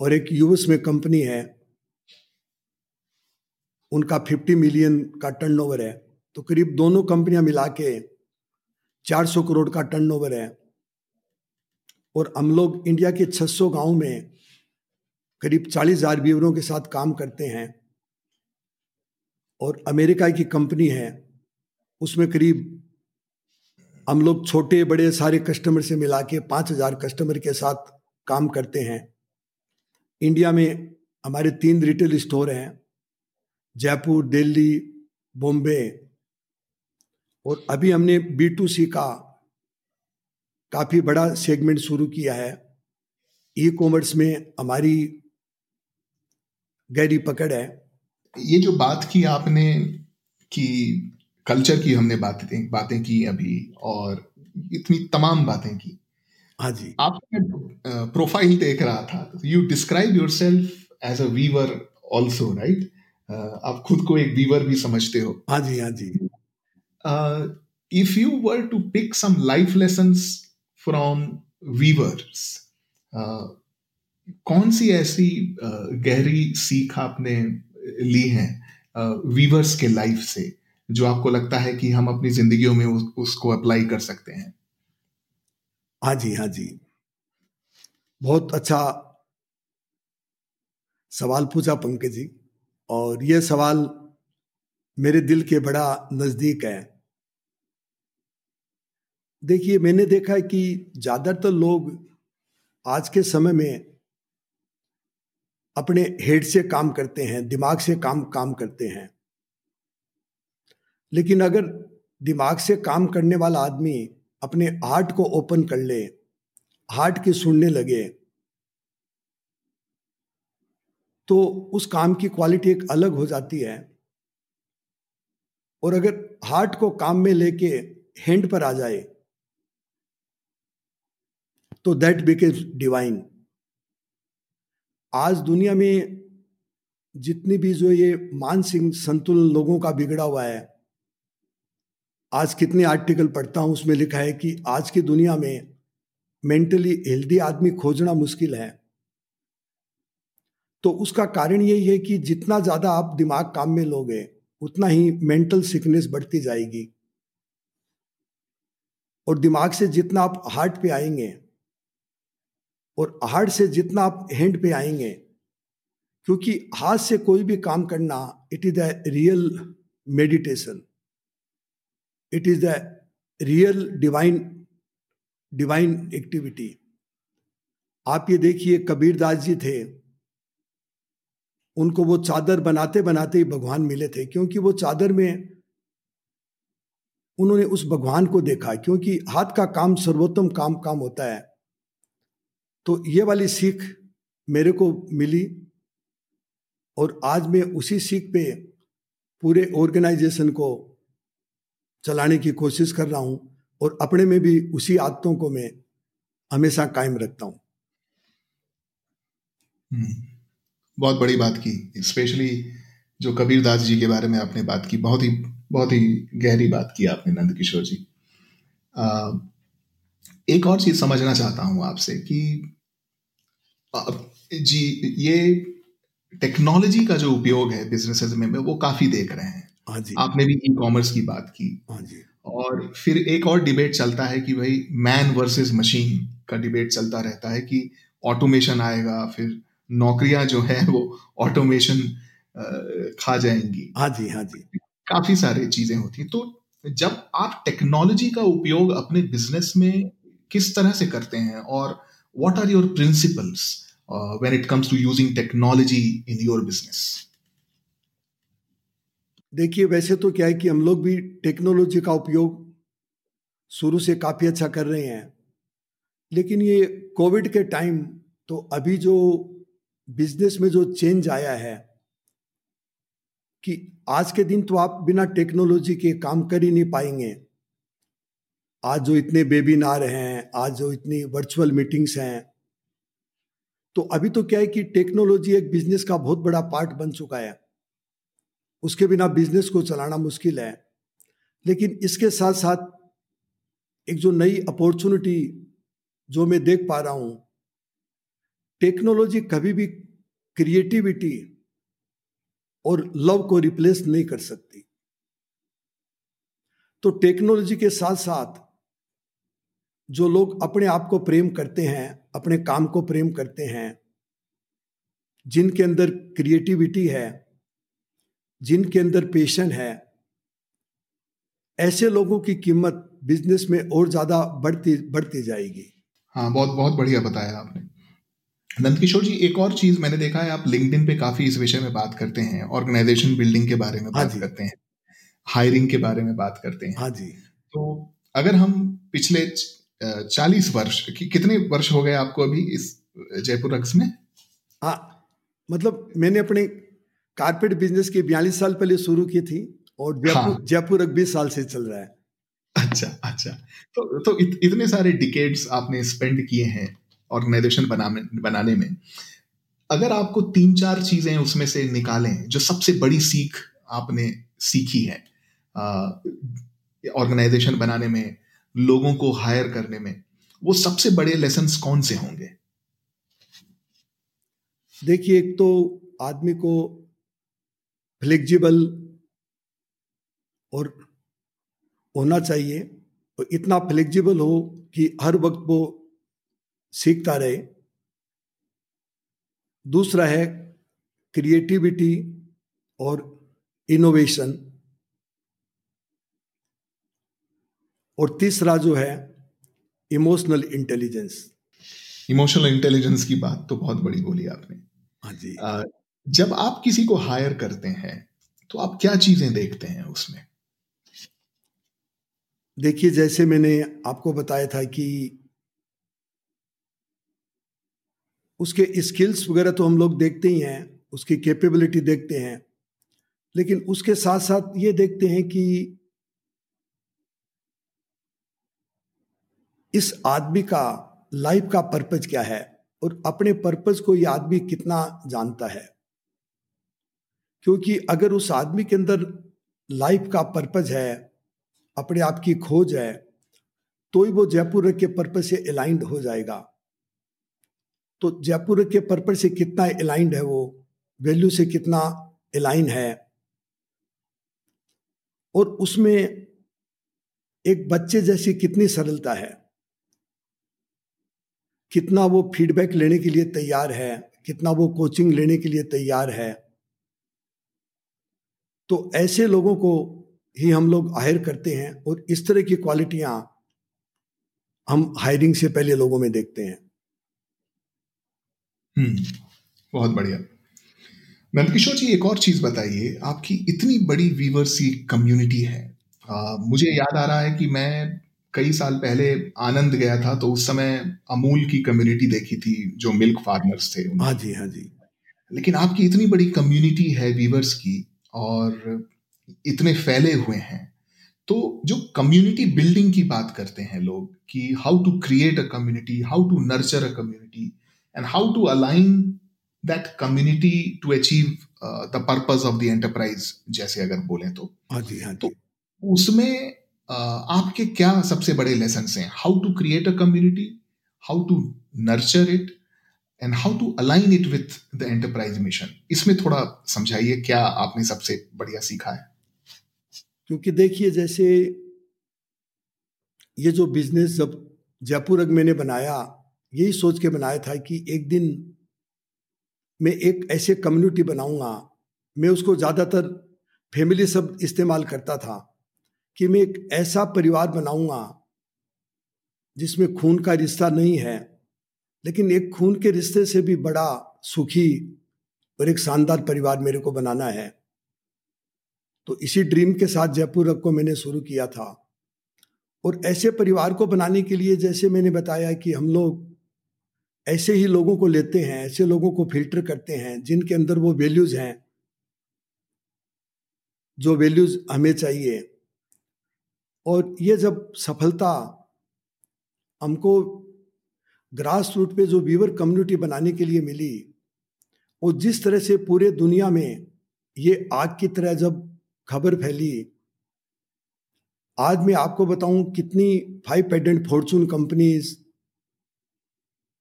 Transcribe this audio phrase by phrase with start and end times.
[0.00, 1.40] और एक यूएस में कंपनी है,
[3.92, 5.92] उनका 50 मिलियन का टर्नओवर है।
[6.36, 7.98] तो करीब दोनों कंपनियाँ मिला के
[9.06, 10.46] 400 करोड़ का टर्नओवर है।
[12.14, 14.30] और हम लोग इंडिया के 600 गाँव में
[15.42, 17.74] करीब चालीस हज़ार व्यूवरों के साथ काम करते हैं।
[19.60, 21.08] और अमेरिका की कंपनी है,
[22.00, 22.82] उसमें करीब
[24.08, 27.90] हम लोग छोटे, बड़े सारे कस्टमर से मिला के पाँच हज़ार कस्टमर के साथ
[28.26, 29.14] काम करते हैं।
[30.22, 30.94] इंडिया में
[31.24, 32.80] हमारे तीन रिटेल स्टोर हैं,
[33.76, 34.78] जयपुर, दिल्ली,
[35.34, 36.08] बॉम्बे।
[37.46, 39.27] और अभी हमने बी टू सी का
[40.72, 42.50] काफ़ी बड़ा सेगमेंट शुरू किया है।
[43.56, 45.22] ई कॉमर्स में हमारी
[46.90, 47.86] गहरी पकड़ है।
[48.36, 49.84] ये जो बात की आपने
[50.52, 50.66] कि
[51.46, 54.32] कल्चर की हमने बातें बातें की अभी और
[54.72, 55.98] इतनी तमाम बातें की।
[56.60, 57.20] हाँ जी। आप
[57.86, 60.70] प्रोफ़ाइल देख रहा था you describe yourself
[61.04, 62.90] as a weaver also right
[63.64, 66.08] आप खुद को एक वीवर भी समझते हो। हाँ जी हाँ जी।
[67.92, 70.47] If you you to pick some life life
[70.84, 72.44] from weavers.
[73.12, 73.46] Uh,
[74.44, 75.56] कौन सी ऐसी
[76.04, 77.34] गहरी सीख आपने
[78.04, 78.48] ली है
[79.26, 80.58] वीवर्स के लाइफ से
[80.90, 84.54] जो आपको लगता है कि हम अपनी जिंदगियों में उस, उसको अप्लाई कर सकते हैं?
[86.02, 86.80] हाँ जी हाँ जी।
[88.22, 88.80] बहुत अच्छा
[91.12, 92.30] सवाल पूछा पंकज जी
[92.90, 93.88] और यह सवाल
[94.98, 96.97] मेरे दिल के बड़ा नज़दीक है।
[99.42, 101.90] देखिए, मैंने देखा है कि ज़्यादातर लोग
[102.86, 103.84] आज के समय में
[105.76, 109.08] अपने हेड से काम करते हैं, दिमाग से काम काम करते हैं।
[111.12, 111.66] लेकिन अगर
[112.20, 113.98] दिमाग से काम करने वाला आदमी
[114.42, 116.02] अपने हार्ट को ओपन कर ले,
[116.88, 118.02] हार्ट की सुनने लगे
[121.28, 121.38] तो
[121.74, 123.76] उस काम की क्वालिटी एक अलग हो जाती है।
[125.82, 127.66] और अगर हार्ट को काम में लेके
[128.20, 128.98] हैंड पर आ जाए
[131.88, 133.30] तो दैट बिकेम डिवाइन
[135.14, 136.20] आज दुनिया में
[137.16, 140.76] जितनी भी जो ये मानसिक संतुलन लोगों का बिगड़ा हुआ है,
[142.32, 145.76] आज कितने आर्टिकल पढ़ता हूँ, उसमें लिखा है कि आज की दुनिया में
[146.44, 148.84] मेंटली हेल्दी आदमी खोजना मुश्किल है।
[150.82, 154.28] तो उसका कारण यही है कि जितना ज़्यादा आप दिमाग काम में लोगे,
[154.62, 156.94] उतना ही मेंटल सिकनेस बढ़ती जाएगी।
[159.26, 161.47] और दिमाग से जितना आप हार्ट पे आएँगे
[162.98, 165.10] और हार्ट से जितना आप हैंड पे आएँगे,
[166.28, 169.74] क्योंकि हाथ से कोई भी काम करना it is the real
[170.06, 170.82] meditation
[172.32, 172.74] it is the
[173.40, 174.66] real divine
[175.52, 176.74] divine activity
[178.06, 179.82] आप ये देखिए, कबीर दास जी थे।
[181.76, 185.58] उनको वो चादर बनाते बनाते ही भगवान मिले थे, क्योंकि वो चादर में
[187.38, 191.47] उन्होंने उस भगवान को देखा, क्योंकि हाथ का काम सर्वोत्तम काम काम होता है।
[192.88, 193.96] तो ये वाली सीख
[194.50, 195.62] मेरे को मिली
[196.96, 198.54] और आज मैं उसी सीख पे
[199.42, 200.98] पूरे ऑर्गेनाइजेशन को
[202.04, 205.70] चलाने की कोशिश कर रहा हूँ और अपने में भी उसी आदतों को मैं
[206.52, 207.60] हमेशा कायम रखता हूँ।
[209.92, 210.22] हम्म,
[210.98, 212.72] बहुत बड़ी बात की स्पेशली
[213.20, 215.28] जो कबीर दास जी के बारे में आपने बात की बहुत ही
[215.72, 218.06] बहुत ही गहरी बात की आपने नंद किशोर जी।
[218.96, 219.30] आ,
[220.48, 222.74] एक और चीज़ समझना चाहता हूँ आपसे कि
[223.94, 224.78] जी
[225.18, 225.36] ये
[226.32, 230.44] टेक्नोलॉजी का जो उपयोग है बिजनेसेस में वो काफ़ी देख रहे हैं। हाँ जी। आपने
[230.44, 234.40] भी ई कॉमर्स की बात की। हाँ जी। और फिर एक और डिबेट चलता है
[234.40, 237.90] कि भाई मैन वर्सेस मशीन का डिबेट चलता रहता है कि
[238.24, 241.00] ऑटोमेशन आएगा फिर नौकरियाँ जो है वो
[241.38, 242.00] ऑटोमेशन
[243.20, 244.58] खा जाएँगी। हाँ जी हाँ जी।
[245.06, 246.44] काफ़ी सारी चीज़ें होती तो
[246.84, 250.10] जब आप टेक्नोलॉजी का उपयोग अपने बिज़नेस में
[250.50, 252.00] किस तरह से करते हैं और
[252.36, 253.62] what are your principles
[254.42, 257.00] when it comes to using technology in your business
[259.52, 262.66] देखिए, वैसे तो क्या है कि हम लोग भी टेक्नोलॉजी का उपयोग
[263.72, 265.32] शुरू से काफ़ी अच्छा कर रहे हैं।
[266.32, 266.84] लेकिन ये
[267.16, 267.98] कोविड के टाइम
[268.48, 269.14] तो अभी जो
[270.08, 271.76] बिज़नेस में जो चेंज आया है,
[273.64, 277.32] कि आज के दिन तो आप बिना टेक्नोलॉजी के काम कर ही नहीं पाएँगे।
[278.84, 282.52] आज जो इतने वेबिनार हैं, आज जो इतनी वर्चुअल मीटिंग्स हैं
[283.96, 287.38] तो अभी तो क्या है कि टेक्नोलॉजी एक बिज़नेस का बहुत बड़ा पार्ट बन चुका
[287.38, 287.58] है।
[288.82, 290.70] उसके बिना बिज़नेस को चलाना मुश्किल है।
[291.66, 292.86] लेकिन इसके साथ साथ
[294.08, 295.40] एक जो नई अपॉर्चुनिटी
[296.30, 297.48] जो मैं देख पा रहा हूँ
[298.80, 299.86] टेक्नोलॉजी कभी भी
[300.56, 301.34] क्रिएटिविटी
[302.84, 304.84] और लव को रिप्लेस नहीं कर सकती।
[307.02, 308.67] तो टेक्नोलॉजी के साथ साथ
[310.10, 313.98] जो लोग अपने आप को प्रेम करते हैं अपने काम को प्रेम करते हैं
[315.46, 317.46] जिनके अंदर क्रिएटिविटी है
[318.62, 319.90] जिनके अंदर पेशन है
[321.78, 325.94] ऐसे लोगों की कीमत बिज़नेस में और ज़्यादा बढ़ती बढ़ती जाएगी।
[326.34, 327.82] हाँ बहुत बहुत बढ़िया बताया आपने।
[328.82, 331.92] नंदकिशोर जी एक और चीज़ मैंने देखा है आप लिंक्डइन पे काफ़ी इस विषय में
[331.92, 334.72] बात करते हैं ऑर्गेनाइजेशन बिल्डिंग के बारे में हाँ बात करते हैं
[335.46, 337.26] हायरिंग के बारे में बात करते हैं। हाँ जी।
[337.74, 339.46] तो अगर हम पिछले
[340.00, 342.96] चालीस वर्ष कि, कितने वर्ष हो गए आपको अभी इस
[343.44, 344.12] जयपुर रक्स में?
[344.82, 345.14] हाँ
[345.70, 346.66] मतलब मैंने अपने
[347.36, 349.58] कारपेट बिज़नेस की बयालीस साल पहले शुरू की थी
[350.00, 352.16] और जयपुर हाँ। जयपुर बीस साल से चल रहा है।
[352.76, 353.50] अच्छा अच्छा।
[353.94, 356.96] तो तो इत, इतने सारे डिकेड्स आपने स्पेंड किए हैं
[357.30, 358.96] ऑर्गेनाइजेशन बनाने बनाने में।
[359.90, 363.56] अगर आपको तीन चार चीज़ें उसमें से निकालें जो सबसे बड़ी सीख
[363.90, 365.22] आपने सीखी है
[367.04, 368.36] ऑर्गेनाइजेशन बनाने में
[368.78, 370.24] लोगों को हायर करने में,
[370.62, 372.46] वो सबसे बड़े लेसन कौन से होंगे?
[375.04, 375.68] देखिए, एक तो
[376.22, 376.72] आदमी को
[378.22, 378.76] फ्लेक्जिबल
[380.72, 380.88] और
[382.16, 382.80] होना चाहिए,
[383.38, 384.60] और इतना फ्लेक्जिबल हो
[384.94, 385.80] कि हर वक्त वो
[386.94, 387.56] सीखता रहे।
[389.86, 390.46] दूसरा है
[391.34, 392.12] क्रिएटिविटी
[393.00, 393.22] और
[393.88, 394.52] इनोवेशन
[398.18, 399.36] और तीसरा जो है
[400.12, 401.52] इमोशनल इंटेलिजेंस
[402.30, 404.76] इमोशनल इंटेलिजेंस की बात तो बहुत बड़ी बोली आपने।
[405.22, 405.56] हाँ जी।
[406.32, 408.28] जब आप किसी को हायर करते हैं
[408.70, 410.46] तो आप क्या चीज़ें देखते हैं उसमें?
[412.78, 415.38] देखिए जैसे मैंने आपको बताया था कि
[418.60, 422.66] उसके स्किल्स वगैरह तो हम लोग देखते ही हैं उसकी कैपेबिलिटी देखते हैं
[423.56, 425.97] लेकिन उसके साथ साथ ये देखते हैं कि
[429.94, 430.84] इस आदमी का
[431.34, 432.78] लाइफ का पर्पज क्या है?
[433.02, 435.88] और अपने पर्पज को ये आदमी कितना जानता है?
[437.62, 439.20] क्योंकि अगर उस आदमी के अंदर
[439.90, 441.32] लाइफ का पर्पज है,
[441.96, 443.12] अपने आप की खोज है
[444.14, 446.58] तो ही वो जयपुर के पर्पज से अलाइंड हो जाएगा।
[448.20, 450.86] तो जयपुर के पर्पज से कितना अलाइंड है वो?
[451.20, 451.98] वैल्यू से कितना
[452.54, 453.32] अलाइन है?
[455.54, 456.46] और उसमें
[457.66, 459.67] एक बच्चे जैसी कितनी सरलता है?
[461.90, 466.30] कितना वो फीडबैक लेने के लिए तैयार है कितना वो कोचिंग लेने के लिए तैयार
[466.30, 466.68] है।
[468.88, 469.92] तो ऐसे लोगों को
[470.58, 473.54] ही हम लोग हायर करते हैं और इस तरह की क्वालिटियाँ
[474.88, 476.90] हम हायरिंग से पहले लोगों में देखते हैं।
[478.98, 479.24] हम्म
[479.92, 480.38] बहुत बढ़िया।
[481.54, 485.98] नंदकिशोर जी एक और चीज़ बताइए आपकी इतनी बड़ी वीवर्सी कम्युनिटी है।
[486.30, 488.20] आ, मुझे याद आ रहा है कि मैं
[488.54, 493.12] कई साल पहले आनंद गया था तो उस समय अमूल की कम्युनिटी देखी थी जो
[493.12, 494.92] मिल्क फार्मर्स थे हाँ जी हाँ जी।
[495.52, 499.06] लेकिन आपकी इतनी बड़ी कम्युनिटी है वीवर्स की और
[499.66, 500.92] इतने फैले हुए हैं
[501.46, 506.20] तो जो कम्युनिटी बिल्डिंग की बात करते हैं लोग कि how to create a community
[506.20, 507.72] how to nurture a community
[508.16, 509.22] and how to align
[509.86, 515.20] that community to achieve the purpose of the enterprise जैसे अगर बोले तो। हाँ जी
[515.20, 515.52] हाँ तो
[516.02, 516.77] उसमें
[517.08, 519.30] आपके क्या सबसे बड़े लेसन हैं?
[519.34, 520.68] How to create a community
[521.24, 521.56] how to
[521.96, 522.76] nurture it
[523.42, 528.48] and how to align it with the enterprise mission इसमें थोड़ा समझाइए क्या आपने सबसे
[528.54, 529.26] बढ़िया सीखा है?
[530.46, 531.44] क्योंकि देखिए, जैसे
[533.58, 534.64] ये जो बिज़नेस जब
[535.02, 536.34] जयपुर अग मैंने बनाया,
[536.72, 538.74] यही सोच के बनाया था कि एक दिन
[540.00, 541.98] मैं एक ऐसे कम्युनिटी बनाऊँगा।
[542.36, 543.28] मैं उसको ज़्यादातर
[543.92, 545.67] फैमिली सब इस्तेमाल करता था।
[546.38, 548.48] कि मैं एक ऐसा परिवार बनाऊँगा
[549.76, 551.60] जिसमें खून का रिश्ता नहीं है,
[552.24, 555.18] लेकिन एक खून के रिश्ते से भी बड़ा सुखी
[555.80, 557.82] और एक शानदार परिवार मेरे को बनाना है।
[559.26, 562.10] तो इसी ड्रीम के साथ जयपुर को मैंने शुरू किया था।
[563.04, 566.56] और ऐसे परिवार को बनाने के लिए जैसे मैंने बताया कि हम लोग
[567.48, 571.14] ऐसे ही लोगों को लेते हैं, ऐसे लोगों को फ़िल्टर करते हैं जिनके अंदर वो
[571.14, 571.84] वैल्यूज़ हैं,
[574.18, 575.77] जो वैल्यूज़ हमें चाहिए।
[577.08, 578.50] और ये जब सफलता
[580.02, 580.40] हमको
[581.52, 584.34] ग्रास रूट पे जो वीवर कम्युनिटी बनाने के लिए मिली,
[585.22, 587.06] और जिस तरह से पूरे दुनिया में
[587.56, 590.12] ये आग की तरह जब खबर फैली,
[591.78, 595.34] आज मैं आपको बताऊँ कितनी फाइव पेडेंट फॉर्चून कंपनीज़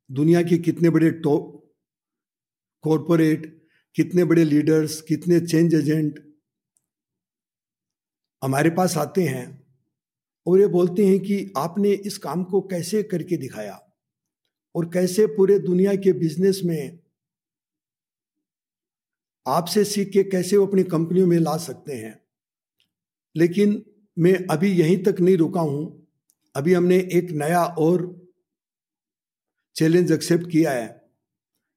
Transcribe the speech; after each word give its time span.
दुनिया 0.09 0.41
के 0.43 0.57
कितने 0.57 0.89
बड़े 0.89 1.11
टॉप 1.11 1.53
कॉरपोरेट 2.83 3.45
कितने 3.95 4.23
बड़े 4.23 4.43
लीडर्स 4.43 5.01
कितने 5.01 5.39
चेंज 5.39 5.73
एजेंट 5.75 6.19
हमारे 8.41 8.69
पास 8.69 8.97
आते 8.97 9.23
हैं। 9.23 9.66
और 10.47 10.59
ये 10.59 10.67
बोलते 10.67 11.05
हैं 11.05 11.19
कि 11.19 11.53
आपने 11.57 11.91
इस 11.91 12.17
काम 12.17 12.43
को 12.43 12.61
कैसे 12.61 13.03
करके 13.03 13.37
दिखाया? 13.37 13.93
और 14.75 14.85
कैसे 14.85 15.25
पूरे 15.25 15.59
दुनिया 15.59 15.95
के 15.95 16.13
बिज़नेस 16.13 16.61
में 16.65 16.99
आपसे 19.47 19.83
सीख 19.83 20.09
के 20.09 20.23
कैसे 20.23 20.57
वो 20.57 20.67
अपनी 20.67 20.83
कंपनियों 20.83 21.27
में 21.27 21.39
ला 21.39 21.57
सकते 21.57 21.93
हैं? 21.93 22.21
लेकिन 23.35 23.85
मैं 24.19 24.47
अभी 24.51 24.71
यहीं 24.71 25.03
तक 25.03 25.15
नहीं 25.19 25.37
रुका 25.37 25.61
हूँ। 25.61 26.07
अभी 26.55 26.73
हमने 26.73 26.97
एक 26.97 27.31
नया 27.31 27.65
और 27.65 28.27
चैलेंज 29.75 30.11
एक्सेप्ट 30.11 30.51
किया 30.51 30.71
है 30.71 31.11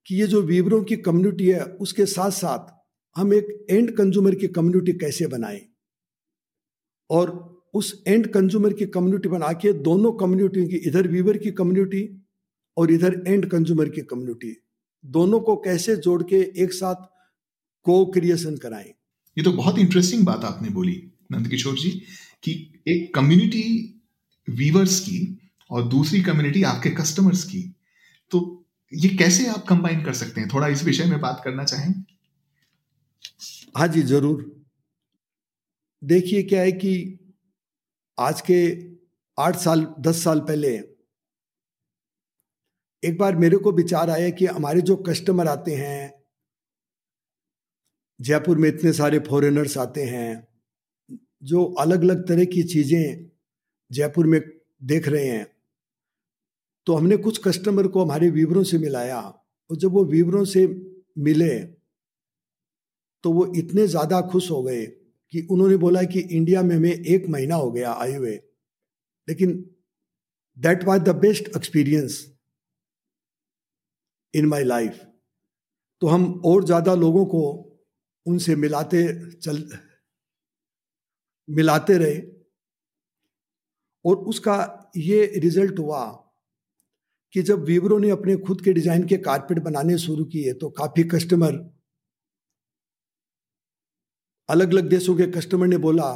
कि 0.06 0.16
ये 0.16 0.26
जो 0.26 0.42
वीवरों 0.42 0.82
की 0.82 0.96
कम्युनिटी 0.96 1.50
है, 1.50 1.64
उसके 1.64 2.06
साथ 2.06 2.30
साथ 2.30 2.84
हम 3.18 3.34
एक 3.34 3.66
एंड 3.70 3.96
कंज्यूमर 3.96 4.34
की 4.34 4.48
कम्युनिटी 4.48 4.92
कैसे 4.92 5.26
बनाएँ? 5.26 5.60
और 7.10 7.49
उस 7.74 8.02
एंड 8.08 8.26
कंज्यूमर 8.26 8.72
की 8.72 8.86
कम्युनिटी 8.86 9.28
बना 9.28 9.52
के 9.52 9.72
दोनों 9.72 10.12
कम्युनिटी 10.12 10.68
की 10.68 10.76
इधर 10.76 11.08
वीवर 11.08 11.36
की 11.36 11.50
कम्युनिटी 11.50 12.22
और 12.76 12.90
इधर 12.90 13.24
एंड 13.26 13.50
कंज्यूमर 13.50 13.88
की 13.88 14.00
कम्युनिटी 14.00 14.56
दोनों 15.04 15.40
को 15.40 15.56
कैसे 15.56 15.96
जोड़ 15.96 16.22
के 16.22 16.62
एक 16.62 16.72
साथ 16.72 16.94
को 17.82 18.06
क्रिएशन 18.06 18.56
कराएँ? 18.56 18.88
ये 19.38 19.42
तो 19.42 19.52
बहुत 19.52 19.78
इंटरेस्टिंग 19.78 20.24
बात 20.26 20.44
आपने 20.44 20.68
बोली 20.68 21.10
नंदकिशोर 21.32 21.74
जी 21.74 21.90
कि 22.42 22.82
एक 22.88 23.14
कम्युनिटी 23.14 23.94
वीवर्स 24.50 25.00
की 25.00 25.38
और 25.70 25.88
दूसरी 25.88 26.22
कम्युनिटी 26.22 26.62
आपके 26.62 26.90
कस्टमर्स 26.90 27.44
की। 27.44 27.74
तो 28.30 28.64
ये 28.94 29.08
कैसे 29.08 29.46
आप 29.46 29.64
कंबाइन 29.68 30.04
कर 30.04 30.12
सकते 30.12 30.40
हैं? 30.40 30.48
थोड़ा 30.54 30.68
इस 30.68 30.84
विषय 30.84 31.04
में 31.04 31.20
बात 31.20 31.40
करना 31.44 31.64
चाहें? 31.64 32.04
हाँ 33.76 33.88
जी 33.88 34.02
ज़रूर। 34.02 34.64
देखिए 36.04 36.42
क्या 36.42 36.60
है 36.60 36.72
कि 36.72 37.19
आज 38.20 38.40
के 38.40 38.60
आठ 39.38 39.56
साल, 39.56 39.86
दस 40.00 40.22
साल 40.24 40.40
पहले, 40.40 40.70
एक 43.02 43.18
बार 43.18 43.36
मेरे 43.36 43.56
को 43.56 43.72
विचार 43.72 44.10
आया 44.10 44.30
कि 44.30 44.46
हमारे 44.46 44.80
जो 44.80 44.96
कस्टमर 44.96 45.48
आते 45.48 45.74
हैं, 45.74 46.12
जयपुर 48.20 48.58
में 48.58 48.68
इतने 48.68 48.92
सारे 48.92 49.18
फॉरेनर्स 49.18 49.78
आते 49.78 50.04
हैं, 50.04 50.46
जो 51.42 51.64
अलग 51.64 52.02
अलग 52.02 52.28
तरह 52.28 52.44
की 52.44 52.62
चीज़ें 52.62 53.30
जयपुर 53.90 54.26
में 54.26 54.40
देख 54.82 55.08
रहे 55.08 55.26
हैं 55.26 55.46
तो 56.86 56.94
हमने 56.94 57.16
कुछ 57.16 57.40
कस्टमर 57.48 57.86
को 57.86 58.04
हमारे 58.04 58.30
वीवरों 58.30 58.62
से 58.64 58.78
मिलाया 58.78 59.20
और 59.20 59.76
जब 59.76 59.92
वो 59.92 60.04
वीवरों 60.04 60.44
से 60.44 60.66
मिले 61.18 61.58
तो 63.24 63.32
वो 63.32 63.52
इतने 63.56 63.86
ज़्यादा 63.86 64.20
खुश 64.20 64.50
हो 64.50 64.62
गए 64.62 64.86
कि 65.33 65.47
उन्होंने 65.51 65.76
बोला 65.76 66.03
कि 66.05 66.20
इंडिया 66.20 66.62
में 66.62 66.74
हमें 66.76 66.93
एक 66.93 67.28
महीना 67.28 67.55
हो 67.55 67.70
गया 67.72 67.93
आए 67.95 68.14
हुए। 68.14 68.35
लेकिन 69.28 69.53
that 70.57 70.85
was 70.85 71.01
the 71.01 71.16
best 71.18 71.57
experience 71.57 72.24
in 74.35 74.47
my 74.47 74.64
life 74.64 75.01
तो 76.03 76.07
हम 76.07 76.31
और 76.47 76.64
ज़्यादा 76.64 76.95
लोगों 76.95 77.24
को 77.26 77.43
उनसे 78.26 78.57
मिलाते 78.57 79.03
चल, 79.35 79.64
मिलाते 81.49 81.97
रहे। 81.99 82.18
और 84.05 84.16
उसका 84.28 84.57
ये 84.97 85.24
रिज़ल्ट 85.37 85.78
हुआ 85.78 86.05
कि 87.35 87.43
जब 87.43 87.64
वीवरों 87.64 87.99
ने 88.01 88.11
अपने 88.11 88.37
खुद 88.37 88.61
के 88.64 88.72
डिज़ाइन 88.72 89.07
के 89.07 89.16
कारपेट 89.18 89.59
बनाने 89.59 89.99
शुरू 89.99 90.24
किए 90.24 90.53
तो 90.53 90.70
काफ़ी 90.70 91.05
कस्टमर 91.05 91.53
अलग 94.51 94.72
अलग 94.72 94.88
देशों 94.88 95.14
के 95.16 95.26
कस्टमर 95.30 95.66
ने 95.66 95.76
बोला 95.78 96.11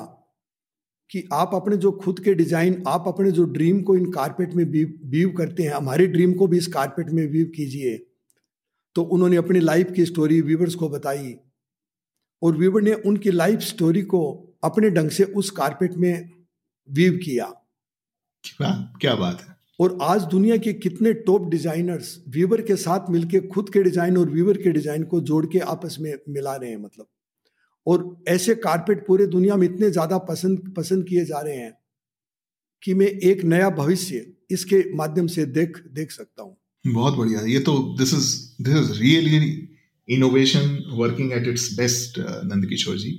कि 1.10 1.22
आप 1.32 1.50
अपने 1.54 1.76
जो 1.76 1.90
खुद 1.94 2.20
के 2.20 2.34
डिज़ाइन 2.34 2.82
आप 2.88 3.04
अपने 3.08 3.30
जो 3.32 3.44
ड्रीम 3.52 3.82
को 3.82 3.96
इन 3.96 4.10
कारपेट 4.12 4.54
में 4.54 4.64
वीव 4.64 5.32
करते 5.38 5.62
हैं 5.62 5.72
हमारे 5.72 6.06
ड्रीम 6.08 6.32
को 6.34 6.46
भी 6.46 6.58
इस 6.58 6.66
कारपेट 6.68 7.10
में 7.10 7.26
वीव 7.26 7.52
कीजिए। 7.56 7.96
तो 8.96 9.02
उन्होंने 9.04 9.36
अपनी 9.36 9.60
लाइफ 9.60 9.92
की 9.92 10.04
स्टोरी 10.06 10.40
व्यूवर्स 10.42 10.74
को 10.74 10.88
बताई 10.88 11.34
और 12.42 12.56
व्यूवर 12.56 12.82
ने 12.82 12.92
उनकी 13.04 13.30
लाइफ 13.30 13.60
स्टोरी 13.62 14.02
को 14.04 14.20
अपने 14.64 14.90
ढंग 14.90 15.10
से 15.10 15.24
उस 15.34 15.50
कारपेट 15.52 15.94
में 15.96 16.30
वीव 16.88 17.18
किया। 17.24 17.46
क्या 18.44 18.70
क्या 19.00 19.14
बात 19.16 19.40
है। 19.40 19.56
और 19.80 19.98
आज 20.02 20.24
दुनिया 20.30 20.56
के 20.56 20.72
कितने 20.74 21.12
टॉप 21.22 21.48
डिजाइनर्स 21.50 22.18
व्यूवर 22.28 22.60
के 22.62 22.76
साथ 22.78 23.10
मिलकर 23.10 23.46
खुद 23.48 23.70
के 23.70 23.82
डिज़ाइन 23.82 24.18
और 24.18 24.30
व्यूवर 24.30 24.56
के 24.58 24.72
डिज़ाइन 24.72 25.04
को 25.04 25.20
जोड़ 25.22 25.44
के 25.46 25.58
आपस 25.72 25.96
में 26.00 26.12
मिला 26.28 26.54
रहे 26.56 26.70
हैं 26.70 26.76
मतलब। 26.78 27.06
और 27.86 28.24
ऐसे 28.28 28.54
कारपेट 28.54 29.06
पूरे 29.06 29.26
दुनिया 29.26 29.56
में 29.56 29.66
इतने 29.66 29.90
ज़्यादा 29.90 30.18
पसंद 30.18 30.72
पसंद 30.76 31.06
किए 31.08 31.24
जा 31.24 31.40
रहे 31.40 31.56
हैं 31.56 31.72
कि 32.82 32.94
मैं 32.94 33.06
एक 33.06 33.44
नया 33.44 33.70
भविष्य 33.70 34.26
इसके 34.50 34.82
माध्यम 34.96 35.26
से 35.26 35.44
देख 35.46 35.78
देख 35.92 36.10
सकता 36.10 36.42
हूँ। 36.42 36.56
बहुत 36.84 37.14
बढ़िया। 37.14 37.40
ये 37.40 37.58
तो 37.60 37.78
this 37.98 38.14
is 38.14 38.34
this 38.62 38.76
is 38.76 38.92
really 39.00 39.68
innovation 40.08 40.78
working 40.92 41.32
at 41.32 41.46
its 41.48 41.72
best 41.76 42.18
Nand 42.18 42.66
Kishore 42.68 42.98
ji. 42.98 43.18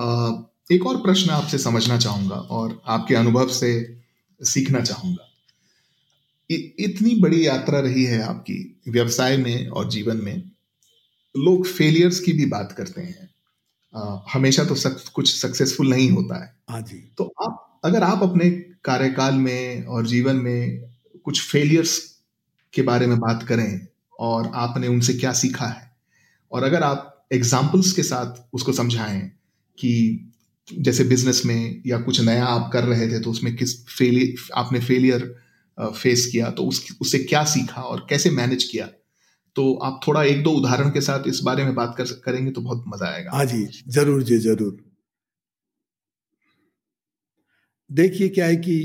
Uh, 0.00 0.32
एक 0.70 0.86
और 0.86 0.96
प्रश्न 0.96 1.30
आपसे 1.30 1.58
समझना 1.58 1.98
चाहूँगा 1.98 2.36
और 2.36 2.80
आपके 2.86 3.14
अनुभव 3.14 3.48
से 3.48 3.70
सीखना 4.40 4.80
चाहूँगा। 4.80 5.28
इतनी 6.50 7.14
बड़ी 7.20 7.46
यात्रा 7.46 7.80
रही 7.80 8.04
है 8.04 8.20
आपकी 8.22 8.56
व्यवसाय 8.88 9.36
में 9.36 9.68
और 9.68 9.90
जीवन 9.90 10.16
में। 10.16 10.50
लोग 11.34 11.66
फेलियर्स 11.66 12.20
की 12.20 12.32
भी 12.32 12.46
बात 12.46 12.72
करते 12.72 13.00
हैं। 13.00 13.28
हमेशा 14.34 14.64
तो 14.64 14.74
सक, 14.74 15.04
कुछ 15.14 15.34
सक्सेसफुल 15.34 15.90
नहीं 15.90 16.10
होता 16.10 16.44
है। 16.44 16.56
हाँ 16.70 16.80
जी। 16.80 17.14
तो 17.18 17.34
आप 17.42 17.80
अगर 17.84 18.02
आप 18.02 18.22
अपने 18.22 18.50
कार्यकाल 18.84 19.34
में 19.34 19.84
और 19.84 20.06
जीवन 20.06 20.36
में 20.36 20.90
कुछ 21.24 21.50
फेलियर्स 21.50 22.20
के 22.74 22.82
बारे 22.82 23.06
में 23.06 23.18
बात 23.18 23.42
करें 23.42 23.86
और 24.20 24.50
आपने 24.54 24.88
उनसे 24.88 25.14
क्या 25.14 25.32
सीखा 25.32 25.66
है 25.66 25.90
और 26.52 26.62
अगर 26.62 26.82
आप 26.82 27.26
एग्जाम्पल्स 27.32 27.92
के 27.92 28.02
साथ 28.02 28.48
उसको 28.52 28.72
समझाएँ 28.72 29.20
कि 29.78 30.20
जैसे 30.78 31.04
बिज़नेस 31.04 31.42
में 31.46 31.82
या 31.86 31.98
कुछ 31.98 32.20
नया 32.20 32.44
आप 32.44 32.70
कर 32.72 32.84
रहे 32.84 33.08
थे 33.08 33.20
तो 33.20 33.30
उसमें 33.30 33.56
किस 33.56 33.86
फेलियर 33.86 34.34
आपने 34.54 34.80
फेलियर 34.80 35.36
फेस 35.80 36.28
किया 36.32 36.50
तो 36.50 36.64
उस 36.64 36.96
उससे 37.00 37.18
क्या 37.18 37.44
सीखा 37.44 37.82
और 37.82 38.06
कैसे 38.10 38.30
मैनेज 38.30 38.64
किया 38.64 38.88
तो 39.56 39.72
आप 39.84 40.00
थोड़ा 40.06 40.22
एक 40.24 40.42
दो 40.42 40.50
उदाहरण 40.50 40.90
के 40.90 41.00
साथ 41.00 41.28
इस 41.28 41.40
बारे 41.44 41.64
में 41.64 41.74
बात 41.74 41.94
कर 41.98 42.04
करेंगे 42.24 42.50
तो 42.50 42.60
बहुत 42.60 42.84
मज़ा 42.88 43.06
आएगा। 43.06 43.30
हाँ 43.30 43.44
जी, 43.44 43.66
ज़रूर 43.88 44.22
जी, 44.22 44.38
ज़रूर। 44.38 44.76
देखिए 47.90 48.28
क्या 48.28 48.46
है 48.46 48.56
कि 48.56 48.76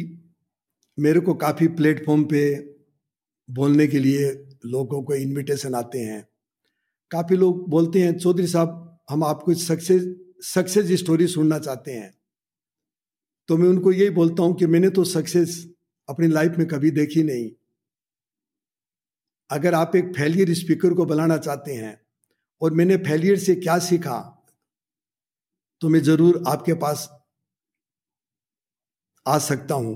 मेरे 0.97 1.19
को 1.19 1.33
काफ़ी 1.33 1.67
प्लेटफॉर्म 1.67 2.23
पे 2.23 2.43
बोलने 3.49 3.87
के 3.87 3.99
लिए 3.99 4.29
लोगों 4.65 5.01
को 5.03 5.15
इनविटेशन 5.15 5.75
आते 5.75 5.99
हैं। 5.99 6.27
काफ़ी 7.11 7.35
लोग 7.37 7.67
बोलते 7.69 8.01
हैं, 8.01 8.17
चौधरी 8.17 8.47
साहब, 8.47 8.99
हम 9.09 9.23
आपको 9.23 9.53
सक्सेस 9.53 10.03
सक्सेस 10.45 10.91
स्टोरी 10.99 11.27
सुनना 11.27 11.59
चाहते 11.59 11.91
हैं। 11.91 12.13
तो 13.49 13.57
मैं 13.57 13.67
उनको 13.69 13.91
यही 13.91 14.09
बोलता 14.09 14.43
हूँ 14.43 14.55
कि 14.55 14.65
मैंने 14.65 14.89
तो 14.89 15.03
सक्सेस 15.03 15.55
अपनी 16.09 16.27
लाइफ 16.27 16.55
में 16.57 16.67
कभी 16.67 16.91
देखी 16.91 17.23
नहीं। 17.23 17.49
अगर 19.49 19.73
आप 19.73 19.95
एक 19.95 20.11
फेलियर 20.15 20.53
स्पीकर 20.53 20.93
को 20.93 21.05
बुलाना 21.05 21.37
चाहते 21.37 21.73
हैं 21.73 21.99
और 22.61 22.73
मैंने 22.73 22.97
फेलियर 22.97 23.37
से 23.39 23.55
क्या 23.55 23.77
सीखा 23.79 24.17
तो 25.81 25.89
मैं 25.89 26.01
ज़रूर 26.01 26.43
आपके 26.47 26.73
पास 26.73 27.07
आ 29.25 29.37
सकता 29.37 29.75
हूँ। 29.75 29.95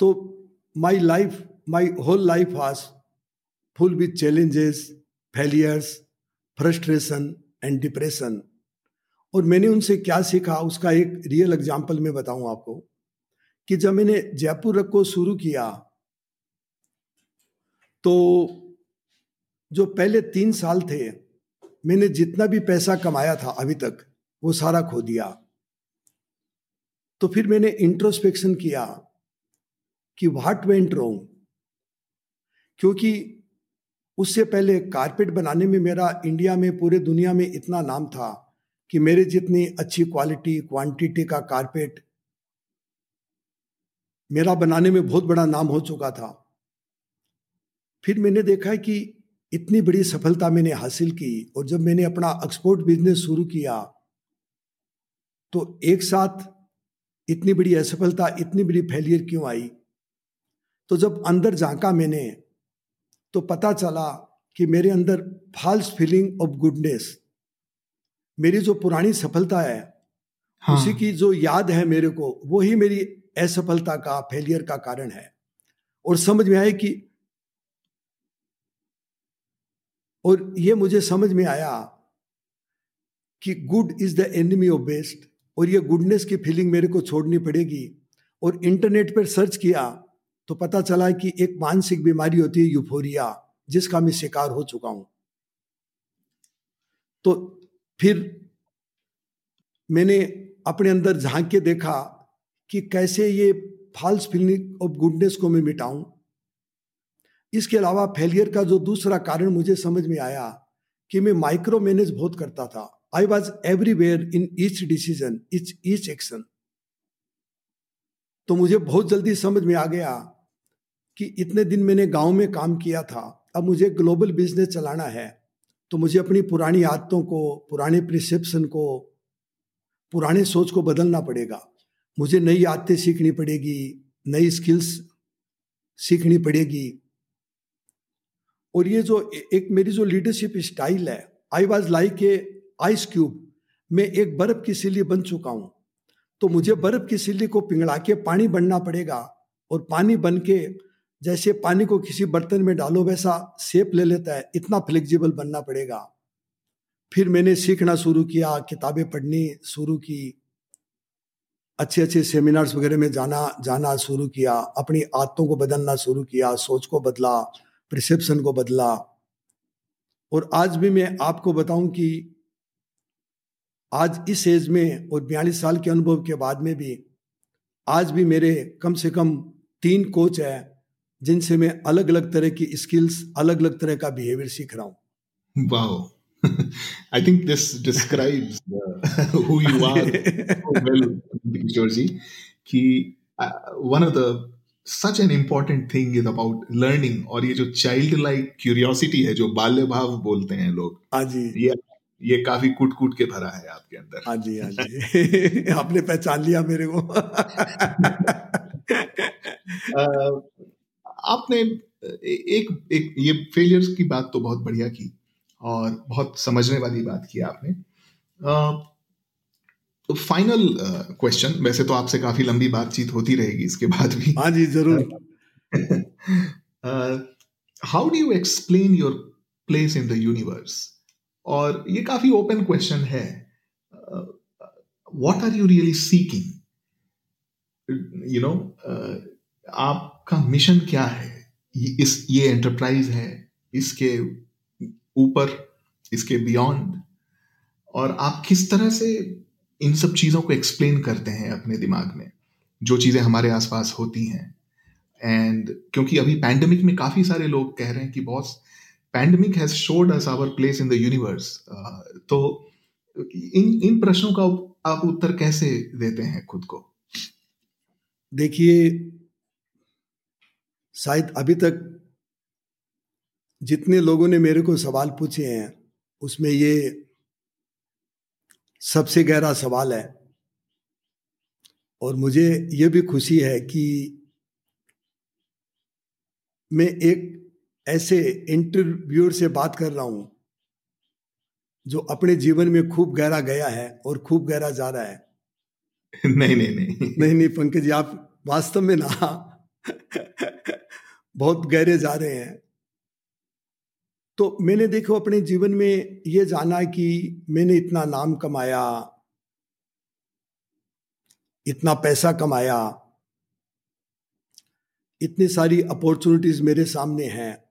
तो 0.00 0.12
my 0.76 0.98
life 0.98 1.42
my 1.68 1.88
whole 2.06 2.26
life 2.26 2.48
was 2.48 2.80
full 3.78 3.94
with 3.94 4.16
challenges 4.16 4.86
failures 5.34 5.94
frustration 6.58 7.34
and 7.64 7.80
depression 7.80 8.40
और 9.34 9.42
मैंने 9.42 9.68
उनसे 9.68 9.96
क्या 9.96 10.20
सीखा, 10.22 10.54
उसका 10.54 10.90
एक 10.92 11.22
रियल 11.26 11.52
एग्ज़ाम्पल 11.52 12.00
मैं 12.00 12.12
बताऊँ 12.14 12.50
आपको 12.50 12.74
कि 13.68 13.76
जब 13.76 13.92
मैंने 13.92 14.20
जयपुर 14.34 14.78
रख 14.78 14.88
को 14.88 15.04
शुरू 15.04 15.34
किया 15.36 15.68
तो 18.04 18.12
जो 19.72 19.86
पहले 19.86 20.20
तीन 20.20 20.52
साल 20.52 20.80
थे, 20.80 21.10
मैंने 21.86 22.08
जितना 22.08 22.46
भी 22.46 22.58
पैसा 22.60 22.96
कमाया 22.96 23.36
था 23.36 23.50
अभी 23.50 23.74
तक, 23.74 24.06
वो 24.44 24.52
सारा 24.52 24.80
खो 24.80 25.02
दिया। 25.02 25.42
तो 27.20 27.28
फिर 27.28 27.46
मैंने 27.46 27.68
इंट्रोस्पेक्शन 27.68 28.54
किया 28.54 28.84
कि 30.18 30.26
वाट 30.26 30.66
वेंट 30.66 30.94
रोंग 30.94 31.20
क्योंकि 32.78 33.36
उससे 34.18 34.44
पहले 34.44 34.80
कारपेट 34.80 35.30
बनाने 35.30 35.66
में 35.66 35.78
मेरा 35.78 36.22
इंडिया 36.26 36.56
में, 36.56 36.78
पूरे 36.78 36.98
दुनिया 36.98 37.32
में 37.32 37.52
इतना 37.52 37.80
नाम 37.80 38.06
था 38.06 38.56
कि 38.90 38.98
मेरे 38.98 39.24
जितनी 39.24 39.66
अच्छी 39.66 40.04
क्वालिटी 40.04 40.60
क्वांटिटी 40.60 41.24
का 41.24 41.40
कारपेट 41.40 42.04
मेरा 44.32 44.54
बनाने 44.54 44.90
में 44.90 45.06
बहुत 45.06 45.24
बड़ा 45.24 45.46
नाम 45.46 45.66
हो 45.66 45.80
चुका 45.80 46.10
था। 46.10 46.39
फिर 48.04 48.18
मैंने 48.18 48.42
देखा 48.42 48.70
है 48.70 48.78
कि 48.78 48.98
इतनी 49.52 49.80
बड़ी 49.80 50.02
सफलता 50.04 50.48
मैंने 50.50 50.72
हासिल 50.72 51.10
की 51.10 51.52
और 51.56 51.66
जब 51.66 51.80
मैंने 51.80 52.04
अपना 52.04 52.38
एक्सपोर्ट 52.44 52.86
बिज़नेस 52.86 53.18
शुरू 53.18 53.44
किया 53.44 53.76
तो 55.52 55.80
एक 55.84 56.02
साथ 56.02 56.48
इतनी 57.28 57.54
बड़ी 57.54 57.74
असफलता 57.74 58.28
इतनी 58.40 58.64
बड़ी 58.64 58.82
फेलियर 58.82 59.22
क्यों 59.22 59.48
आई 59.48 59.70
तो 60.90 60.96
जब 60.96 61.22
अंदर 61.26 61.54
झांका 61.54 61.90
मैंने 61.92 62.24
तो 63.34 63.40
पता 63.40 63.72
चला 63.72 64.08
कि 64.56 64.66
मेरे 64.66 64.90
अंदर 64.90 65.22
फॉल्स 65.58 65.90
फीलिंग 65.90 66.40
ऑफ़ 66.42 66.50
गुडनेस 66.50 67.16
मेरी 68.38 68.58
जो 68.58 68.74
पुरानी 68.74 69.12
सफलता 69.12 69.60
है 69.60 69.78
हाँ। 70.62 70.76
उसी 70.76 70.94
की 70.94 71.12
जो 71.12 71.32
याद 71.32 71.70
है 71.70 71.84
मेरे 71.84 72.08
को 72.08 72.40
वो 72.44 72.60
ही 72.60 72.74
मेरी 72.74 72.98
असफलता 73.38 73.96
का 73.96 74.20
फेलियर 74.20 74.62
का 74.62 74.76
कारण 74.76 75.10
है 75.10 75.32
और 76.04 76.16
समझ 76.16 76.48
में 76.48 76.56
आए 76.58 76.72
कि 76.72 76.90
और 80.24 80.54
ये 80.58 80.74
मुझे 80.74 81.00
समझ 81.00 81.32
में 81.32 81.44
आया 81.46 81.72
कि 83.42 83.54
good 83.54 83.92
is 84.02 84.20
the 84.20 84.32
enemy 84.34 84.68
of 84.68 84.80
best 84.82 85.28
और 85.56 85.68
ये 85.68 85.80
गुडनेस 85.80 86.24
की 86.24 86.36
फीलिंग 86.36 86.70
मेरे 86.72 86.88
को 86.88 87.00
छोड़नी 87.00 87.38
पड़ेगी। 87.38 87.96
और 88.42 88.60
इंटरनेट 88.64 89.14
पर 89.16 89.26
सर्च 89.26 89.56
किया 89.56 89.88
तो 90.48 90.54
पता 90.54 90.80
चला 90.80 91.10
कि 91.10 91.32
एक 91.40 91.56
मानसिक 91.60 92.02
बीमारी 92.04 92.38
होती 92.40 92.60
है 92.60 92.66
यूफोरिया 92.66 93.26
जिसका 93.70 94.00
मैं 94.00 94.12
शिकार 94.12 94.50
हो 94.50 94.62
चुका 94.62 94.88
हूँ। 94.88 95.06
तो 97.24 97.32
फिर 98.00 98.18
मैंने 99.90 100.18
अपने 100.66 100.90
अंदर 100.90 101.16
झाँक 101.16 101.48
के 101.48 101.60
देखा 101.60 102.00
कि 102.70 102.80
कैसे 102.82 103.28
ये 103.28 103.52
फॉल्स 104.00 104.26
फीलिंग 104.26 104.82
ऑफ़ 104.82 104.92
गुडनेस 104.92 105.36
को 105.36 105.48
मैं 105.48 105.62
मिटाऊं। 105.62 106.04
इसके 107.52 107.76
अलावा 107.76 108.06
फेलियर 108.16 108.50
का 108.52 108.62
जो 108.62 108.78
दूसरा 108.78 109.18
कारण 109.20 109.48
मुझे 109.48 109.74
समझ 109.76 110.06
में 110.06 110.18
आया 110.18 110.48
कि 111.10 111.20
मैं 111.20 111.32
माइक्रो 111.34 111.80
मैनेज 111.80 112.10
बहुत 112.10 112.38
करता 112.38 112.66
था। 112.66 112.84
I 113.14 113.26
was 113.26 113.50
everywhere 113.66 114.30
in 114.34 114.48
each 114.60 114.82
decision 114.84 115.40
each 115.54 115.72
each 115.86 116.08
action 116.08 116.44
तो 118.48 118.56
मुझे 118.56 118.78
बहुत 118.78 119.08
जल्दी 119.10 119.34
समझ 119.34 119.62
में 119.62 119.74
आ 119.74 119.84
गया 119.86 120.12
कि 121.16 121.24
इतने 121.38 121.64
दिन 121.64 121.82
मैंने 121.82 122.06
गाँव 122.06 122.32
में 122.32 122.50
काम 122.52 122.76
किया 122.76 123.02
था, 123.02 123.46
अब 123.56 123.64
मुझे 123.64 123.90
ग्लोबल 123.90 124.32
बिज़नेस 124.32 124.68
चलाना 124.68 125.04
है 125.04 125.28
तो 125.90 125.98
मुझे 125.98 126.18
अपनी 126.18 126.40
पुरानी 126.42 126.82
आदतों 126.82 127.22
को, 127.22 127.66
पुराने 127.70 128.00
प्रिसेप्शन 128.00 128.64
को, 128.64 128.98
पुराने 130.12 130.44
सोच 130.44 130.70
को 130.70 130.82
बदलना 130.82 131.20
पड़ेगा। 131.20 131.60
मुझे 132.18 132.40
नई 132.40 132.64
आदतें 132.64 132.96
सीखनी 132.96 133.30
पड़ेगी, 133.30 134.12
नई 134.26 134.50
स्किल्स 134.50 134.88
सीखनी 135.98 136.38
पड़ेगी। 136.38 137.02
और 138.74 138.88
ये 138.88 139.02
जो 139.02 139.30
एक 139.52 139.68
मेरी 139.70 139.90
जो 139.90 140.04
लीडरशिप 140.04 140.52
स्टाइल 140.56 141.08
है 141.08 141.32
I 141.54 141.66
was 141.66 141.88
like 141.88 142.22
a 142.22 142.62
ice 142.82 143.06
cube 143.06 143.46
मैं 143.90 144.04
एक 144.04 144.36
बर्फ़ 144.38 144.62
की 144.62 144.74
सिल्ली 144.74 145.02
बन 145.02 145.22
चुका 145.22 145.50
हूँ। 145.50 145.70
तो 146.40 146.48
मुझे 146.48 146.74
बर्फ़ 146.74 147.06
की 147.06 147.18
सिल्ली 147.18 147.46
को 147.46 147.60
पिघला 147.60 147.96
के 147.96 148.14
पानी 148.14 148.48
बनना 148.48 148.78
पड़ेगा 148.78 149.18
और 149.70 149.86
पानी 149.90 150.16
बन 150.16 150.38
के 150.38 150.58
जैसे 151.22 151.52
पानी 151.52 151.84
को 151.84 151.98
किसी 151.98 152.24
बर्तन 152.24 152.62
में 152.62 152.76
डालो, 152.76 153.04
वैसा 153.04 153.56
सेप 153.58 153.90
ले 153.94 154.04
लेता 154.04 154.34
है। 154.34 154.50
इतना 154.54 154.78
फ्लेक्सिबल 154.78 155.32
बनना 155.32 155.60
पड़ेगा। 155.60 155.98
फिर 157.12 157.28
मैंने 157.28 157.54
सीखना 157.54 157.94
शुरू 157.94 158.24
किया, 158.24 158.58
किताबें 158.58 159.10
पढ़नी 159.10 159.48
शुरू 159.64 159.96
की 159.96 160.42
अच्छे 161.78 162.02
अच्छे 162.02 162.22
सेमिनार्स 162.22 162.74
वगैरह 162.74 162.96
में 162.96 163.10
जाना 163.12 163.56
जाना 163.64 163.96
शुरू 163.96 164.28
किया, 164.28 164.52
अपनी 164.52 165.02
आदतों 165.16 165.46
को 165.46 165.56
बदलना 165.56 165.96
शुरू 165.96 166.24
किया, 166.24 166.54
सोच 166.54 166.86
को 166.86 167.00
बदला। 167.00 167.52
प्रिसेप्शन 167.90 168.40
को 168.40 168.52
बदला। 168.52 169.20
और 170.32 170.50
आज 170.54 170.76
भी 170.76 170.90
मैं 170.90 171.18
आपको 171.22 171.52
बताऊँ 171.52 171.88
कि 171.88 172.36
आज 173.94 174.20
इस 174.28 174.46
एज 174.46 174.68
में 174.68 175.08
और 175.08 175.24
बयालीस 175.24 175.60
साल 175.60 175.76
के 175.76 175.90
अनुभव 175.90 176.22
के 176.22 176.34
बाद 176.34 176.60
में 176.60 176.74
भी 176.74 177.04
आज 177.88 178.10
भी 178.10 178.24
मेरे 178.24 178.78
कम 178.82 178.94
से 178.94 179.10
कम 179.10 179.52
तीन 179.82 180.10
कोच 180.10 180.40
है 180.40 180.82
जिनसे 181.22 181.56
मैं 181.56 181.82
अलग 181.82 182.08
अलग 182.08 182.32
तरह 182.32 182.50
की 182.50 182.66
स्किल्स 182.66 183.32
अलग 183.38 183.60
अलग 183.60 183.80
तरह 183.80 183.96
का 183.96 184.10
बिहेवियर 184.10 184.48
सीख 184.48 184.74
रहा 184.74 184.84
हूँ। 184.84 184.96
Wow 185.58 186.10
I 187.14 187.20
think 187.20 187.42
this 187.44 187.74
describes 187.74 188.60
uh, 188.72 189.24
who 189.32 189.60
you 189.60 189.84
are. 189.84 190.10
So 190.46 190.72
well, 190.86 191.20
Kishore 192.66 193.16
one 193.76 194.02
of 194.02 194.14
the 194.14 194.52
such 194.90 195.20
an 195.20 195.30
important 195.30 195.92
thing 195.92 196.14
is 196.14 196.26
about 196.26 196.74
learning 196.74 197.26
और 197.26 197.44
ये 197.44 197.54
जो 197.54 197.70
चाइल्ड 197.70 198.18
लाइक 198.18 198.56
क्यूरियोसिटी 198.60 199.22
है 199.22 199.34
जो 199.34 199.48
बाल्य 199.48 199.84
भाव 199.84 200.18
बोलते 200.18 200.54
हैं 200.54 200.72
लोग 200.72 201.00
हाँ 201.14 201.24
जी। 201.24 201.64
ये 201.64 201.74
ये 202.22 202.42
काफ़ी 202.42 202.70
कूट 202.70 202.92
कूट 202.92 203.18
के 203.18 203.24
भरा 203.24 203.48
है 203.48 203.66
आपके 203.66 203.96
अंदर। 203.96 204.22
हाँ 204.26 204.36
जी 204.36 204.58
हाँ 204.58 204.70
जी। 204.70 205.70
आपने 205.70 206.00
पहचान 206.00 206.42
लिया 206.42 206.62
मेरे 206.62 206.86
को। 206.86 207.00
आपने 211.24 211.80
एक 212.24 212.88
एक 212.92 213.14
ये 213.18 213.48
फेलियर्स 213.54 213.94
की 213.94 214.04
बात 214.04 214.30
तो 214.32 214.40
बहुत 214.40 214.58
बढ़िया 214.58 214.88
की 214.88 215.18
और 215.62 216.04
बहुत 216.08 216.38
समझने 216.38 216.78
वाली 216.78 217.02
बात 217.02 217.28
की 217.32 217.40
आपने। 217.40 217.70
तो 220.10 220.14
फाइनल 220.16 220.62
क्वेश्चन 221.20 221.52
वैसे 221.64 221.84
तो 221.84 221.94
आपसे 221.94 222.18
काफ़ी 222.18 222.44
लंबी 222.44 222.68
बातचीत 222.68 223.12
होती 223.14 223.34
रहेगी 223.36 223.64
इसके 223.64 223.86
बाद 223.86 224.14
भी। 224.18 224.32
हाँ 224.38 224.50
जी 224.50 224.64
ज़रूर। 224.66 225.02
How 227.82 228.08
do 228.08 228.16
you 228.16 228.30
explain 228.32 228.94
your 228.94 229.12
place 229.68 229.96
in 229.96 230.08
the 230.08 230.16
universe 230.18 230.72
और 231.46 231.84
ये 231.88 232.02
काफ़ी 232.04 232.30
ओपन 232.32 232.64
क्वेश्चन 232.64 233.04
है। 233.12 233.24
What 235.12 235.44
are 235.44 235.56
you 235.56 235.66
really 235.66 235.92
seeking 235.94 236.46
you 238.34 238.40
know 238.40 238.52
आपका 239.66 240.38
मिशन 240.46 240.78
क्या 240.90 241.04
है? 241.04 241.30
इस 241.74 242.26
ये 242.30 242.48
एंटरप्राइज 242.48 243.10
है 243.10 243.28
इसके 243.74 244.10
ऊपर 245.16 245.54
इसके 246.12 246.38
बियॉन्ड 246.46 247.00
और 247.94 248.16
आप 248.20 248.42
किस 248.48 248.70
तरह 248.70 248.90
से 248.90 249.08
इन 249.80 249.94
सब 249.94 250.14
चीज़ों 250.14 250.40
को 250.42 250.52
एक्सप्लेन 250.52 251.00
करते 251.02 251.30
हैं 251.30 251.50
अपने 251.52 251.76
दिमाग 251.78 252.16
में, 252.16 252.30
जो 252.82 252.96
चीज़ें 252.98 253.20
हमारे 253.22 253.50
आसपास 253.50 253.94
होती 253.98 254.26
हैं। 254.26 254.54
एंड 255.20 255.74
क्योंकि 255.94 256.18
अभी 256.18 256.34
पैंडमिक 256.40 256.82
में 256.82 256.94
काफ़ी 256.96 257.24
सारे 257.24 257.46
लोग 257.48 257.76
कह 257.78 257.90
रहे 257.90 258.02
हैं 258.02 258.12
कि 258.12 258.20
boss 258.22 258.54
pandemic 259.14 259.56
has 259.56 259.72
showed 259.74 260.12
us 260.12 260.28
our 260.28 260.48
place 260.50 260.80
in 260.80 260.88
the 260.88 260.92
universe 260.92 261.52
तो 262.28 262.38
इन 263.16 263.80
इन 263.84 264.00
प्रश्नों 264.00 264.32
का 264.32 264.42
आप 264.86 265.04
उत्तर 265.04 265.32
कैसे 265.36 265.70
देते 265.94 266.22
हैं 266.22 266.44
खुद 266.46 266.64
को? 266.64 266.84
देखिए, 268.32 268.90
शायद 270.96 271.32
अभी 271.36 271.54
तक 271.54 271.86
जितने 273.62 274.00
लोगों 274.00 274.28
ने 274.28 274.38
मेरे 274.38 274.62
को 274.62 274.76
सवाल 274.76 275.10
पूछे 275.18 275.46
हैं, 275.46 275.72
उसमें 276.22 276.50
ये 276.50 276.72
सबसे 278.80 279.24
गहरा 279.24 279.52
सवाल 279.52 279.92
है। 279.92 280.20
और 282.02 282.14
मुझे 282.16 282.68
ये 282.72 282.88
भी 282.88 283.02
खुशी 283.02 283.38
है 283.38 283.60
कि 283.60 283.82
मैं 286.72 286.86
एक 286.86 287.52
ऐसे 287.88 288.18
इंटरव्यूअर 288.48 289.32
से 289.32 289.48
बात 289.48 289.76
कर 289.76 289.92
रहा 289.92 290.04
हूँ 290.04 290.36
जो 291.86 291.98
अपने 291.98 292.36
जीवन 292.36 292.68
में 292.68 292.88
खूब 292.88 293.14
गहरा 293.14 293.40
गया 293.40 293.68
है 293.68 294.00
और 294.06 294.18
खूब 294.18 294.46
गहरा 294.46 294.70
जा 294.70 294.90
रहा 294.90 295.02
है। 295.02 295.26
नहीं 296.26 296.56
नहीं 296.56 296.76
नहीं। 296.76 297.14
नहीं 297.18 297.34
नहीं 297.34 297.48
पंकज 297.48 297.80
जी 297.80 297.90
आप 297.90 298.40
वास्तव 298.46 298.80
में 298.80 298.96
ना 298.96 299.08
बहुत 301.36 301.66
गहरे 301.66 301.98
जा 301.98 302.14
रहे 302.14 302.34
हैं। 302.34 302.62
तो 304.40 304.56
मैंने 304.60 304.86
देखो 304.86 305.14
अपने 305.14 305.40
जीवन 305.40 305.70
में 305.70 306.22
ये 306.26 306.44
जाना 306.44 306.82
कि 306.82 307.06
मैंने 307.50 307.76
इतना 307.76 308.04
नाम 308.04 308.34
कमाया, 308.34 309.10
इतना 311.66 311.94
पैसा 311.94 312.32
कमाया, 312.32 313.06
इतनी 315.20 315.48
सारी 315.48 315.82
अपॉर्चुनिटीज़ 315.82 316.62
मेरे 316.62 316.84
सामने 316.84 317.26
हैं। 317.26 317.64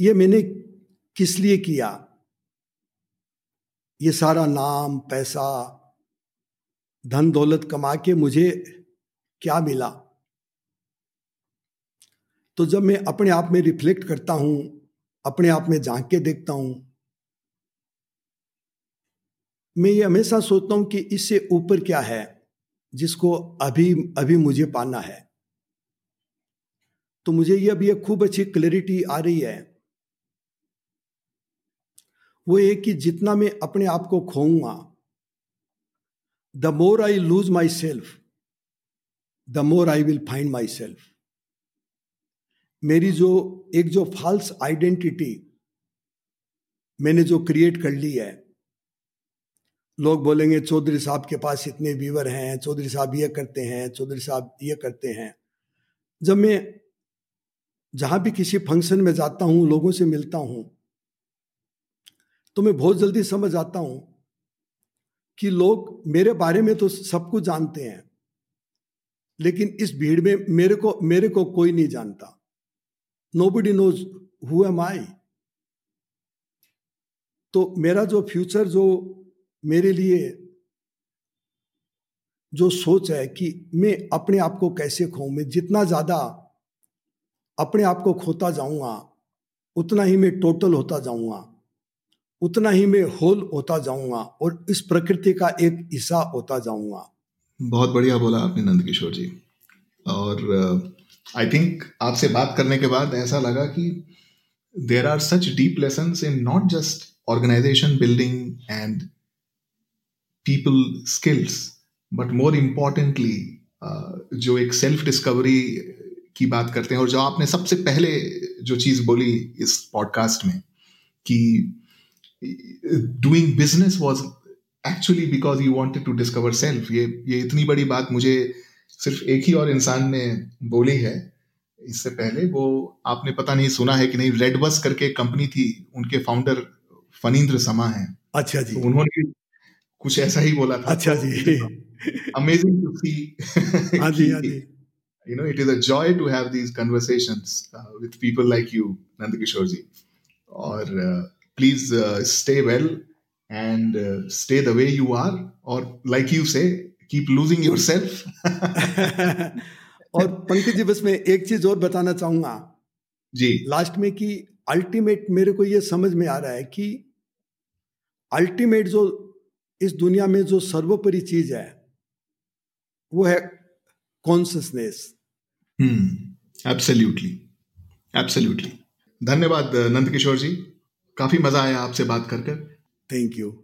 ये 0.00 0.14
मैंने 0.14 0.42
किस 1.16 1.38
लिए 1.38 1.58
किया? 1.58 2.08
ये 4.02 4.12
सारा 4.12 4.46
नाम, 4.46 4.98
पैसा 4.98 5.48
धन 7.06 7.30
दौलत 7.30 7.68
कमा 7.70 7.94
के 7.94 8.14
मुझे 8.14 8.50
क्या 9.40 9.60
मिला? 9.60 10.01
तो 12.58 12.66
जब 12.66 12.82
मैं 12.82 12.96
अपने 13.04 13.30
आप 13.30 13.48
में 13.52 13.60
रिफ्लेक्ट 13.60 14.04
करता 14.04 14.32
हूँ, 14.32 14.56
अपने 15.24 15.48
आप 15.48 15.66
में 15.68 15.80
झाँक 15.80 16.08
के 16.10 16.18
देखता 16.18 16.52
हूँ, 16.52 16.92
मैं 19.76 19.90
ये 19.90 20.02
हमेशा 20.02 20.40
सोचता 20.40 20.74
हूँ 20.74 20.84
कि 20.84 20.98
इससे 20.98 21.48
ऊपर 21.52 21.80
क्या 21.80 22.00
है, 22.00 22.22
जिसको 22.94 23.32
अभी 23.62 23.92
अभी 24.18 24.36
मुझे 24.36 24.64
पाना 24.66 25.00
है। 25.00 25.20
तो 27.26 27.32
मुझे 27.32 27.56
ये 27.56 27.70
अभी 27.70 27.94
खूब 28.00 28.24
अच्छी 28.24 28.44
क्लैरिटी 28.44 29.02
आ 29.02 29.18
रही 29.18 29.38
है। 29.40 29.58
वो 32.46 32.58
ये 32.58 32.74
कि 32.76 32.92
जितना 32.92 33.34
मैं 33.34 33.50
अपने 33.62 33.86
आप 33.86 34.06
को 34.10 34.20
खोऊँगा 34.20 34.74
the 36.54 36.74
more 36.74 37.02
I 37.02 37.18
lose 37.18 37.50
my 37.50 37.68
self 37.68 38.18
the 39.48 39.58
more 39.58 39.88
I 39.88 40.02
will 40.02 40.24
find 40.28 40.50
my 40.50 40.66
self 40.66 41.11
मेरी 42.82 43.10
जो, 43.12 43.70
एक 43.74 43.88
जो 43.88 44.04
फॉल्स 44.12 44.52
आइडेंटिटी 44.62 45.32
मैंने 47.00 47.22
जो 47.24 47.38
क्रिएट 47.44 47.82
कर 47.82 47.90
ली 47.92 48.12
है, 48.12 48.30
लोग 49.98 50.22
बोलेंगे, 50.24 50.60
चौधरी 50.60 50.98
साहब 50.98 51.26
के 51.26 51.36
पास 51.38 51.66
इतने 51.68 51.92
व्यूवर 51.94 52.28
हैं, 52.28 52.58
चौधरी 52.58 52.88
साहब 52.88 53.14
ये 53.14 53.28
करते 53.30 53.60
हैं, 53.62 53.88
चौधरी 53.90 54.20
साहब 54.20 54.54
ये 54.62 54.74
करते 54.82 55.08
हैं। 55.10 55.34
जब 56.22 56.36
मैं 56.36 56.80
जहाँ 57.94 58.22
भी 58.22 58.30
किसी 58.32 58.58
फ़ंक्शन 58.60 59.00
में 59.00 59.12
जाता 59.14 59.44
हूँ, 59.44 59.68
लोगों 59.68 59.90
से 59.92 60.04
मिलता 60.06 60.38
हूँ 60.38 60.70
तो 62.56 62.62
मैं 62.62 62.76
बहुत 62.76 62.98
जल्दी 62.98 63.22
समझ 63.22 63.54
आता 63.56 63.78
हूँ 63.78 63.98
कि 65.38 65.50
लोग 65.50 66.02
मेरे 66.06 66.32
बारे 66.34 66.62
में 66.62 66.74
तो 66.76 66.88
सब 66.88 67.28
कुछ 67.30 67.44
जानते 67.44 67.82
हैं, 67.82 68.02
लेकिन 69.40 69.76
इस 69.80 69.94
भीड़ 69.96 70.20
में 70.20 70.46
मेरे 70.50 70.74
को 70.74 70.98
मेरे 71.04 71.28
को 71.28 71.44
कोई 71.44 71.72
नहीं 71.72 71.88
जानता। 71.88 72.38
Nobody 73.50 73.72
knows 73.72 74.02
who 74.50 74.64
am 74.66 74.80
I 74.80 74.98
तो 77.54 77.74
मेरा 77.78 78.04
जो 78.04 78.20
फ्यूचर 78.30 78.68
जो 78.68 78.84
मेरे 79.64 79.92
लिए 79.92 80.18
जो 82.52 82.68
सोच 82.70 83.10
है 83.10 83.26
कि 83.28 83.46
मैं 83.74 83.96
अपने 84.12 84.38
आप 84.38 84.56
को 84.60 84.68
कैसे 84.70 85.06
खोऊं, 85.06 85.30
मैं 85.30 85.48
जितना 85.48 85.84
ज़्यादा 85.84 86.16
अपने 87.58 87.82
आप 87.82 88.00
को 88.04 88.12
खोता 88.14 88.50
जाऊँगा, 88.50 88.92
उतना 89.76 90.02
ही 90.02 90.16
मैं 90.16 90.38
टोटल 90.40 90.74
होता 90.74 90.98
जाऊँगा, 90.98 91.38
उतना 92.42 92.70
ही 92.70 92.86
मैं 92.86 93.02
होल 93.12 93.48
होता 93.52 93.78
जाऊँगा 93.78 94.20
और 94.42 94.64
इस 94.70 94.80
प्रकृति 94.80 95.32
का 95.32 95.48
एक 95.60 95.88
हिस्सा 95.92 96.18
होता 96.34 96.58
जाऊँगा। 96.58 97.08
बहुत 97.60 97.90
बढ़िया 97.90 98.16
बोला 98.18 98.38
आपने 98.38 98.62
नंद 98.62 98.82
किशोर 98.82 99.12
जी। 99.12 99.26
और 100.06 100.36
आई 101.26 101.46
थिंक 101.46 101.84
आपसे 102.02 102.28
बात 102.28 102.54
करने 102.56 102.78
के 102.78 102.86
बाद 102.86 103.14
ऐसा 103.14 103.38
लगा 103.38 103.64
कि 103.66 103.88
there 104.74 105.06
are 105.06 105.18
such 105.20 105.48
deep 105.56 105.78
lesson 105.78 106.14
in 106.26 106.42
not 106.42 106.68
just 106.70 107.08
organization 107.28 107.96
building 107.98 108.70
and 108.70 109.02
people 110.46 110.82
skills 111.06 111.58
but 112.12 112.32
more 112.32 112.56
importantly 112.56 113.34
जो 114.36 114.58
एक 114.58 114.74
सेल्फ 114.74 115.04
डिस्कवरी 115.04 115.60
की 116.36 116.46
बात 116.46 116.72
करते 116.74 116.94
हैं 116.94 117.02
और 117.02 117.10
जो 117.10 117.18
आपने 117.18 117.46
सबसे 117.46 117.76
पहले 117.76 118.10
जो 118.62 118.76
चीज़ 118.76 119.04
बोली 119.06 119.32
इस 119.60 119.76
पॉडकास्ट 119.92 120.44
में 120.46 120.60
कि 121.26 121.38
doing 123.22 123.56
business 123.56 123.98
was 124.00 124.22
actually 124.84 125.26
because 125.26 125.62
you 125.62 125.72
wanted 125.72 126.04
to 126.04 126.12
discover 126.12 126.52
self 126.52 126.90
ये 126.92 127.04
ये 127.26 127.38
इतनी 127.38 127.64
बड़ी 127.64 127.84
बात 127.84 128.08
मुझे 128.12 128.34
सिर्फ़ 129.00 129.22
एक 129.24 129.44
ही 129.46 129.52
और 129.52 129.70
इंसान 129.70 130.10
ने 130.10 130.24
बोली 130.62 130.96
है 130.96 131.14
इससे 131.80 132.10
पहले 132.10 132.46
वो 132.46 132.64
आपने 133.06 133.32
पता 133.32 133.54
नहीं 133.54 133.68
सुना 133.68 133.94
है 133.96 134.06
कि 134.06 134.18
नहीं 134.18 134.32
रेड 134.32 134.56
बस 134.60 134.80
करके 134.84 135.08
कंपनी 135.12 135.46
थी 135.46 135.64
उनके 135.96 136.18
फाउंडर 136.18 136.66
फनीन्द्र 137.22 137.58
समा 137.58 137.88
है। 137.88 138.06
अच्छा 138.34 138.62
जी। 138.62 138.74
तो 138.74 138.80
उन्होंने 138.80 139.22
कुछ 139.98 140.18
ऐसा 140.18 140.40
ही 140.40 140.52
बोला 140.52 140.76
था। 140.76 140.94
अच्छा 140.94 141.14
जी। 141.14 141.56
Amazing 142.36 142.82
to 142.84 142.96
see 142.96 143.10
you 145.26 145.36
know 145.36 145.46
it 145.46 145.60
is 145.60 145.70
a 145.70 145.74
joy 145.74 146.14
to 146.14 146.28
have 146.28 146.48
these 146.48 146.70
conversations 146.70 147.70
with 148.02 148.14
people 148.20 148.48
like 148.50 148.74
you 148.74 148.88
Nand 149.20 149.36
Kishore 149.36 149.66
ji 149.68 149.82
और 150.50 150.84
please 151.56 151.94
stay 152.30 152.60
well 152.60 152.88
and 153.50 153.96
stay 154.32 154.62
the 154.62 154.68
way 154.68 154.88
you 154.88 155.12
are 155.14 155.52
और 155.64 156.02
like 156.06 156.32
you 156.32 156.44
say 156.44 156.91
keep 157.12 157.28
losing 157.28 157.62
yourself. 157.62 158.22
और 160.14 160.26
पंकज 160.26 160.76
जी 160.76 160.84
बस 160.84 161.02
मैं 161.02 161.12
एक 161.12 161.48
चीज़ 161.48 161.66
और 161.66 161.78
बताना 161.78 162.12
चाहूँगा। 162.12 162.80
जी। 163.34 163.64
Last 163.68 163.98
में 163.98 164.12
कि 164.12 164.46
अल्टीमेट 164.68 165.26
मेरे 165.30 165.52
को 165.52 165.64
ये 165.64 165.80
समझ 165.80 166.14
में 166.14 166.26
आ 166.26 166.38
रहा 166.38 166.52
है 166.52 166.64
कि 166.64 167.14
अल्टीमेट 168.32 168.88
जो 168.88 169.28
इस 169.80 169.92
दुनिया 169.92 170.26
में 170.26 170.42
जो 170.42 170.60
सर्वोपरि 170.60 171.20
चीज़ 171.20 171.54
है 171.54 171.82
वो 173.14 173.24
है 173.24 173.40
कॉन्सियसनेस 174.24 175.14
एब्सोल्युटली 176.66 177.50
एब्सोल्युटली 178.16 178.72
धन्यवाद 179.22 179.76
नंद 179.76 180.10
किशोर 180.10 180.38
जी। 180.38 180.54
काफ़ी 181.16 181.38
मज़ा 181.38 181.62
आया 181.62 181.78
आपसे 181.78 182.04
बात 182.04 182.30
कर 182.30 182.40
कर 182.40 182.78
थैंक 183.12 183.38
यू 183.38 183.61